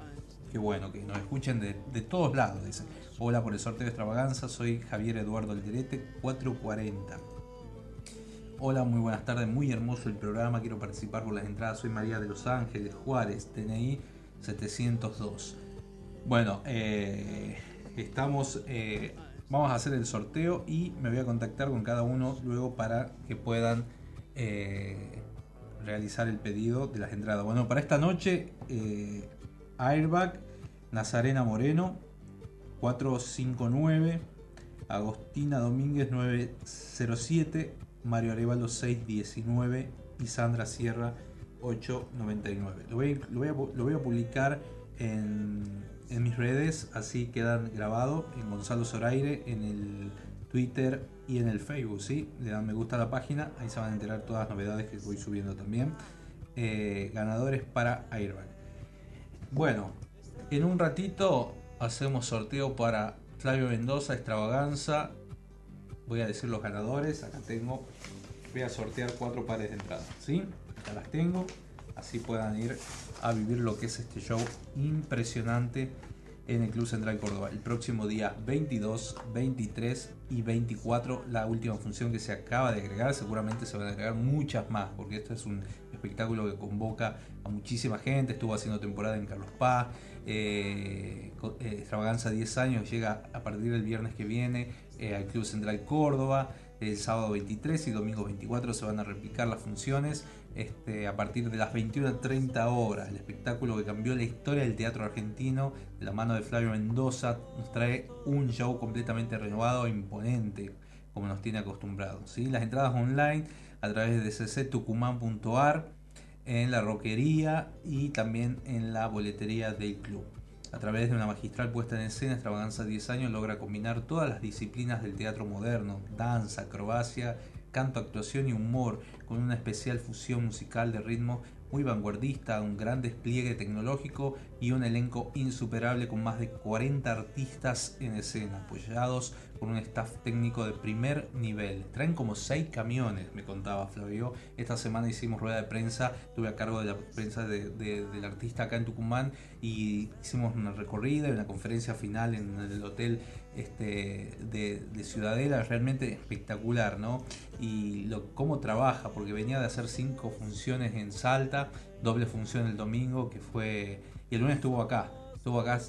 qué 0.52 0.58
bueno 0.58 0.92
que 0.92 1.02
nos 1.02 1.18
escuchen 1.18 1.60
de, 1.60 1.76
de 1.92 2.02
todos 2.02 2.36
lados, 2.36 2.64
dice. 2.64 2.84
Hola 3.18 3.44
por 3.44 3.54
el 3.54 3.60
sorteo 3.60 3.86
de 3.86 3.90
extravaganza, 3.90 4.48
soy 4.48 4.80
Javier 4.82 5.18
Eduardo 5.18 5.52
Alderete, 5.52 6.06
440. 6.22 7.29
Hola, 8.62 8.84
muy 8.84 9.00
buenas 9.00 9.24
tardes, 9.24 9.48
muy 9.48 9.72
hermoso 9.72 10.10
el 10.10 10.16
programa, 10.16 10.60
quiero 10.60 10.78
participar 10.80 11.24
por 11.24 11.34
las 11.34 11.46
entradas, 11.46 11.80
soy 11.80 11.90
María 11.90 12.20
de 12.20 12.28
Los 12.28 12.46
Ángeles, 12.46 12.94
Juárez, 12.94 13.48
DNI 13.56 14.02
702. 14.42 15.56
Bueno, 16.26 16.62
eh, 16.66 17.58
estamos, 17.96 18.62
eh, 18.68 19.16
vamos 19.48 19.72
a 19.72 19.76
hacer 19.76 19.94
el 19.94 20.06
sorteo 20.06 20.66
y 20.68 20.92
me 21.02 21.08
voy 21.08 21.20
a 21.20 21.24
contactar 21.24 21.70
con 21.70 21.86
cada 21.86 22.04
uno 22.04 22.38
luego 22.44 22.76
para 22.76 23.14
que 23.30 23.38
puedan 23.38 23.86
eh, 24.36 25.22
realizar 25.86 26.28
el 26.28 26.38
pedido 26.38 26.88
de 26.88 27.00
las 27.00 27.14
entradas. 27.14 27.46
Bueno, 27.46 27.70
para 27.70 27.80
esta 27.80 27.98
noche, 27.98 28.52
Airbag, 29.78 30.42
Nazarena 30.92 31.46
Moreno, 31.46 31.98
459, 32.82 34.20
Agostina 34.90 35.60
Domínguez 35.60 36.12
907, 36.12 37.88
Mario 38.04 38.32
Arevalo 38.32 38.68
619 38.68 39.90
y 40.20 40.28
Sandra 40.28 40.66
Sierra 40.66 41.16
899. 41.62 42.86
Lo 42.90 42.96
voy, 42.96 43.22
lo 43.30 43.44
a, 43.44 43.48
lo 43.48 43.84
voy 43.84 43.94
a 43.94 44.00
publicar 44.00 44.60
en, 44.98 45.64
en 46.10 46.24
mis 46.24 46.38
redes, 46.38 46.90
así 46.94 47.28
quedan 47.28 47.72
grabados 47.74 48.26
en 48.36 48.50
Gonzalo 48.50 48.86
Zoraire, 48.86 49.44
en 49.48 49.64
el 49.64 50.12
Twitter 50.52 51.08
y 51.28 51.38
en 51.38 51.48
el 51.48 51.60
Facebook, 51.60 52.02
¿sí? 52.02 52.30
Le 52.40 52.52
dan 52.52 52.66
me 52.66 52.74
gusta 52.74 52.96
a 52.96 53.00
la 53.00 53.10
página, 53.10 53.52
ahí 53.60 53.70
se 53.70 53.80
van 53.80 53.92
a 53.92 53.94
enterar 53.94 54.22
todas 54.22 54.48
las 54.48 54.58
novedades 54.58 54.88
que 54.88 54.98
voy 54.98 55.18
subiendo 55.18 55.56
también. 55.56 55.94
Eh, 56.56 57.12
ganadores 57.14 57.64
para 57.64 58.08
Airbag. 58.10 58.48
Bueno, 59.52 59.92
en 60.52 60.64
un 60.64 60.80
ratito 60.80 61.54
hacemos 61.80 62.26
sorteo 62.26 62.76
para 62.76 63.18
Flavio 63.38 63.70
Mendoza, 63.70 64.14
Extravaganza, 64.14 65.12
voy 66.10 66.22
a 66.22 66.28
decir 66.28 66.50
los 66.50 66.62
ganadores. 66.62 67.24
Acá 67.24 67.40
tengo, 67.48 67.86
voy 68.52 68.64
a 68.64 68.70
sortear 68.70 69.14
cuatro 69.14 69.46
pares 69.46 69.70
de 69.70 69.76
entradas, 69.76 70.08
¿sí? 70.20 70.44
Acá 70.82 70.94
las 70.94 71.10
tengo, 71.10 71.46
así 71.96 72.20
puedan 72.20 72.60
ir 72.60 72.78
a 73.22 73.32
vivir 73.32 73.60
lo 73.60 73.78
que 73.80 73.86
es 73.86 74.00
este 74.00 74.20
show 74.20 74.40
impresionante 74.76 75.90
en 76.48 76.64
el 76.64 76.72
Club 76.72 76.88
Central 76.88 77.20
Córdoba. 77.20 77.50
El 77.52 77.60
próximo 77.60 78.08
día 78.08 78.36
22, 78.44 79.18
23 79.34 80.10
y 80.32 80.42
24, 80.42 81.26
la 81.30 81.46
última 81.46 81.76
función 81.76 82.12
que 82.12 82.18
se 82.18 82.32
acaba 82.32 82.72
de 82.72 82.82
agregar. 82.82 83.14
Seguramente 83.14 83.68
se 83.68 83.78
van 83.78 83.86
a 83.86 83.92
agregar 83.92 84.16
muchas 84.16 84.68
más, 84.72 84.90
porque 84.98 85.18
esto 85.18 85.36
es 85.36 85.46
un 85.46 85.62
espectáculo 85.94 86.50
que 86.50 86.58
convoca 86.58 87.18
a 87.44 87.50
muchísima 87.50 88.00
gente. 88.00 88.34
Estuvo 88.34 88.56
haciendo 88.56 88.80
temporada 88.80 89.16
en 89.18 89.28
Carlos 89.28 89.52
Paz. 89.60 89.88
eh, 90.26 91.32
eh, 91.60 91.76
Extravaganza 91.78 92.32
10 92.32 92.58
años 92.58 92.90
llega 92.90 93.30
a 93.32 93.44
partir 93.44 93.72
del 93.72 93.84
viernes 93.84 94.16
que 94.16 94.24
viene 94.26 94.72
eh, 95.00 95.16
al 95.16 95.26
Club 95.26 95.46
Central 95.46 95.84
Córdoba. 95.86 96.52
El 96.80 96.98
sábado 96.98 97.32
23 97.32 97.88
y 97.88 97.92
domingo 97.92 98.24
24 98.24 98.74
se 98.74 98.86
van 98.86 99.00
a 99.00 99.04
replicar 99.04 99.48
las 99.48 99.60
funciones 99.60 100.26
este, 100.56 101.08
a 101.08 101.16
partir 101.16 101.50
de 101.50 101.58
las 101.58 101.74
21.30 101.74 102.66
horas. 102.68 103.10
El 103.10 103.18
espectáculo 103.18 103.78
que 103.78 103.84
cambió 103.84 104.16
la 104.16 104.24
historia 104.24 104.64
del 104.64 104.76
teatro 104.76 105.04
argentino, 105.04 105.74
de 106.00 106.06
la 106.06 106.12
mano 106.12 106.36
de 106.36 106.42
Flavio 106.42 106.72
Mendoza, 106.72 107.40
nos 107.58 107.72
trae 107.72 108.08
un 108.26 108.50
show 108.50 108.80
completamente 108.80 109.38
renovado 109.38 109.88
e 109.88 109.90
imponente, 109.90 110.72
como 111.14 111.28
nos 111.28 111.42
tiene 111.42 111.60
acostumbrados. 111.60 112.30
¿sí? 112.32 112.46
Las 112.46 112.64
entradas 112.64 112.96
online 112.96 113.46
a 113.82 113.90
través 113.90 114.24
de 114.24 114.66
cctucumán.ar, 114.66 115.92
en 116.46 116.72
la 116.72 116.82
roquería 116.82 117.72
y 117.84 118.10
también 118.10 118.60
en 118.66 118.94
la 118.94 119.08
boletería 119.08 119.74
del 119.74 119.98
club. 119.98 120.39
A 120.72 120.78
través 120.78 121.10
de 121.10 121.16
una 121.16 121.26
magistral 121.26 121.72
puesta 121.72 121.96
en 121.96 122.08
escena, 122.08 122.34
Extravaganza 122.34 122.86
10 122.86 123.10
años 123.10 123.32
logra 123.32 123.58
combinar 123.58 124.02
todas 124.02 124.30
las 124.30 124.40
disciplinas 124.40 125.02
del 125.02 125.16
teatro 125.16 125.46
moderno, 125.46 126.02
danza, 126.16 126.64
acrobacia, 126.64 127.38
canto, 127.72 128.00
actuación 128.00 128.50
y 128.50 128.54
humor, 128.54 129.02
con 129.28 129.40
una 129.40 129.56
especial 129.56 130.00
fusión 130.00 130.46
musical 130.46 130.92
de 130.92 131.00
ritmo 131.00 131.42
muy 131.72 131.82
vanguardista, 131.82 132.62
un 132.62 132.78
gran 132.78 133.02
despliegue 133.02 133.56
tecnológico 133.56 134.38
y 134.60 134.72
un 134.72 134.84
elenco 134.84 135.32
insuperable 135.34 136.08
con 136.08 136.24
más 136.24 136.40
de 136.40 136.50
40 136.50 137.12
artistas 137.12 137.98
en 138.00 138.16
escena, 138.16 138.58
apoyados 138.58 139.34
por 139.60 139.70
un 139.70 139.78
staff 139.78 140.18
técnico 140.24 140.66
de 140.66 140.72
primer 140.74 141.30
nivel. 141.34 141.84
Traen 141.92 142.14
como 142.14 142.36
6 142.36 142.70
camiones, 142.72 143.34
me 143.36 143.44
contaba 143.44 143.88
Flavio. 143.88 144.34
Esta 144.58 144.78
semana 144.78 145.10
hicimos 145.10 145.42
rueda 145.42 145.58
de 145.58 145.64
prensa, 145.64 146.14
tuve 146.36 146.48
a 146.48 146.56
cargo 146.56 146.80
de 146.80 146.86
la 146.86 146.96
prensa 146.96 147.46
de- 147.48 147.70
de- 147.70 148.06
del 148.08 148.26
artista 148.26 148.64
acá 148.64 148.78
en 148.78 148.86
Tucumán 148.86 149.34
y 149.62 150.10
hicimos 150.22 150.56
una 150.56 150.72
recorrida 150.72 151.28
y 151.28 151.32
una 151.32 151.46
conferencia 151.46 151.94
final 151.94 152.36
en 152.36 152.60
el 152.60 152.84
hotel 152.84 153.20
este, 153.56 154.32
de, 154.52 154.80
de 154.94 155.04
Ciudadela, 155.04 155.62
realmente 155.64 156.14
espectacular, 156.14 157.00
¿no? 157.00 157.24
Y 157.60 158.06
lo, 158.06 158.34
cómo 158.34 158.60
trabaja, 158.60 159.12
porque 159.12 159.34
venía 159.34 159.60
de 159.60 159.66
hacer 159.66 159.88
cinco 159.88 160.30
funciones 160.32 160.94
en 160.96 161.12
Salta, 161.12 161.70
doble 162.02 162.26
función 162.26 162.68
el 162.68 162.78
domingo, 162.78 163.30
que 163.30 163.40
fue. 163.40 164.02
Y 164.30 164.36
el 164.36 164.42
lunes 164.42 164.58
estuvo 164.58 164.82
acá, 164.82 165.12
acá 165.58 165.80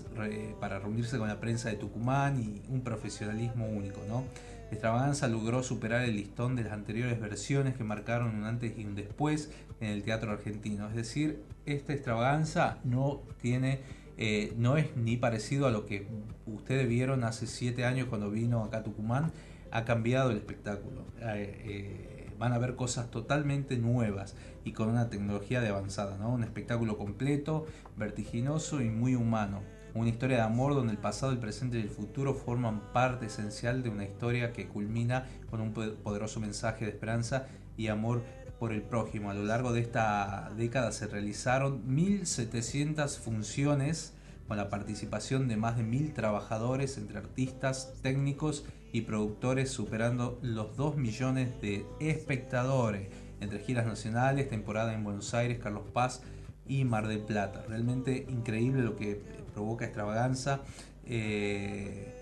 para 0.60 0.78
reunirse 0.78 1.18
con 1.18 1.26
la 1.26 1.40
prensa 1.40 1.68
de 1.68 1.74
Tucumán 1.74 2.40
y 2.40 2.62
un 2.72 2.82
profesionalismo 2.82 3.66
único, 3.66 4.00
¿no? 4.08 4.22
Extravaganza 4.70 5.26
logró 5.26 5.64
superar 5.64 6.04
el 6.04 6.14
listón 6.14 6.54
de 6.54 6.62
las 6.62 6.72
anteriores 6.72 7.18
versiones 7.20 7.76
que 7.76 7.82
marcaron 7.82 8.36
un 8.36 8.44
antes 8.44 8.78
y 8.78 8.84
un 8.84 8.94
después 8.94 9.50
en 9.80 9.88
el 9.88 10.04
teatro 10.04 10.30
argentino. 10.30 10.88
Es 10.88 10.94
decir, 10.94 11.42
esta 11.66 11.92
extravaganza 11.92 12.78
no 12.84 13.22
tiene 13.42 13.80
eh, 14.22 14.52
no 14.58 14.76
es 14.76 14.94
ni 14.96 15.16
parecido 15.16 15.66
a 15.66 15.70
lo 15.70 15.86
que 15.86 16.06
ustedes 16.44 16.86
vieron 16.86 17.24
hace 17.24 17.46
siete 17.46 17.86
años 17.86 18.06
cuando 18.08 18.30
vino 18.30 18.62
acá 18.62 18.78
a 18.78 18.82
Tucumán. 18.82 19.32
Ha 19.70 19.86
cambiado 19.86 20.30
el 20.30 20.36
espectáculo. 20.36 21.06
Eh, 21.22 21.62
eh, 21.64 22.30
van 22.38 22.52
a 22.52 22.58
ver 22.58 22.76
cosas 22.76 23.10
totalmente 23.10 23.78
nuevas 23.78 24.36
y 24.64 24.72
con 24.72 24.88
una 24.88 25.08
tecnología 25.10 25.60
de 25.60 25.68
avanzada. 25.68 26.16
¿no? 26.18 26.30
Un 26.30 26.44
espectáculo 26.44 26.96
completo, 26.98 27.66
vertiginoso 27.96 28.80
y 28.80 28.90
muy 28.90 29.14
humano. 29.14 29.60
Una 29.94 30.08
historia 30.08 30.36
de 30.36 30.42
amor 30.42 30.74
donde 30.74 30.92
el 30.92 30.98
pasado, 30.98 31.32
el 31.32 31.38
presente 31.38 31.78
y 31.78 31.82
el 31.82 31.90
futuro 31.90 32.34
forman 32.34 32.92
parte 32.92 33.26
esencial 33.26 33.82
de 33.82 33.90
una 33.90 34.04
historia 34.04 34.52
que 34.52 34.68
culmina 34.68 35.26
con 35.50 35.60
un 35.60 35.72
po- 35.72 35.94
poderoso 36.04 36.38
mensaje 36.38 36.84
de 36.84 36.92
esperanza 36.92 37.46
y 37.76 37.88
amor 37.88 38.22
por 38.60 38.72
el 38.72 38.82
prójimo. 38.82 39.30
A 39.30 39.34
lo 39.34 39.42
largo 39.42 39.72
de 39.72 39.80
esta 39.80 40.52
década 40.56 40.92
se 40.92 41.06
realizaron 41.08 41.82
1.700 41.88 43.18
funciones 43.18 44.14
con 44.46 44.56
la 44.56 44.68
participación 44.68 45.48
de 45.48 45.56
más 45.56 45.76
de 45.76 45.84
1.000 45.84 46.12
trabajadores 46.12 46.98
entre 46.98 47.18
artistas, 47.18 47.94
técnicos 48.02 48.64
y 48.92 49.02
productores, 49.02 49.70
superando 49.70 50.38
los 50.42 50.76
2 50.76 50.96
millones 50.96 51.60
de 51.60 51.86
espectadores 52.00 53.08
entre 53.40 53.60
giras 53.60 53.86
nacionales, 53.86 54.48
temporada 54.48 54.94
en 54.94 55.04
Buenos 55.04 55.34
Aires, 55.34 55.58
Carlos 55.58 55.84
Paz 55.92 56.22
y 56.66 56.84
Mar 56.84 57.08
del 57.08 57.20
Plata. 57.20 57.64
Realmente 57.68 58.26
increíble 58.28 58.82
lo 58.82 58.96
que 58.96 59.20
provoca 59.52 59.84
extravaganza. 59.84 60.60
Eh, 61.04 62.14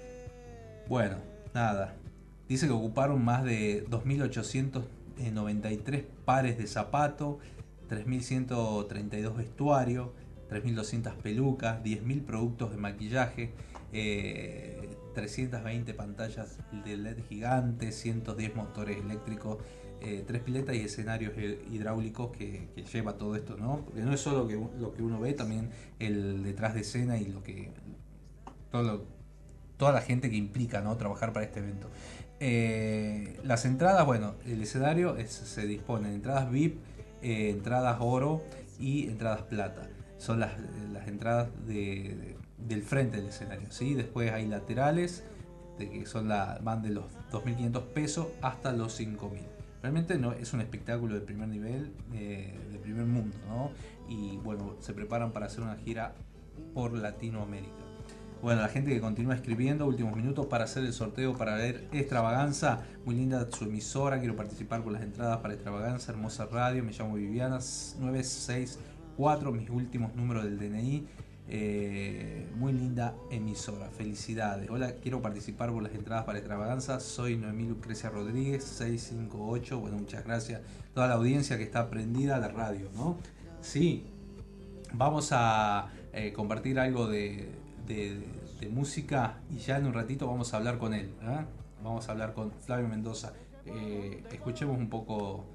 bueno, 0.88 1.18
nada. 1.54 1.94
Dice 2.48 2.66
que 2.66 2.72
ocuparon 2.72 3.24
más 3.24 3.44
de 3.44 3.86
2.893 3.88 6.04
pares 6.24 6.56
de 6.56 6.66
zapato, 6.66 7.38
3.132 7.90 9.36
vestuarios, 9.36 10.08
3.200 10.48 11.14
pelucas, 11.16 11.82
10.000 11.82 12.24
productos 12.24 12.70
de 12.70 12.78
maquillaje, 12.78 13.52
eh, 13.92 14.96
320 15.14 15.94
pantallas 15.94 16.58
de 16.84 16.96
LED 16.96 17.24
gigantes, 17.28 17.96
110 17.96 18.54
motores 18.54 18.98
eléctricos, 18.98 19.58
eh, 20.00 20.24
tres 20.26 20.42
piletas 20.42 20.74
y 20.76 20.80
escenarios 20.80 21.32
eh, 21.36 21.60
hidráulicos 21.70 22.30
que, 22.36 22.68
lleva 22.92 23.14
todo 23.18 23.36
esto, 23.36 23.56
¿no? 23.56 23.82
Porque 23.84 24.00
no 24.02 24.12
es 24.12 24.20
solo 24.20 24.48
lo 24.78 24.92
que 24.94 25.02
uno 25.02 25.20
ve, 25.20 25.32
también 25.34 25.70
el 25.98 26.42
detrás 26.42 26.74
de 26.74 26.80
escena 26.80 27.18
y 27.18 27.26
lo 27.26 27.42
que 27.42 27.70
todo 28.70 28.82
lo- 28.82 29.04
toda 29.76 29.92
la 29.92 30.00
gente 30.00 30.28
que 30.28 30.36
implica 30.36 30.80
¿no? 30.80 30.96
trabajar 30.96 31.32
para 31.32 31.46
este 31.46 31.60
evento. 31.60 31.88
Eh, 32.40 33.38
las 33.44 33.64
entradas, 33.64 34.04
bueno, 34.06 34.34
el 34.46 34.60
escenario 34.62 35.16
es- 35.16 35.30
se 35.30 35.66
dispone 35.66 36.08
de 36.08 36.14
entradas 36.16 36.50
VIP, 36.50 36.78
entradas 37.22 37.98
oro 38.00 38.42
y 38.78 39.08
entradas 39.08 39.42
plata. 39.42 39.88
Son 40.18 40.40
las, 40.40 40.52
las 40.92 41.06
entradas 41.08 41.48
de- 41.66 41.74
de- 41.74 42.36
del 42.58 42.82
frente 42.82 43.18
del 43.18 43.26
escenario. 43.28 43.70
¿sí? 43.70 43.94
Después 43.94 44.32
hay 44.32 44.46
laterales, 44.46 45.22
que 45.78 46.06
son 46.06 46.26
la, 46.28 46.58
van 46.62 46.82
de 46.82 46.90
los 46.90 47.04
2.500 47.30 47.82
pesos 47.94 48.26
hasta 48.42 48.72
los 48.72 48.92
5.000. 48.98 49.42
Realmente 49.82 50.18
no, 50.18 50.32
es 50.32 50.52
un 50.52 50.60
espectáculo 50.60 51.14
de 51.14 51.20
primer 51.20 51.48
nivel, 51.48 51.92
eh, 52.12 52.58
de 52.72 52.78
primer 52.78 53.06
mundo, 53.06 53.36
¿no? 53.48 53.70
Y 54.08 54.38
bueno, 54.38 54.76
se 54.80 54.92
preparan 54.92 55.32
para 55.32 55.46
hacer 55.46 55.62
una 55.62 55.76
gira 55.76 56.14
por 56.74 56.92
Latinoamérica. 56.92 57.72
Bueno, 58.40 58.60
la 58.62 58.68
gente 58.68 58.90
que 58.90 59.00
continúa 59.00 59.34
escribiendo, 59.34 59.84
últimos 59.84 60.14
minutos 60.16 60.46
para 60.46 60.64
hacer 60.64 60.84
el 60.84 60.92
sorteo 60.92 61.36
para 61.36 61.56
ver 61.56 61.88
Extravaganza. 61.92 62.84
Muy 63.04 63.16
linda 63.16 63.48
su 63.50 63.64
emisora, 63.64 64.20
quiero 64.20 64.36
participar 64.36 64.84
con 64.84 64.92
las 64.92 65.02
entradas 65.02 65.38
para 65.38 65.54
Extravaganza, 65.54 66.12
hermosa 66.12 66.46
radio. 66.46 66.84
Me 66.84 66.92
llamo 66.92 67.14
Viviana 67.16 67.58
964, 67.58 69.50
mis 69.52 69.68
últimos 69.70 70.14
números 70.14 70.44
del 70.44 70.58
DNI. 70.58 71.06
Eh, 71.50 72.46
muy 72.56 72.74
linda 72.74 73.14
emisora, 73.30 73.88
felicidades. 73.88 74.68
Hola, 74.68 74.92
quiero 75.02 75.22
participar 75.22 75.70
por 75.72 75.82
las 75.82 75.94
entradas 75.94 76.24
para 76.24 76.38
Extravaganza. 76.38 77.00
Soy 77.00 77.36
Noemí 77.36 77.66
Lucrecia 77.66 78.10
Rodríguez, 78.10 78.64
658. 78.64 79.80
Bueno, 79.80 79.96
muchas 79.96 80.24
gracias. 80.24 80.60
Toda 80.92 81.08
la 81.08 81.14
audiencia 81.14 81.56
que 81.56 81.62
está 81.62 81.88
prendida 81.88 82.36
a 82.36 82.38
la 82.38 82.48
radio, 82.48 82.90
¿no? 82.94 83.16
Sí, 83.62 84.04
vamos 84.92 85.30
a 85.32 85.88
eh, 86.12 86.32
compartir 86.32 86.78
algo 86.78 87.08
de, 87.08 87.54
música 88.70 89.38
y 89.50 89.58
ya 89.58 89.78
en 89.78 89.86
un 89.86 89.94
ratito 89.94 90.26
vamos 90.26 90.52
a 90.52 90.58
hablar 90.58 90.78
con 90.78 90.92
él. 90.92 91.10
¿eh? 91.22 91.44
Vamos 91.82 92.08
a 92.08 92.12
hablar 92.12 92.34
con 92.34 92.52
Flavio 92.52 92.88
Mendoza. 92.88 93.32
Eh, 93.64 94.22
escuchemos 94.30 94.76
un 94.76 94.90
poco 94.90 95.46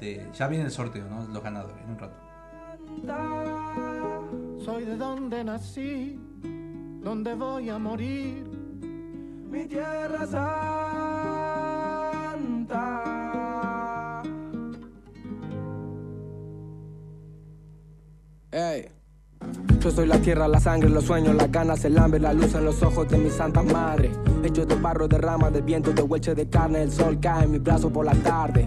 de... 0.00 0.26
Ya 0.36 0.48
viene 0.48 0.64
el 0.64 0.70
sorteo, 0.72 1.08
¿no? 1.08 1.28
Los 1.28 1.42
ganadores, 1.42 1.76
en 1.84 1.90
un 1.90 1.98
rato. 1.98 2.16
Soy 4.66 4.84
de 4.84 4.96
donde 4.96 5.44
nací, 5.44 6.18
donde 7.00 7.34
voy 7.34 7.70
a 7.70 7.78
morir. 7.78 8.44
Mi 9.48 9.64
tierra 9.66 10.26
santa. 10.26 10.72
Ey. 18.50 18.88
Yo 19.78 19.90
soy 19.92 20.08
la 20.08 20.18
tierra, 20.18 20.48
la 20.48 20.58
sangre, 20.58 20.90
los 20.90 21.04
sueños, 21.04 21.36
las 21.36 21.52
ganas, 21.52 21.84
el 21.84 21.96
hambre, 21.96 22.18
la 22.18 22.32
luz 22.32 22.52
en 22.56 22.64
los 22.64 22.82
ojos 22.82 23.08
de 23.08 23.18
mi 23.18 23.30
santa 23.30 23.62
madre. 23.62 24.10
Hecho 24.42 24.66
de 24.66 24.74
barro, 24.74 25.06
de 25.06 25.18
rama, 25.18 25.48
de 25.48 25.60
viento, 25.60 25.92
de 25.92 26.02
hueche 26.02 26.34
de 26.34 26.48
carne, 26.48 26.82
el 26.82 26.90
sol 26.90 27.20
cae 27.20 27.44
en 27.44 27.52
mi 27.52 27.58
brazo 27.58 27.88
por 27.88 28.04
la 28.04 28.14
tarde. 28.14 28.66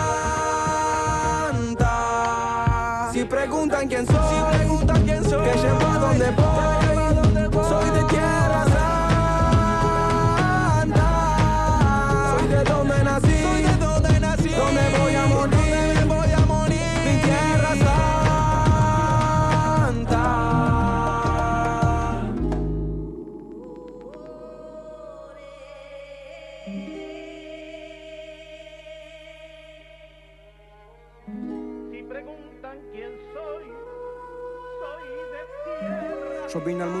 Al 36.81 36.89
mundo 36.89 37.00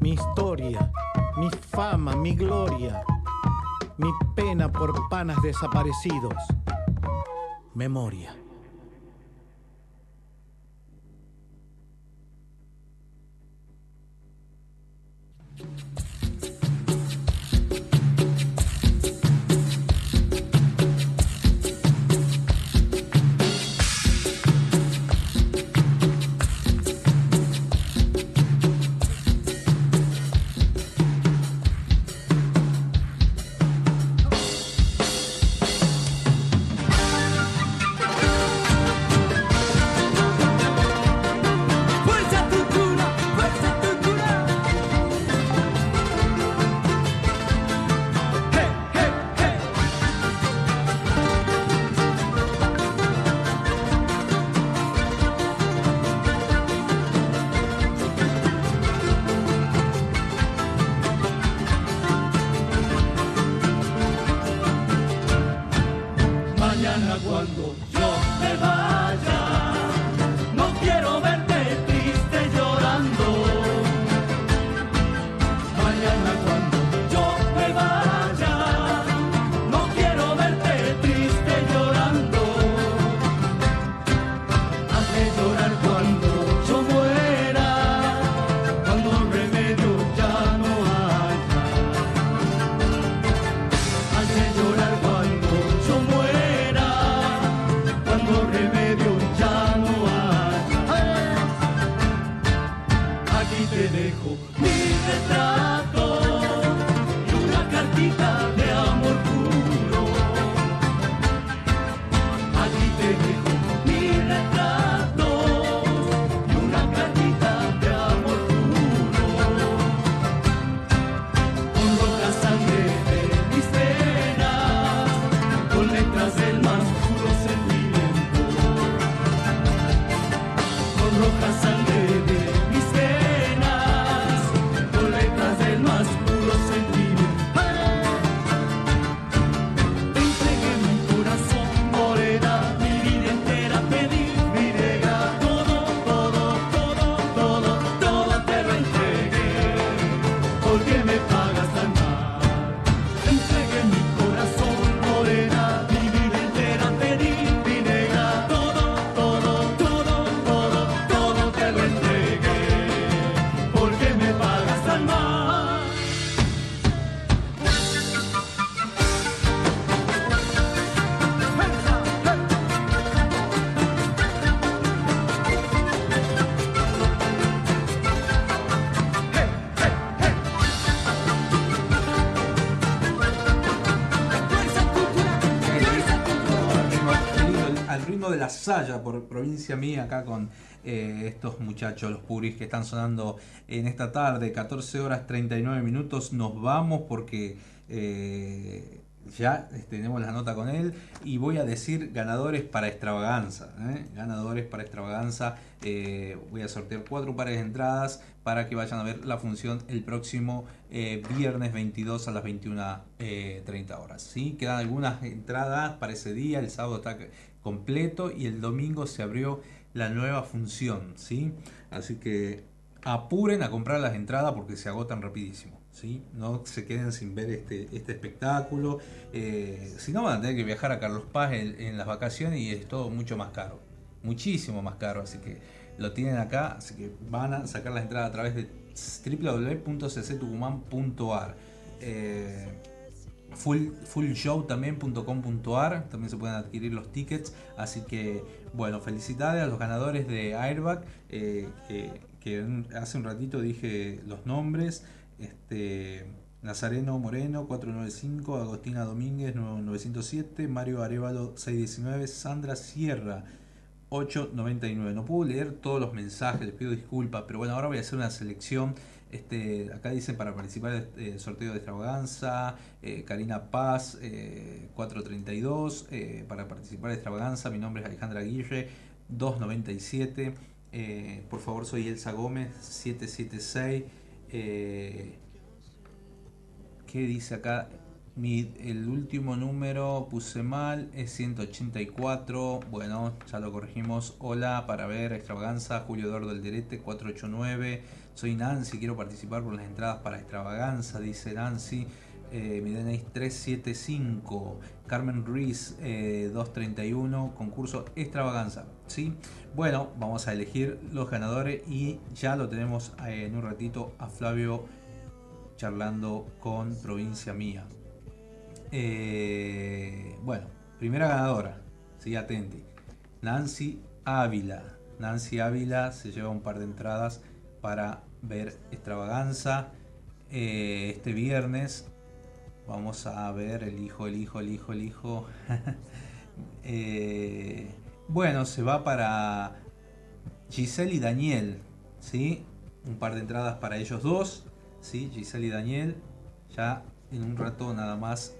mi 0.00 0.12
historia, 0.12 0.90
mi 1.36 1.50
fama, 1.50 2.16
mi 2.16 2.34
gloria, 2.34 3.02
mi 3.98 4.08
pena 4.34 4.72
por 4.72 5.08
panas 5.10 5.42
desaparecidos, 5.42 6.42
memoria. 7.74 8.34
Ritmo 188.68 188.74
de 188.74 188.80
la 188.80 188.86
saya 188.86 189.02
por 189.02 189.24
provincia 189.24 189.76
mía 189.76 190.04
acá 190.04 190.24
con 190.24 190.50
eh, 190.84 191.24
estos 191.26 191.60
muchachos, 191.60 192.10
los 192.10 192.20
puris 192.20 192.56
que 192.56 192.64
están 192.64 192.84
sonando 192.84 193.36
en 193.66 193.86
esta 193.86 194.12
tarde, 194.12 194.52
14 194.52 195.00
horas 195.00 195.26
39 195.26 195.82
minutos, 195.82 196.32
nos 196.32 196.60
vamos 196.60 197.02
porque 197.08 197.56
eh, 197.88 199.00
ya 199.36 199.68
eh, 199.72 199.84
tenemos 199.88 200.20
la 200.20 200.32
nota 200.32 200.54
con 200.54 200.68
él 200.68 200.94
y 201.24 201.38
voy 201.38 201.58
a 201.58 201.64
decir 201.64 202.12
ganadores 202.12 202.62
para 202.62 202.88
extravaganza, 202.88 203.74
¿eh? 203.80 204.06
ganadores 204.14 204.66
para 204.66 204.82
extravaganza, 204.82 205.56
Eh, 205.84 206.36
voy 206.50 206.62
a 206.62 206.68
sortear 206.68 207.04
cuatro 207.08 207.36
pares 207.36 207.54
de 207.54 207.60
entradas 207.60 208.20
para 208.42 208.68
que 208.68 208.74
vayan 208.74 208.98
a 208.98 209.04
ver 209.04 209.24
la 209.24 209.38
función 209.38 209.80
el 209.86 210.02
próximo 210.02 210.64
eh, 210.90 211.22
viernes 211.36 211.72
22 211.72 212.26
a 212.26 212.32
las 212.32 212.42
21.30 212.42 213.98
horas. 214.02 214.22
¿sí? 214.22 214.56
Quedan 214.58 214.78
algunas 214.78 215.22
entradas 215.22 215.92
para 215.98 216.14
ese 216.14 216.34
día, 216.34 216.58
el 216.58 216.70
sábado 216.70 216.96
está 216.96 217.16
completo 217.62 218.30
y 218.30 218.44
el 218.46 218.60
domingo 218.60 219.06
se 219.06 219.22
abrió 219.22 219.62
la 219.94 220.08
nueva 220.08 220.42
función. 220.42 221.12
¿sí? 221.16 221.52
Así 221.90 222.16
que 222.16 222.64
apuren 223.02 223.62
a 223.62 223.70
comprar 223.70 224.00
las 224.00 224.14
entradas 224.14 224.52
porque 224.52 224.76
se 224.76 224.88
agotan 224.88 225.22
rapidísimo. 225.22 225.78
¿sí? 225.92 226.24
No 226.34 226.62
se 226.64 226.86
queden 226.86 227.12
sin 227.12 227.34
ver 227.34 227.50
este, 227.50 227.88
este 227.92 228.12
espectáculo. 228.12 228.98
Eh, 229.32 229.94
si 229.98 230.12
no, 230.12 230.22
van 230.22 230.38
a 230.38 230.40
tener 230.40 230.56
que 230.56 230.64
viajar 230.64 230.92
a 230.92 231.00
Carlos 231.00 231.24
Paz 231.30 231.52
en, 231.52 231.98
las 231.98 232.06
vacaciones 232.06 232.60
y 232.60 232.70
es 232.70 232.86
todo 232.86 233.10
mucho 233.10 233.36
más 233.36 233.50
caro. 233.50 233.80
Muchísimo 234.22 234.82
más 234.82 234.94
caro. 234.96 235.22
Así 235.22 235.38
que 235.38 235.58
lo 235.98 236.12
tienen 236.12 236.38
acá. 236.38 236.76
Así 236.78 236.94
que 236.94 237.10
van 237.28 237.54
a 237.54 237.66
sacar 237.66 237.92
las 237.92 238.04
entradas 238.04 238.30
a 238.30 238.32
través 238.32 238.54
de 238.54 238.68
www.cctucumán.ar. 239.24 241.56
full, 243.52 243.88
también 246.08 246.30
se 246.30 246.36
pueden 246.36 246.56
adquirir 246.56 246.92
los 246.92 247.10
tickets 247.12 247.54
así 247.76 248.02
que 248.02 248.42
bueno 248.72 249.00
felicidades 249.00 249.62
a 249.62 249.66
los 249.66 249.78
ganadores 249.78 250.28
de 250.28 250.54
Airbag 250.54 251.04
eh, 251.28 251.68
que, 251.88 252.84
hace 252.94 253.18
un 253.18 253.24
ratito 253.24 253.60
dije 253.60 254.20
los 254.26 254.46
nombres 254.46 255.04
este 255.38 256.26
Nazareno 256.62 257.18
Moreno 257.18 257.66
495 257.66 258.56
Agostina 258.56 259.04
Domínguez 259.04 259.54
907 259.54 260.66
Mario 260.68 261.02
Arevalo 261.02 261.56
619 261.56 262.26
Sandra 262.26 262.74
Sierra 262.74 263.44
8.99. 264.10 265.12
No 265.12 265.24
puedo 265.24 265.48
leer 265.48 265.72
todos 265.72 266.00
los 266.00 266.12
mensajes, 266.14 266.62
les 266.62 266.74
pido 266.74 266.90
disculpas, 266.90 267.44
pero 267.46 267.58
bueno, 267.58 267.74
ahora 267.74 267.88
voy 267.88 267.98
a 267.98 268.00
hacer 268.00 268.16
una 268.16 268.30
selección. 268.30 268.94
Este, 269.30 269.92
acá 269.92 270.10
dicen 270.10 270.36
para 270.36 270.54
participar 270.54 271.10
del 271.12 271.38
sorteo 271.38 271.72
de 271.72 271.76
extravaganza, 271.76 272.76
eh, 273.02 273.24
Karina 273.24 273.70
Paz, 273.70 274.18
eh, 274.22 274.88
432, 274.94 276.06
eh, 276.10 276.44
para 276.48 276.66
participar 276.66 277.10
de 277.10 277.16
extravaganza, 277.16 277.68
mi 277.68 277.78
nombre 277.78 278.02
es 278.02 278.08
Alejandra 278.08 278.40
Aguirre, 278.40 278.88
297, 279.28 280.54
eh, 280.92 281.44
por 281.50 281.60
favor 281.60 281.84
soy 281.84 282.08
Elsa 282.08 282.32
Gómez, 282.32 282.70
776, 282.80 284.04
eh, 284.50 285.34
¿qué 287.06 287.20
dice 287.20 287.56
acá? 287.56 287.88
Mi, 288.36 288.72
el 288.78 289.08
último 289.08 289.56
número 289.56 290.28
puse 290.30 290.62
mal, 290.62 291.10
es 291.12 291.32
184. 291.32 292.78
Bueno, 292.88 293.32
ya 293.50 293.58
lo 293.58 293.72
corregimos. 293.72 294.36
Hola, 294.38 294.84
para 294.86 295.08
ver 295.08 295.32
Extravaganza, 295.32 295.98
Julio 296.06 296.28
Eduardo 296.28 296.50
Alderete, 296.50 297.00
489. 297.00 298.02
Soy 298.38 298.54
Nancy, 298.54 299.00
quiero 299.00 299.16
participar 299.16 299.64
por 299.64 299.74
las 299.74 299.84
entradas 299.84 300.18
para 300.18 300.38
Extravaganza, 300.38 301.18
dice 301.18 301.54
Nancy. 301.54 302.06
Eh, 302.52 302.80
mi 302.84 302.92
DNI 302.92 303.16
es 303.16 303.32
375. 303.32 304.78
Carmen 305.08 305.44
Ruiz, 305.44 305.96
eh, 305.98 306.48
231. 306.54 307.52
Concurso 307.56 308.04
Extravaganza. 308.14 308.84
¿sí? 309.08 309.34
Bueno, 309.74 310.12
vamos 310.20 310.46
a 310.46 310.52
elegir 310.52 311.00
los 311.12 311.28
ganadores 311.28 311.82
y 311.88 312.20
ya 312.32 312.54
lo 312.54 312.68
tenemos 312.68 313.12
eh, 313.26 313.46
en 313.46 313.56
un 313.56 313.62
ratito 313.62 314.12
a 314.20 314.28
Flavio 314.28 314.84
charlando 315.74 316.46
con 316.60 316.94
Provincia 316.94 317.52
Mía. 317.54 317.88
Eh, 318.92 320.38
bueno, 320.44 320.68
primera 321.00 321.26
ganadora, 321.26 321.80
sí, 322.18 322.36
atenti. 322.36 322.84
Nancy 323.42 324.00
Ávila. 324.24 324.84
Nancy 325.18 325.58
Ávila 325.58 326.12
se 326.12 326.30
lleva 326.30 326.50
un 326.50 326.60
par 326.60 326.78
de 326.78 326.84
entradas 326.84 327.42
para 327.80 328.27
ver 328.42 328.76
Extravaganza 328.90 329.92
eh, 330.50 331.12
este 331.16 331.32
viernes. 331.32 332.08
Vamos 332.86 333.26
a 333.26 333.50
ver 333.52 333.82
el 333.82 333.98
hijo, 333.98 334.26
el 334.26 334.36
hijo, 334.36 334.60
el 334.60 334.68
hijo, 334.70 334.92
el 334.92 335.02
hijo. 335.02 335.46
Eh, 336.82 337.88
bueno, 338.26 338.64
se 338.66 338.82
va 338.82 339.04
para 339.04 339.76
Giselle 340.70 341.14
y 341.14 341.20
Daniel, 341.20 341.78
¿sí? 342.18 342.64
Un 343.06 343.14
par 343.14 343.34
de 343.34 343.42
entradas 343.42 343.76
para 343.78 343.96
ellos 343.96 344.24
dos, 344.24 344.64
¿sí? 345.00 345.30
Giselle 345.32 345.68
y 345.68 345.70
Daniel. 345.70 346.16
Ya 346.74 347.04
en 347.30 347.44
un 347.44 347.56
rato 347.56 347.94
nada 347.94 348.16
más. 348.16 348.56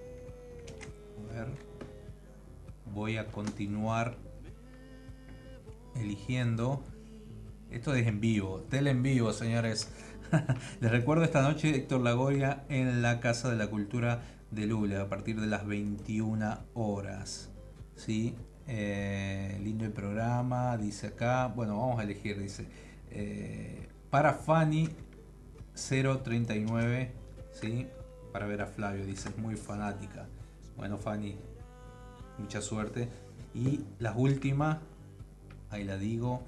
Voy 2.93 3.17
a 3.17 3.27
continuar 3.27 4.15
eligiendo. 5.95 6.81
Esto 7.71 7.93
es 7.93 8.07
en 8.07 8.19
vivo, 8.19 8.61
tele 8.69 8.89
en 8.89 9.03
vivo, 9.03 9.31
señores. 9.31 9.89
Les 10.81 10.91
recuerdo 10.91 11.23
esta 11.23 11.41
noche 11.43 11.75
Héctor 11.75 12.01
Lagoria 12.01 12.63
en 12.69 13.01
la 13.01 13.19
Casa 13.19 13.49
de 13.49 13.57
la 13.57 13.67
Cultura 13.67 14.21
de 14.49 14.65
Lula 14.65 15.01
a 15.01 15.09
partir 15.09 15.39
de 15.39 15.47
las 15.47 15.65
21 15.67 16.57
horas. 16.73 17.49
¿Sí? 17.95 18.35
Eh, 18.67 19.59
lindo 19.63 19.85
el 19.85 19.91
programa, 19.91 20.77
dice 20.77 21.07
acá. 21.07 21.47
Bueno, 21.47 21.79
vamos 21.79 21.99
a 21.99 22.03
elegir, 22.03 22.39
dice. 22.39 22.65
eh, 23.11 23.87
para 24.09 24.33
Fanny 24.33 24.89
039, 25.75 27.11
¿sí? 27.51 27.87
Para 28.33 28.47
ver 28.47 28.61
a 28.61 28.65
Flavio, 28.65 29.05
dice, 29.05 29.29
es 29.29 29.37
muy 29.37 29.55
fanática. 29.55 30.27
Bueno, 30.75 30.97
Fanny, 30.97 31.35
mucha 32.39 32.61
suerte. 32.61 33.07
Y 33.53 33.81
la 33.99 34.13
última, 34.13 34.81
ahí 35.69 35.83
la 35.83 35.97
digo. 35.97 36.43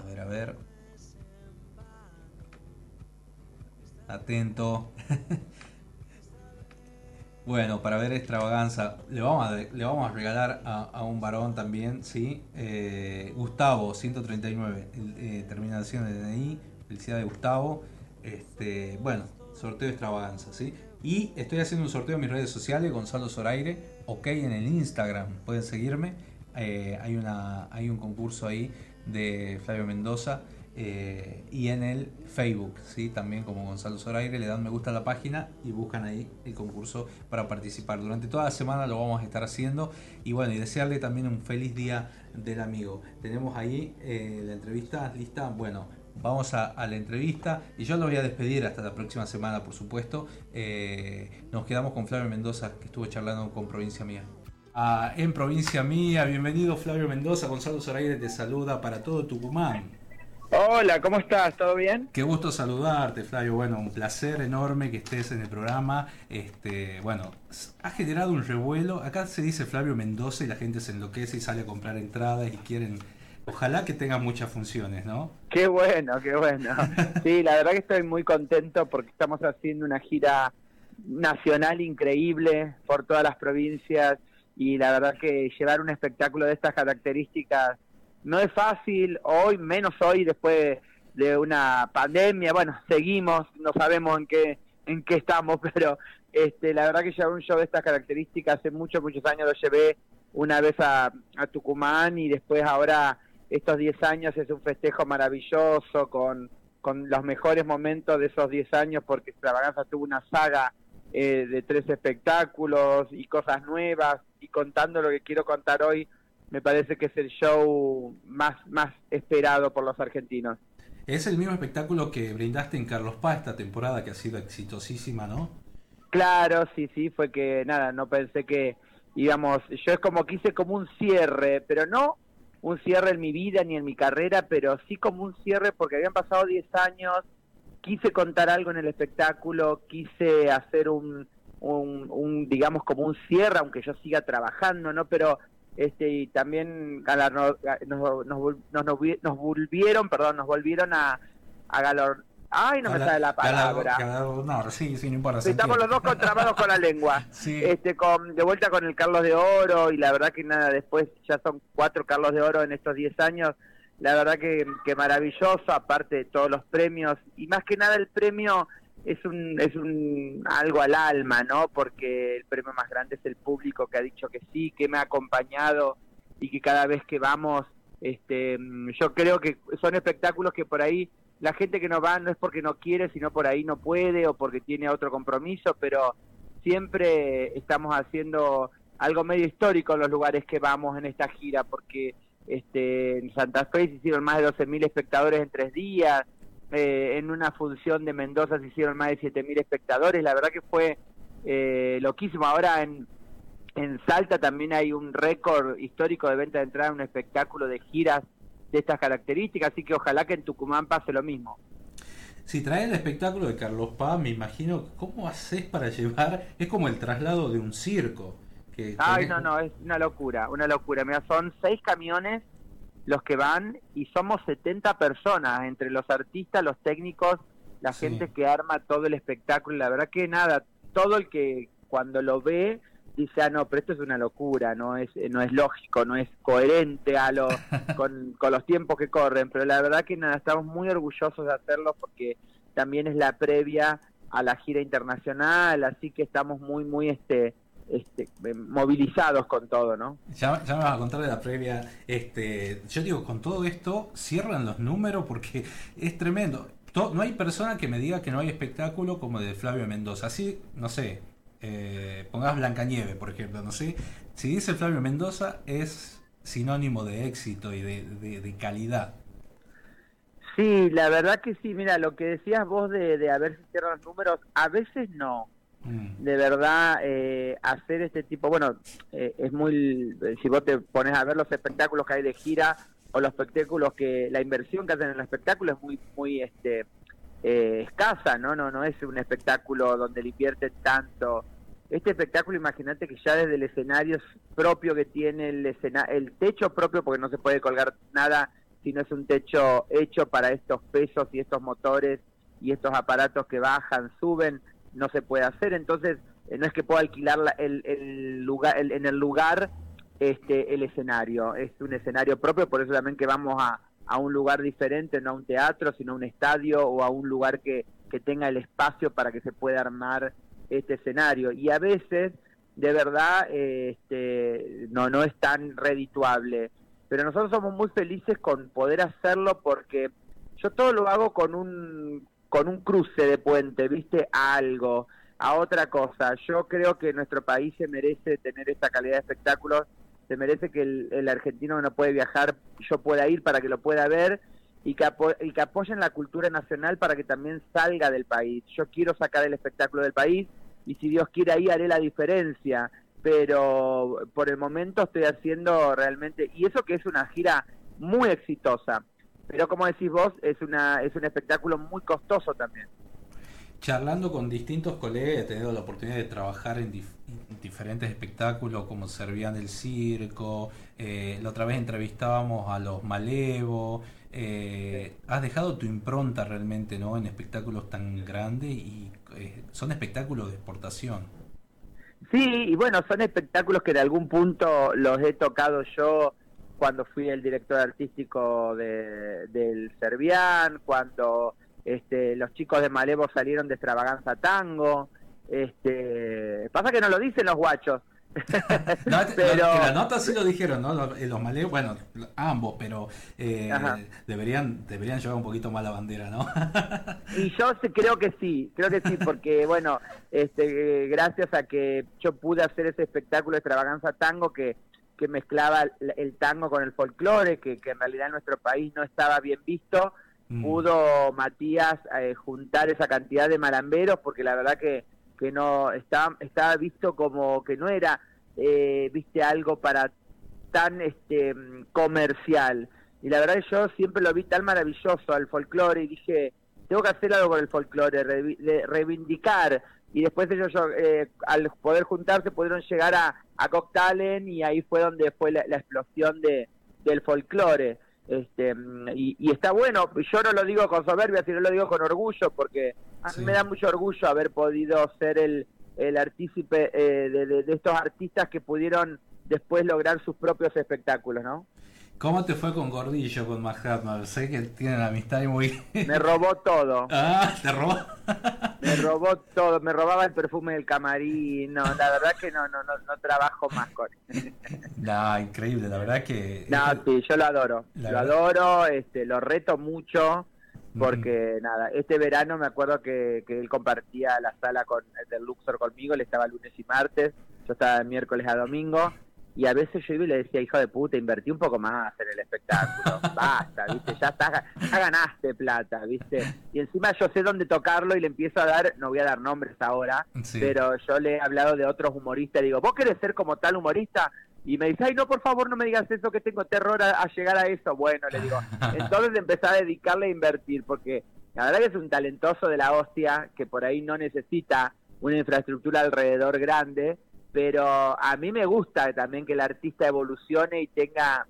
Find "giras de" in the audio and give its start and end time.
207.80-208.78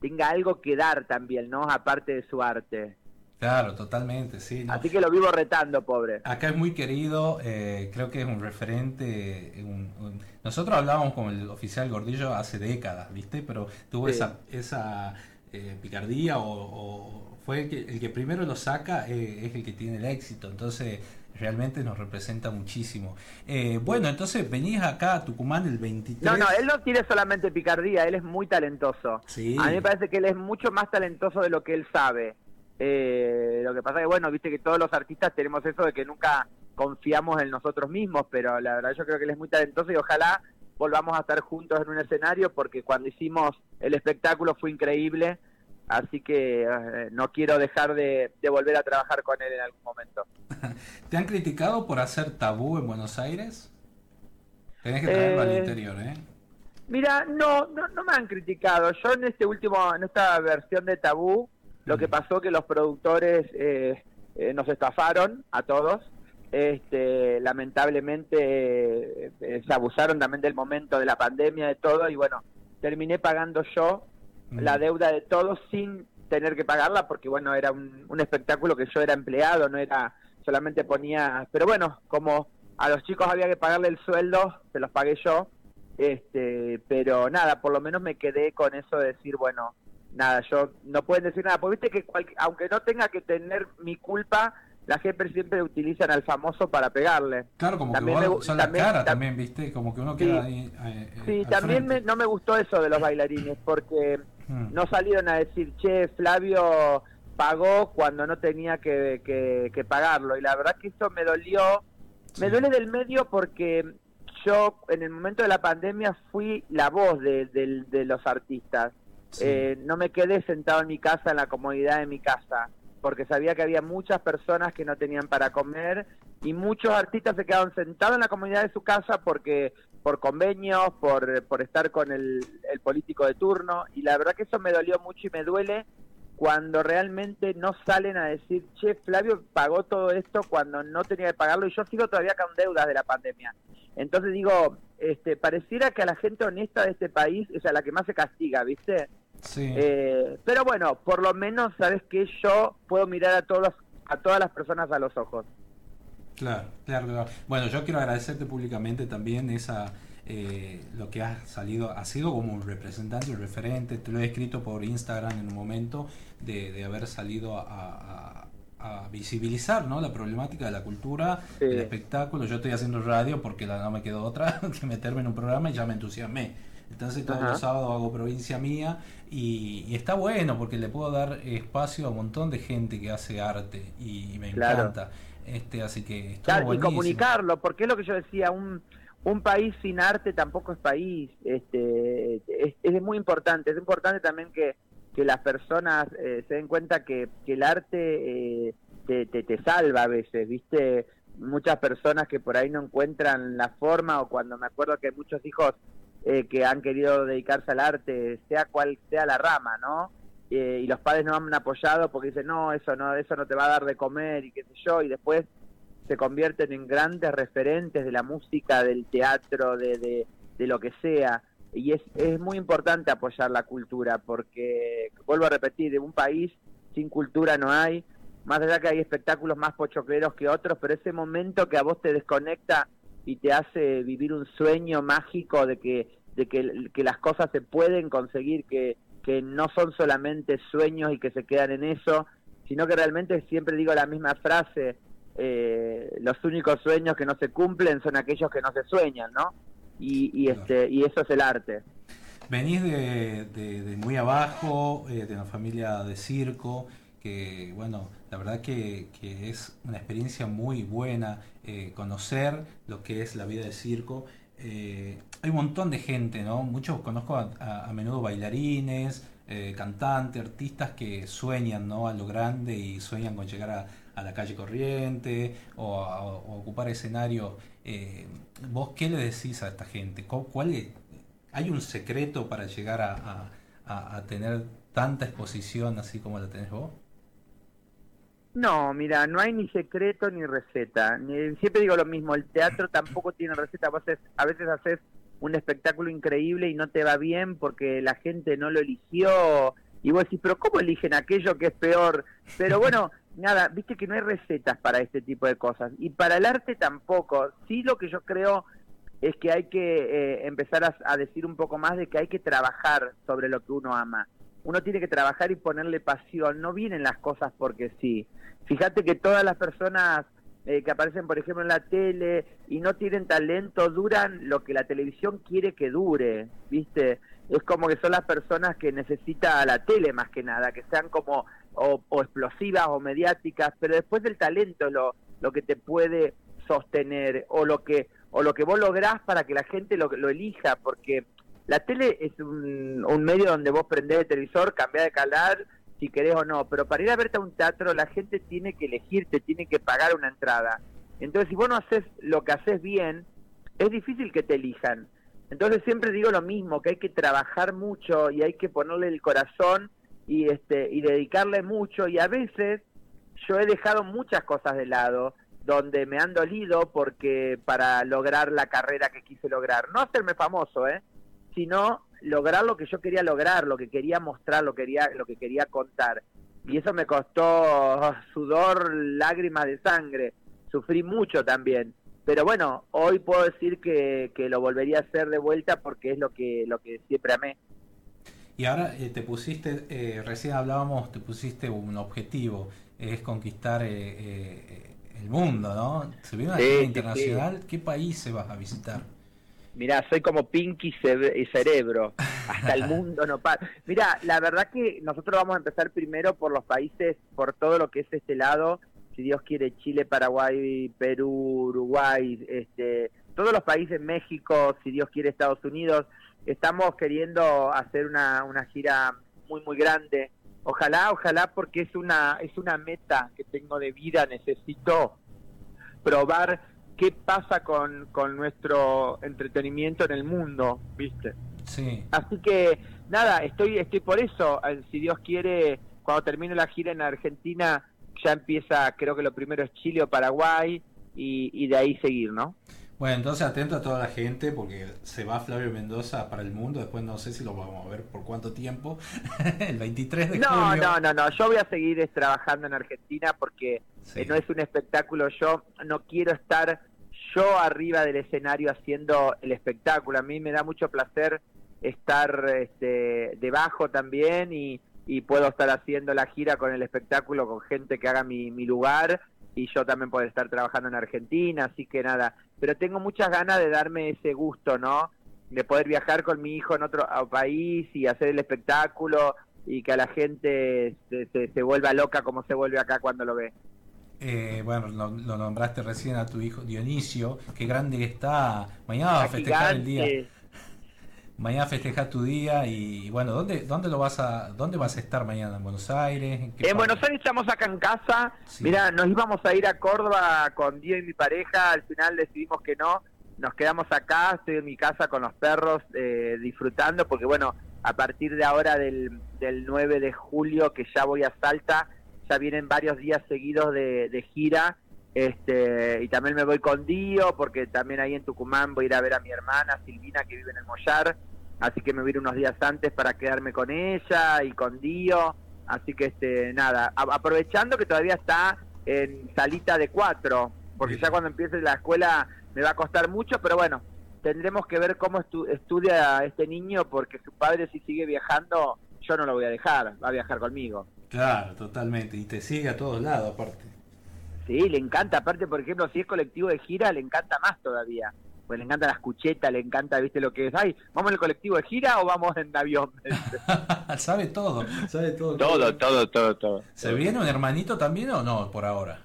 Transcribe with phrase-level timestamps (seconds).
[0.00, 1.62] tenga algo que dar también, ¿no?
[1.62, 2.96] Aparte de su arte.
[3.38, 4.62] Claro, totalmente, sí.
[4.62, 4.72] no.
[4.72, 6.20] Así que lo vivo retando, pobre.
[6.22, 9.52] Acá es muy querido, eh, creo que es un referente.
[9.58, 13.42] un- un- Nosotros hablábamos con el oficial Gordillo hace décadas, ¿viste?
[13.42, 14.14] Pero tuvo Sí.
[14.14, 15.14] esa, esa
[15.52, 19.64] eh, picardía o, o fue el que, el que primero lo saca, eh, es el
[19.64, 20.48] que tiene el éxito.
[20.48, 21.00] Entonces,
[21.38, 23.16] realmente nos representa muchísimo.
[23.46, 26.22] Eh, bueno, entonces venís acá a Tucumán el 23.
[26.22, 29.20] No, no, él no tiene solamente picardía, él es muy talentoso.
[29.26, 29.56] Sí.
[29.58, 32.34] A mí me parece que él es mucho más talentoso de lo que él sabe.
[32.78, 35.92] Eh, lo que pasa es que, bueno, viste que todos los artistas tenemos eso de
[35.92, 39.48] que nunca confiamos en nosotros mismos, pero la verdad yo creo que él es muy
[39.48, 40.42] talentoso y ojalá
[40.78, 45.38] volvamos a estar juntos en un escenario porque cuando hicimos el espectáculo fue increíble,
[45.96, 49.82] así que eh, no quiero dejar de, de volver a trabajar con él en algún
[49.82, 50.26] momento.
[51.08, 53.70] ¿Te han criticado por hacer tabú en Buenos Aires?
[54.82, 56.14] Tenés que traerlo al Eh, interior, ¿eh?
[56.88, 58.90] Mira, no, no, no me han criticado.
[59.02, 61.48] Yo en este último, en esta versión de Tabú,
[61.84, 64.02] lo que pasó que los productores eh,
[64.34, 66.00] eh, nos estafaron a todos.
[66.50, 72.42] Este, lamentablemente se abusaron también del momento de la pandemia de todo y bueno,
[72.82, 74.04] terminé pagando yo
[74.60, 78.86] la deuda de todos sin tener que pagarla porque bueno, era un, un espectáculo que
[78.94, 80.14] yo era empleado, no era
[80.44, 82.48] solamente ponía, pero bueno, como
[82.78, 85.48] a los chicos había que pagarle el sueldo, se los pagué yo
[85.98, 89.74] este pero nada por lo menos me quedé con eso de decir bueno
[90.14, 93.66] nada yo no pueden decir nada porque viste que cual- aunque no tenga que tener
[93.78, 94.54] mi culpa
[94.86, 98.56] la gente siempre utilizan al famoso para pegarle Claro, como También que me vos son
[98.56, 99.72] la también- cara tam- también, ¿viste?
[99.72, 100.24] Como que uno Sí.
[100.26, 100.72] queda ahí.
[100.84, 104.72] eh, eh, Sí, al también me- no me gustó eso de los bailarines, porque Mm.
[104.72, 107.02] no salieron a decir, che, Flavio
[107.36, 110.36] pagó cuando no tenía que, que- que pagarlo.
[110.36, 111.82] Y la verdad que eso me dolió.
[112.40, 113.84] Me duele del medio porque
[114.44, 118.92] yo en el momento de la pandemia fui la voz de, del- de los artistas.
[119.40, 122.68] Eh, no me quedé sentado en mi casa, en la comodidad de mi casa,
[123.00, 126.06] porque sabía que había muchas personas que no tenían para comer
[126.42, 129.72] y muchos artistas se quedaron sentados en la comodidad de su casa porque
[130.02, 134.42] por convenios, por, por estar con el, el político de turno y la verdad que
[134.44, 135.86] eso me dolió mucho y me duele
[136.36, 141.34] cuando realmente no salen a decir, che, Flavio pagó todo esto cuando no tenía que
[141.34, 143.54] pagarlo y yo sigo todavía con deudas de la pandemia.
[143.94, 147.82] Entonces digo, este, pareciera que a la gente honesta de este país es a la
[147.82, 149.08] que más se castiga, ¿viste?
[149.40, 149.72] Sí.
[149.76, 153.68] Eh, pero bueno, por lo menos sabes que yo puedo mirar a todos
[154.06, 155.46] a todas las personas a los ojos.
[156.36, 157.30] Claro, claro, claro.
[157.48, 159.92] Bueno, yo quiero agradecerte públicamente también esa
[160.26, 164.24] eh, lo que has salido, ha sido como un representante, un referente, te lo he
[164.26, 166.06] escrito por Instagram en un momento
[166.40, 168.46] de, de haber salido a,
[168.80, 170.00] a, a visibilizar ¿no?
[170.00, 171.64] la problemática de la cultura, Sí.
[171.64, 172.44] el espectáculo.
[172.44, 175.70] Yo estoy haciendo radio porque la, no me quedó otra que meterme en un programa
[175.70, 176.52] y ya me entusiasmé.
[176.90, 177.50] Entonces todos Ajá.
[177.52, 178.98] los sábados hago provincia mía
[179.30, 183.10] y, y está bueno porque le puedo dar espacio a un montón de gente que
[183.10, 184.80] hace arte y me Claro.
[184.82, 185.10] encanta.
[185.46, 188.82] Este, así que Claro, y comunicarlo, porque es lo que yo decía, un,
[189.24, 191.30] un país sin arte tampoco es país.
[191.44, 194.76] Este, es, es muy importante, es importante también que,
[195.14, 198.74] que las personas eh, se den cuenta que, que el arte eh,
[199.06, 201.06] te, te, te salva a veces, ¿viste?
[201.38, 205.14] Muchas personas que por ahí no encuentran la forma o cuando me acuerdo que hay
[205.14, 205.74] muchos hijos
[206.24, 210.12] eh, que han querido dedicarse al arte, sea cual sea la rama, ¿no?
[210.54, 213.54] Eh, y los padres no han apoyado porque dicen, no, eso no, eso no te
[213.54, 215.46] va a dar de comer y qué sé yo, y después
[216.06, 220.26] se convierten en grandes referentes de la música, del teatro, de, de,
[220.58, 221.42] de lo que sea.
[221.72, 226.52] Y es, es muy importante apoyar la cultura, porque, vuelvo a repetir, en un país
[226.94, 228.04] sin cultura no hay,
[228.44, 232.02] más allá que hay espectáculos más pochocleros que otros, pero ese momento que a vos
[232.02, 232.88] te desconecta
[233.24, 237.62] y te hace vivir un sueño mágico de que, de que, que las cosas se
[237.62, 242.26] pueden conseguir, que, que no son solamente sueños y que se quedan en eso,
[242.68, 244.96] sino que realmente siempre digo la misma frase,
[245.36, 249.54] eh, los únicos sueños que no se cumplen son aquellos que no se sueñan, ¿no?
[249.98, 251.82] Y, y este y eso es el arte.
[252.48, 256.86] Venís de, de- de muy abajo, eh, de una familia de circo,
[257.20, 263.22] que bueno, la verdad que, que es una experiencia muy buena eh, conocer lo que
[263.22, 264.26] es la vida de circo.
[264.62, 266.62] Eh, hay un montón de gente, ¿no?
[266.62, 272.06] Muchos conozco a, menudo bailarines, eh, cantantes, artistas que sueñan, ¿no?
[272.08, 273.70] A lo grande y sueñan con llegar
[274.14, 275.96] a, la calle corriente o
[276.58, 277.54] ocupar escenarios.
[277.84, 278.26] Eh,
[278.70, 280.24] ¿Vos qué le decís a esta gente?
[280.26, 280.88] ¿Cu- ¿Cuál es-
[281.52, 286.90] ¿Hay un secreto para llegar a tener tanta exposición así como la tenés vos?
[288.54, 291.18] No, mira, no hay ni secreto ni receta.
[291.18, 293.88] Siempre digo lo mismo, el teatro tampoco tiene receta.
[293.88, 294.98] Vos haces- a veces haces
[295.40, 299.74] un espectáculo increíble y no te va bien porque la gente no lo eligió.
[300.02, 302.24] Y vos decís, pero ¿cómo eligen aquello que es peor?
[302.58, 305.92] Pero bueno, nada, viste que no hay recetas para este tipo de cosas.
[305.98, 307.52] Y para el arte tampoco.
[307.68, 308.66] Sí lo que yo creo
[309.22, 309.80] es que hay que
[310.42, 313.60] eh, empezar a, a decir un poco más de que hay que trabajar sobre lo
[313.64, 314.28] que uno ama.
[314.64, 316.60] Uno tiene que trabajar y ponerle pasión.
[316.60, 318.26] No vienen las cosas porque sí.
[318.66, 320.24] Fíjate que todas las personas
[320.64, 324.72] eh, que aparecen, por ejemplo, en la tele y no tienen talento duran lo que
[324.72, 327.20] la televisión quiere que dure, ¿viste?
[327.48, 331.08] Es como que son las personas que necesita la tele más que nada, que sean
[331.08, 336.34] como o, explosivas o mediáticas, pero después del talento lo, lo que te puede
[336.68, 340.30] sostener o lo que o lo que vos lográs para que la gente lo, lo
[340.30, 341.26] elija, porque
[341.66, 345.66] la tele es un, un medio donde vos prendés el televisor, cambiás de canal
[346.02, 348.72] si querés o no, pero para ir a verte a un teatro la gente tiene
[348.72, 350.80] que elegirte, tiene que pagar una entrada.
[351.20, 353.24] Entonces, si vos no haces lo que haces bien,
[353.78, 355.06] es difícil que te elijan.
[355.48, 359.22] Entonces siempre digo lo mismo, que hay que trabajar mucho y hay que ponerle el
[359.22, 359.92] corazón
[360.26, 362.82] y este y dedicarle mucho y a veces
[363.46, 365.34] yo he dejado muchas cosas de lado
[365.64, 370.88] donde me han dolido porque para lograr la carrera que quise lograr, no hacerme famoso,
[370.88, 371.00] ¿eh?
[371.54, 375.26] sino lograr lo que yo quería lograr, lo que quería mostrar, lo que quería lo
[375.26, 376.22] que quería contar.
[376.64, 380.34] Y eso me costó sudor, lágrimas de sangre.
[380.70, 381.94] Sufrí mucho también.
[382.24, 386.18] Pero bueno, hoy puedo decir que, que lo volvería a hacer de vuelta porque es
[386.18, 387.58] lo que lo que siempre amé.
[388.56, 392.68] Y ahora eh, te pusiste, eh, recién hablábamos, te pusiste un objetivo,
[392.98, 396.10] es conquistar eh, eh, el mundo, ¿no?
[396.22, 399.02] Se viene una Sí, internacional, ¿qué países vas a visitar?
[399.74, 400.94] Mirá, soy como Pinky
[401.34, 402.14] y Cerebro.
[402.48, 403.40] Hasta el mundo no.
[403.86, 407.90] Mirá, la verdad que nosotros vamos a empezar primero por los países, por todo lo
[407.90, 408.80] que es este lado.
[409.16, 415.30] Si Dios quiere, Chile, Paraguay, Perú, Uruguay, este, todos los países, México, si Dios quiere,
[415.30, 416.06] Estados Unidos.
[416.44, 419.14] Estamos queriendo hacer una, una gira
[419.48, 420.30] muy, muy grande.
[420.64, 424.26] Ojalá, ojalá, porque es una, es una meta que tengo de vida.
[424.26, 425.16] Necesito
[426.02, 426.60] probar
[426.96, 431.34] qué pasa con, con nuestro entretenimiento en el mundo, ¿viste?
[431.64, 432.04] Sí.
[432.10, 432.78] Así que
[433.08, 437.84] nada, estoy estoy por eso, eh, si Dios quiere, cuando termine la gira en Argentina,
[438.24, 440.82] ya empieza, creo que lo primero es Chile o Paraguay,
[441.14, 442.54] y, y de ahí seguir, ¿no?
[443.02, 446.78] Bueno, entonces atento a toda la gente porque se va Flavio Mendoza para el mundo.
[446.78, 448.96] Después no sé si lo vamos a ver por cuánto tiempo.
[449.58, 450.82] el 23 de No, julio.
[450.84, 451.30] no, no, no.
[451.36, 453.82] Yo voy a seguir eh, trabajando en Argentina porque
[454.14, 455.26] eh, no es un espectáculo.
[455.30, 456.80] Yo no quiero estar
[457.34, 460.20] yo arriba del escenario haciendo el espectáculo.
[460.20, 461.40] A mí me da mucho placer
[461.80, 467.62] estar este, debajo también y, y puedo estar haciendo la gira con el espectáculo con
[467.62, 469.20] gente que haga mi, mi lugar
[469.54, 473.58] y yo también poder estar trabajando en Argentina, así que nada, pero tengo muchas ganas
[473.58, 475.10] de darme ese gusto, ¿no?
[475.50, 479.34] De poder viajar con mi hijo en otro país y hacer el espectáculo
[479.66, 483.24] y que a la gente se, se- se vuelva loca como se vuelve acá cuando
[483.24, 483.52] lo ve.
[484.20, 487.38] Eh, bueno, lo, lo nombraste recién a tu hijo Dionisio.
[487.56, 488.68] Qué grande que está.
[488.86, 490.04] Mañana va a festejar el día.
[491.42, 495.24] Mañana festeja tu día y bueno, ¿dónde, dónde lo vas a, dónde vas a estar
[495.24, 495.56] mañana?
[495.56, 496.40] ¿En Buenos Aires?
[496.40, 496.76] ¿En En?
[496.76, 498.32] Buenos Aires estamos acá en casa.
[498.60, 501.72] Mira, nos íbamos a ir a Córdoba con Dio y mi pareja.
[501.72, 503.02] Al final decidimos que no.
[503.38, 504.36] Nos quedamos acá.
[504.36, 508.78] Estoy en mi casa con los perros eh, disfrutando porque, bueno, a partir de ahora
[508.78, 511.88] del, del 9 de julio, que ya voy a Salta,
[512.30, 514.76] ya vienen varios días seguidos de, de gira.
[515.12, 518.94] Este, y también me voy con Dio porque también ahí en Tucumán voy a ir
[518.94, 521.16] a ver a mi hermana Silvina que vive en el Mollar.
[521.62, 525.36] Así que me ir unos días antes para quedarme con ella y con Dio.
[525.66, 531.08] Así que este nada, a- aprovechando que todavía está en salita de cuatro, porque ya
[531.10, 533.80] cuando empiece la escuela me va a costar mucho, pero bueno,
[534.22, 539.16] tendremos que ver cómo estu- estudia este niño, porque su padre si sigue viajando, yo
[539.16, 540.88] no lo voy a dejar, va a viajar conmigo.
[541.10, 542.16] Claro, totalmente.
[542.16, 543.62] Y te sigue a todos lados, aparte.
[544.48, 548.12] Sí, le encanta, aparte por ejemplo, si es colectivo de gira, le encanta más todavía.
[548.46, 550.54] Pues le encanta las cuchetas, le encanta, viste lo que es.
[550.54, 552.90] Ay, ¿vamos en el colectivo de gira o vamos en avión?
[553.98, 555.36] sabe todo, sabe todo.
[555.36, 556.62] Todo, todo, todo, todo.
[556.74, 559.00] ¿Se viene un hermanito también o no por ahora?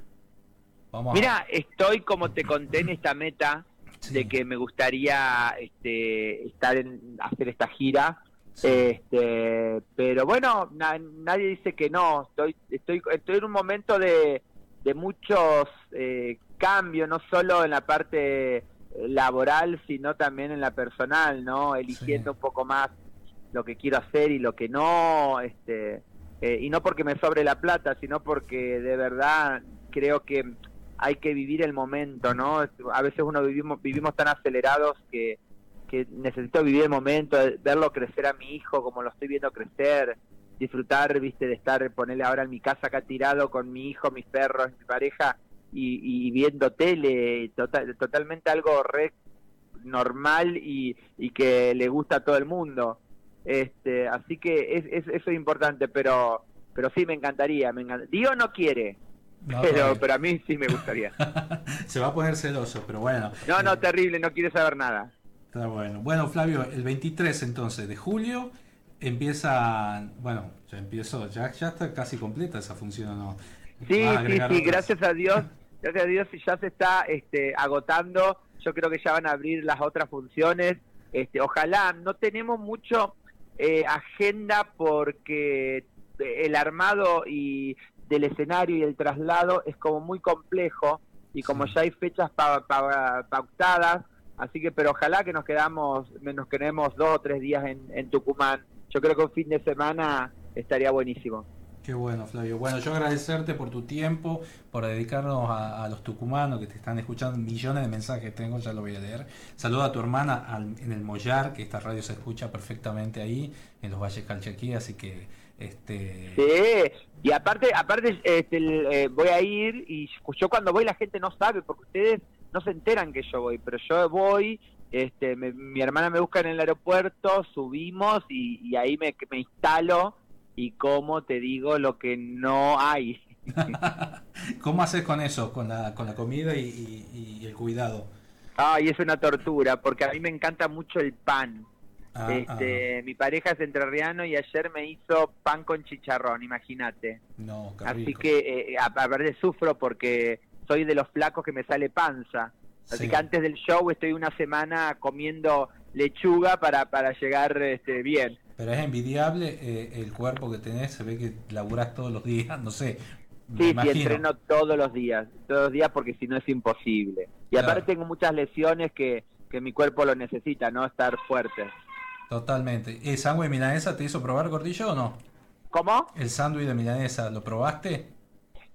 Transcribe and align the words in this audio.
Vamos 0.91 1.11
a- 1.11 1.13
Mira, 1.15 1.45
estoy 1.49 2.01
como 2.01 2.31
te 2.31 2.43
conté 2.43 2.79
en 2.79 2.89
esta 2.89 3.13
meta 3.13 3.65
de 4.11 4.27
que 4.27 4.43
me 4.45 4.55
gustaría 4.55 5.55
este, 5.59 6.45
estar 6.47 6.75
en 6.77 7.17
hacer 7.19 7.49
esta 7.49 7.67
gira. 7.67 8.19
Este, 8.63 9.81
pero 9.95 10.25
bueno, 10.25 10.69
na- 10.73 10.97
nadie 10.99 11.47
dice 11.47 11.73
que 11.73 11.89
no. 11.89 12.23
Estoy, 12.29 12.55
estoy, 12.69 13.01
estoy 13.11 13.37
en 13.37 13.43
un 13.45 13.51
momento 13.51 13.99
de, 13.99 14.41
de 14.83 14.93
muchos 14.93 15.67
eh, 15.91 16.39
cambios, 16.57 17.07
no 17.07 17.19
solo 17.29 17.63
en 17.63 17.71
la 17.71 17.81
parte 17.81 18.63
laboral, 18.97 19.79
sino 19.87 20.15
también 20.15 20.51
en 20.51 20.61
la 20.61 20.71
personal, 20.71 21.43
¿no? 21.43 21.75
Eligiendo 21.75 22.31
un 22.31 22.37
poco 22.39 22.65
más 22.65 22.89
lo 23.53 23.63
que 23.63 23.75
quiero 23.75 23.97
hacer 23.97 24.31
y 24.31 24.39
lo 24.39 24.55
que 24.55 24.69
no, 24.69 25.39
este, 25.39 26.03
eh, 26.41 26.59
y 26.61 26.69
no 26.69 26.81
porque 26.81 27.03
me 27.03 27.17
sobre 27.19 27.43
la 27.43 27.59
plata, 27.59 27.95
sino 27.99 28.21
porque 28.21 28.79
de 28.79 28.97
verdad 28.97 29.61
creo 29.91 30.23
que 30.23 30.43
hay 30.97 31.15
que 31.15 31.33
vivir 31.33 31.61
el 31.61 31.73
momento, 31.73 32.33
¿no? 32.33 32.67
A 32.91 33.01
veces 33.01 33.19
uno 33.19 33.43
vivimos 33.43 33.81
vivimos 33.81 34.15
tan 34.15 34.27
acelerados 34.27 34.97
que, 35.11 35.37
que 35.87 36.07
necesito 36.11 36.63
vivir 36.63 36.83
el 36.83 36.89
momento, 36.89 37.37
verlo 37.61 37.91
crecer 37.91 38.25
a 38.25 38.33
mi 38.33 38.55
hijo 38.55 38.83
como 38.83 39.03
lo 39.03 39.09
estoy 39.09 39.27
viendo 39.27 39.51
crecer, 39.51 40.17
disfrutar, 40.59 41.19
viste, 41.19 41.47
de 41.47 41.53
estar, 41.53 41.89
ponerle 41.91 42.23
ahora 42.23 42.43
en 42.43 42.49
mi 42.49 42.59
casa 42.59 42.87
acá 42.87 43.01
tirado 43.01 43.51
con 43.51 43.71
mi 43.71 43.89
hijo, 43.89 44.09
mis 44.09 44.25
perros, 44.25 44.71
mi 44.77 44.85
pareja 44.85 45.37
y, 45.73 46.27
y 46.27 46.31
viendo 46.31 46.71
tele, 46.71 47.51
total, 47.55 47.95
totalmente 47.97 48.49
algo 48.49 48.83
re 48.83 49.13
normal 49.83 50.57
y, 50.57 50.95
y 51.17 51.29
que 51.31 51.73
le 51.75 51.87
gusta 51.87 52.17
a 52.17 52.19
todo 52.23 52.37
el 52.37 52.45
mundo. 52.45 52.99
Este, 53.45 54.07
así 54.07 54.37
que 54.37 54.75
es, 54.77 54.85
es- 54.91 55.07
eso 55.07 55.29
es 55.31 55.35
importante, 55.35 55.87
pero 55.87 56.43
pero 56.73 56.91
sí 56.95 57.05
me 57.07 57.13
encantaría. 57.13 57.71
Me 57.73 57.81
encanta- 57.81 58.05
Dio 58.11 58.35
no 58.35 58.51
quiere, 58.51 58.97
No, 59.47 59.61
pero, 59.61 59.95
pero 59.99 60.13
a 60.13 60.17
mí 60.19 60.39
sí 60.45 60.57
me 60.57 60.67
gustaría. 60.67 61.11
Se 61.87 61.99
va 61.99 62.07
a 62.07 62.13
poner 62.13 62.35
celoso, 62.35 62.83
pero 62.85 62.99
bueno. 62.99 63.31
No, 63.47 63.63
no, 63.63 63.79
terrible, 63.79 64.19
no 64.19 64.31
quiere 64.31 64.51
saber 64.51 64.77
nada. 64.77 65.11
Está 65.47 65.65
bueno. 65.67 66.01
Bueno, 66.01 66.27
Flavio, 66.27 66.63
el 66.71 66.83
23 66.83 67.41
entonces 67.43 67.87
de 67.87 67.95
julio 67.95 68.51
empieza, 68.99 70.07
bueno, 70.19 70.51
ya 70.71 70.77
empiezo, 70.77 71.27
ya, 71.29 71.51
ya 71.51 71.69
está 71.69 71.93
casi 71.93 72.17
completa 72.17 72.59
esa 72.59 72.75
función, 72.75 73.09
¿o 73.09 73.15
¿no? 73.15 73.37
Sí, 73.87 74.03
¿Vas 74.03 74.17
a 74.17 74.21
sí, 74.25 74.31
sí, 74.33 74.41
otras? 74.41 74.61
gracias 74.61 75.03
a 75.03 75.13
Dios, 75.13 75.43
gracias 75.81 76.03
a 76.03 76.07
Dios 76.07 76.27
ya 76.45 76.57
se 76.57 76.67
está 76.67 77.01
este, 77.01 77.53
agotando. 77.55 78.37
Yo 78.59 78.73
creo 78.73 78.89
que 78.89 78.99
ya 79.03 79.11
van 79.13 79.27
a 79.27 79.31
abrir 79.31 79.63
las 79.63 79.79
otras 79.81 80.09
funciones. 80.09 80.77
Este, 81.13 81.39
ojalá, 81.41 81.93
no 81.93 82.15
tenemos 82.15 82.59
mucho 82.59 83.15
eh, 83.57 83.85
agenda 83.87 84.73
porque 84.75 85.85
el 86.19 86.55
armado 86.55 87.23
y 87.27 87.77
del 88.09 88.23
escenario 88.23 88.77
y 88.77 88.83
el 88.83 88.95
traslado 88.95 89.63
es 89.65 89.75
como 89.77 89.99
muy 89.99 90.19
complejo 90.19 90.99
y 91.33 91.43
como 91.43 91.65
ya 91.65 91.81
hay 91.81 91.91
fechas 91.91 92.31
pa- 92.31 92.65
pa- 92.65 93.27
pautadas, 93.29 94.03
así 94.37 94.59
que 94.61 94.71
pero 94.71 94.91
ojalá 94.91 95.23
que 95.23 95.33
nos 95.33 95.43
quedamos, 95.45 96.09
nos 96.21 96.47
quedemos 96.47 96.95
dos 96.95 97.09
o 97.15 97.19
tres 97.19 97.41
días 97.41 97.65
en, 97.65 97.79
en 97.93 98.09
Tucumán. 98.09 98.65
Yo 98.89 99.01
creo 99.01 99.15
que 99.15 99.23
un 99.23 99.31
fin 99.31 99.49
de 99.49 99.59
semana 99.63 100.33
estaría 100.55 100.89
buenísimo. 100.91 101.45
Qué 101.87 101.93
bueno, 101.93 102.27
Flavio. 102.27 102.57
Bueno, 102.57 102.79
yo 102.79 102.93
agradecerte 102.93 103.53
por 103.53 103.69
tu 103.69 103.83
tiempo, 103.83 104.41
por 104.73 104.85
dedicarnos 104.85 105.49
a, 105.49 105.87
los 105.87 106.03
tucumanos 106.03 106.59
que 106.59 106.67
te 106.67 106.75
están 106.75 106.99
escuchando. 106.99 107.37
Millones 107.37 107.81
de 107.81 107.87
mensajes 107.89 108.35
tengo, 108.35 108.59
ya 108.59 108.73
lo 108.73 108.81
voy 108.81 108.97
a 108.97 108.99
leer. 108.99 109.25
Saluda 109.55 109.85
a 109.85 109.91
tu 109.93 110.01
hermana 110.01 110.35
al- 110.49 110.75
en 110.81 110.91
el 110.91 110.99
Mollar, 110.99 111.53
que 111.53 111.61
esta 111.61 111.79
radio 111.79 112.03
se 112.03 112.11
escucha 112.11 112.51
perfectamente 112.51 113.21
ahí, 113.21 113.53
en 113.81 113.89
los 113.89 114.01
Valles 114.01 114.25
Calchaquí, 114.25 114.73
así 114.73 114.95
que 114.95 115.29
este 115.57 116.33
Sí, 116.35 117.07
y 117.23 117.31
aparte, 117.31 117.69
aparte 117.73 118.19
este, 118.21 118.57
eh, 119.03 119.07
voy 119.07 119.29
a 119.29 119.41
ir 119.41 119.85
y 119.87 120.09
yo 120.37 120.49
cuando 120.49 120.73
voy 120.73 120.83
la 120.83 120.93
gente 120.93 121.21
no 121.21 121.31
sabe 121.39 121.61
porque 121.61 121.83
ustedes 121.83 122.21
no 122.51 122.59
se 122.59 122.71
enteran 122.71 123.13
que 123.13 123.21
yo 123.31 123.43
voy, 123.43 123.59
pero 123.59 123.77
yo 123.89 124.09
voy, 124.09 124.59
este, 124.91 125.37
me- 125.37 125.53
mi 125.53 125.79
hermana 125.79 126.09
me 126.09 126.19
busca 126.19 126.41
en 126.41 126.47
el 126.47 126.59
aeropuerto, 126.59 127.45
subimos 127.53 128.25
y, 128.27 128.59
y 128.61 128.75
ahí 128.75 128.97
me, 128.97 129.15
me 129.31 129.39
instalo 129.39 130.17
y 130.57 130.71
como 130.71 131.21
te 131.23 131.39
digo 131.39 131.77
lo 131.79 131.97
que 131.99 132.17
no 132.17 132.79
hay. 132.79 133.21
¿Cómo 134.61 134.81
haces 134.81 135.03
con 135.03 135.21
eso, 135.21 135.53
con 135.53 135.69
la, 135.69 135.93
con 135.95 136.07
la 136.07 136.15
comida 136.15 136.55
y, 136.55 137.05
y- 137.13 137.37
y 137.41 137.45
el 137.45 137.53
cuidado? 137.53 138.07
Ay, 138.57 138.89
es 138.89 138.99
una 138.99 139.17
tortura 139.17 139.79
porque 139.81 140.03
a 140.03 140.11
mí 140.11 140.19
me 140.19 140.29
encanta 140.29 140.67
mucho 140.67 140.99
el 140.99 141.13
pan. 141.13 141.63
Ah, 142.15 142.33
este, 142.33 143.03
Mi 143.03 143.13
pareja 143.13 143.51
es 143.51 143.59
entrerriano 143.59 144.25
y 144.25 144.35
ayer 144.35 144.71
me 144.73 144.89
hizo 144.89 145.31
pan 145.43 145.63
con 145.63 145.83
chicharrón, 145.83 146.41
imagínate. 146.41 147.21
No, 147.37 147.75
qué 147.77 147.85
Así 147.85 148.05
rico. 148.05 148.19
que 148.21 148.39
eh, 148.39 148.75
a, 148.79 148.85
a 148.85 149.07
ver, 149.07 149.37
sufro 149.39 149.77
porque 149.77 150.39
soy 150.67 150.83
de 150.83 150.95
los 150.95 151.07
flacos 151.09 151.45
que 151.45 151.51
me 151.51 151.63
sale 151.63 151.91
panza. 151.91 152.51
Así 152.89 153.03
Sí. 153.03 153.09
que 153.09 153.15
antes 153.15 153.41
del 153.43 153.53
show 153.53 153.91
estoy 153.91 154.13
una 154.13 154.35
semana 154.37 154.95
comiendo 154.99 155.69
lechuga 155.93 156.57
para, 156.59 156.85
para 156.89 157.11
llegar 157.19 157.61
este, 157.61 158.01
bien. 158.01 158.39
Pero 158.57 158.73
es 158.73 158.79
envidiable 158.79 159.59
eh, 159.61 160.01
el 160.01 160.11
cuerpo 160.11 160.51
que 160.51 160.57
tenés, 160.57 160.91
se 160.91 161.03
ve 161.03 161.17
que 161.17 161.33
laburás 161.53 161.93
todos 161.93 162.11
los 162.11 162.23
días, 162.23 162.59
no 162.63 162.71
sé. 162.71 162.97
Sí, 163.57 163.73
sí, 163.81 163.89
entreno 163.91 164.35
todos 164.35 164.75
los 164.77 164.91
días, 164.91 165.27
todos 165.47 165.63
los 165.65 165.71
días 165.71 165.89
porque 165.93 166.15
si 166.15 166.27
no 166.27 166.35
es 166.37 166.49
imposible. 166.49 167.29
Y 167.49 167.51
Claro. 167.51 167.67
aparte 167.67 167.93
tengo 167.93 168.05
muchas 168.05 168.33
lesiones 168.33 168.91
que, 168.91 169.23
que 169.49 169.61
mi 169.61 169.71
cuerpo 169.71 170.03
lo 170.03 170.15
necesita, 170.15 170.69
¿no? 170.71 170.85
Estar 170.85 171.17
fuerte. 171.29 171.69
Totalmente. 172.29 172.99
¿El 173.05 173.17
sándwich 173.17 173.49
milanesa 173.49 173.95
te 173.95 174.03
hizo 174.03 174.21
probar 174.21 174.49
gordillo 174.49 174.91
o 174.91 174.95
no? 174.95 175.13
¿Cómo? 175.69 176.07
El 176.17 176.29
sándwich 176.29 176.67
de 176.67 176.73
milanesa, 176.73 177.29
¿lo 177.29 177.41
probaste? 177.43 178.09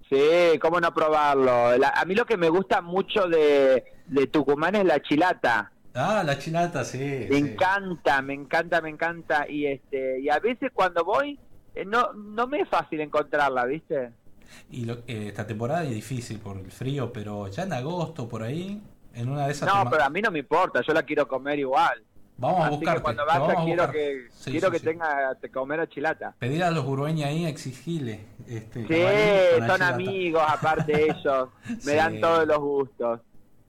Sí, 0.09 0.57
cómo 0.59 0.79
no 0.79 0.91
probarlo. 0.93 1.77
La- 1.77 1.89
a 1.89 2.05
mí 2.05 2.15
lo 2.15 2.25
que 2.25 2.37
me 2.37 2.49
gusta 2.49 2.81
mucho 2.81 3.27
de, 3.27 3.83
de 4.07 4.27
Tucumán 4.27 4.75
es 4.75 4.85
la 4.85 4.99
chilata. 5.01 5.71
Ah, 5.95 6.23
la 6.25 6.37
chilata, 6.39 6.83
sí. 6.83 7.27
Me 7.27 7.37
sí. 7.37 7.37
encanta, 7.37 8.21
me 8.21 8.33
encanta, 8.33 8.81
me 8.81 8.89
encanta. 8.89 9.45
Y 9.49 9.65
este 9.67 10.19
y 10.21 10.29
a 10.29 10.39
veces 10.39 10.71
cuando 10.73 11.03
voy, 11.03 11.39
eh, 11.75 11.85
no, 11.85 12.13
no 12.13 12.47
me 12.47 12.61
es 12.61 12.69
fácil 12.69 13.01
encontrarla, 13.01 13.65
¿viste? 13.65 14.11
Y 14.69 14.85
lo- 14.85 14.99
eh, 15.07 15.27
esta 15.27 15.45
temporada 15.47 15.83
es 15.83 15.91
difícil 15.91 16.39
por 16.39 16.57
el 16.57 16.71
frío, 16.71 17.11
pero 17.13 17.47
ya 17.47 17.63
en 17.63 17.73
agosto, 17.73 18.27
por 18.27 18.43
ahí, 18.43 18.81
en 19.13 19.29
una 19.29 19.45
de 19.47 19.51
esas... 19.51 19.73
No, 19.73 19.89
pero 19.89 20.03
a 20.03 20.09
mí 20.09 20.21
no 20.21 20.31
me 20.31 20.39
importa, 20.39 20.81
yo 20.85 20.93
la 20.93 21.03
quiero 21.03 21.27
comer 21.27 21.59
igual. 21.59 22.03
Vamos 22.37 22.65
a 22.65 22.95
que 22.95 23.01
cuando 23.01 23.25
vaya 23.25 23.39
quiero 23.63 23.65
buscar. 23.65 23.91
que 23.91 24.27
Sí, 24.31 24.51
quiero 24.51 24.67
sí, 24.67 24.71
que 24.73 24.79
sí. 24.79 24.85
tenga 24.85 25.35
te 25.39 25.51
comer 25.51 25.79
a 25.79 25.87
chilata. 25.87 26.35
Pedir 26.39 26.63
a 26.63 26.71
los 26.71 26.85
urugueños 26.85 27.27
ahí, 27.27 27.45
exigirle. 27.45 28.25
Este, 28.47 28.87
Sí, 28.87 29.67
son 29.67 29.81
amigos, 29.83 30.43
aparte 30.47 31.03
ellos, 31.11 31.49
me 31.85 31.93
dan 31.93 32.19
todos 32.19 32.47
los 32.47 32.57
gustos. 32.57 33.21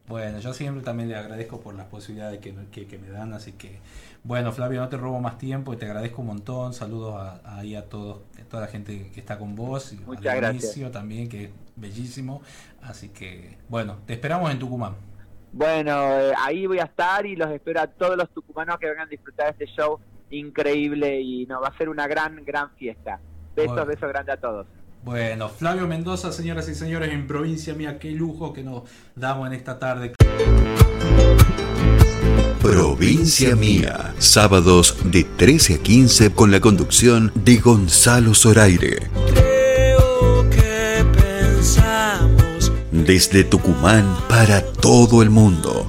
Bueno, 0.07 0.39
yo 0.39 0.53
siempre 0.53 0.83
también 0.83 1.09
le 1.09 1.17
agradezco 1.17 1.61
por 1.61 1.75
las 1.75 1.87
posibilidades 1.87 2.39
que, 2.41 2.55
que, 2.71 2.87
que 2.87 2.99
me 2.99 3.09
dan, 3.09 3.33
así 3.33 3.53
que 3.53 3.79
bueno, 4.23 4.53
Flavio, 4.53 4.81
no 4.81 4.89
te 4.89 4.97
robo 4.99 5.19
más 5.21 5.39
tiempo 5.39 5.73
y 5.73 5.77
te 5.77 5.87
agradezco 5.87 6.21
un 6.23 6.29
montón. 6.29 6.73
Saludos 6.75 7.15
a- 7.17 7.59
ahí 7.59 7.75
a 7.75 7.89
todos, 7.89 8.21
a 8.41 8.45
toda 8.49 8.63
la 8.63 8.69
gente 8.69 9.11
que 9.13 9.21
está 9.21 9.39
con 9.39 9.55
vos 9.57 9.93
y 9.93 9.97
Muchas 9.97 10.27
a 10.27 10.37
gracias. 10.37 10.63
Dionisio 10.75 10.91
también, 10.91 11.29
que 11.29 11.45
es 11.45 11.51
bellísimo. 11.77 12.43
Así 12.83 13.09
que 13.11 13.57
bueno, 13.69 13.97
te 14.07 14.13
esperamos 14.15 14.51
en 14.51 14.59
Tucumán. 14.59 14.95
Bueno, 15.53 15.93
eh, 16.21 16.33
ahí 16.39 16.67
voy 16.67 16.81
a 16.81 16.85
estar 16.85 17.25
y 17.27 17.37
los 17.37 17.51
espero 17.51 17.81
a 17.81 17.87
todos 17.87 18.17
los 18.17 18.29
tucumanos 18.31 18.77
que 18.79 18.87
vengan 18.89 19.07
a 19.07 19.11
disfrutar 19.11 19.55
de 19.55 19.65
este 19.65 19.77
show 19.77 19.99
increíble 20.31 21.21
y 21.21 21.47
nos 21.47 21.63
va 21.63 21.69
a 21.69 21.79
ser 21.79 21.89
una 21.89 22.07
gran, 22.07 22.45
gran 22.45 22.71
fiesta. 22.77 23.21
Besos, 23.55 23.73
Bueno. 23.73 23.87
besos 23.87 24.09
grandes 24.09 24.35
a 24.35 24.41
todos. 24.41 24.67
Bueno, 25.05 25.51
Flavio 25.51 25.87
Mendoza, 25.87 26.33
señoras 26.33 26.67
y 26.71 26.75
señores, 26.75 27.13
en 27.13 27.27
provincia 27.27 27.75
mía, 27.75 27.99
qué 27.99 28.11
lujo 28.11 28.55
que 28.55 28.63
nos 28.63 28.85
damos 29.15 29.49
en 29.49 29.53
esta 29.53 29.79
tarde. 29.79 30.15
Provincia 32.63 33.55
Mía, 33.55 34.15
sábados 34.19 34.97
de 35.05 35.25
13 35.25 35.75
a 35.75 35.79
15 35.79 36.33
con 36.33 36.51
la 36.51 36.61
conducción 36.61 37.31
de 37.35 37.59
Gonzalo 37.59 38.35
Zoraire. 38.35 39.11
que 40.51 41.05
pensamos 41.13 42.73
Desde 42.91 43.45
Tucumán 43.45 44.07
para 44.27 44.63
todo 44.65 45.23
el 45.23 45.29
mundo. 45.29 45.87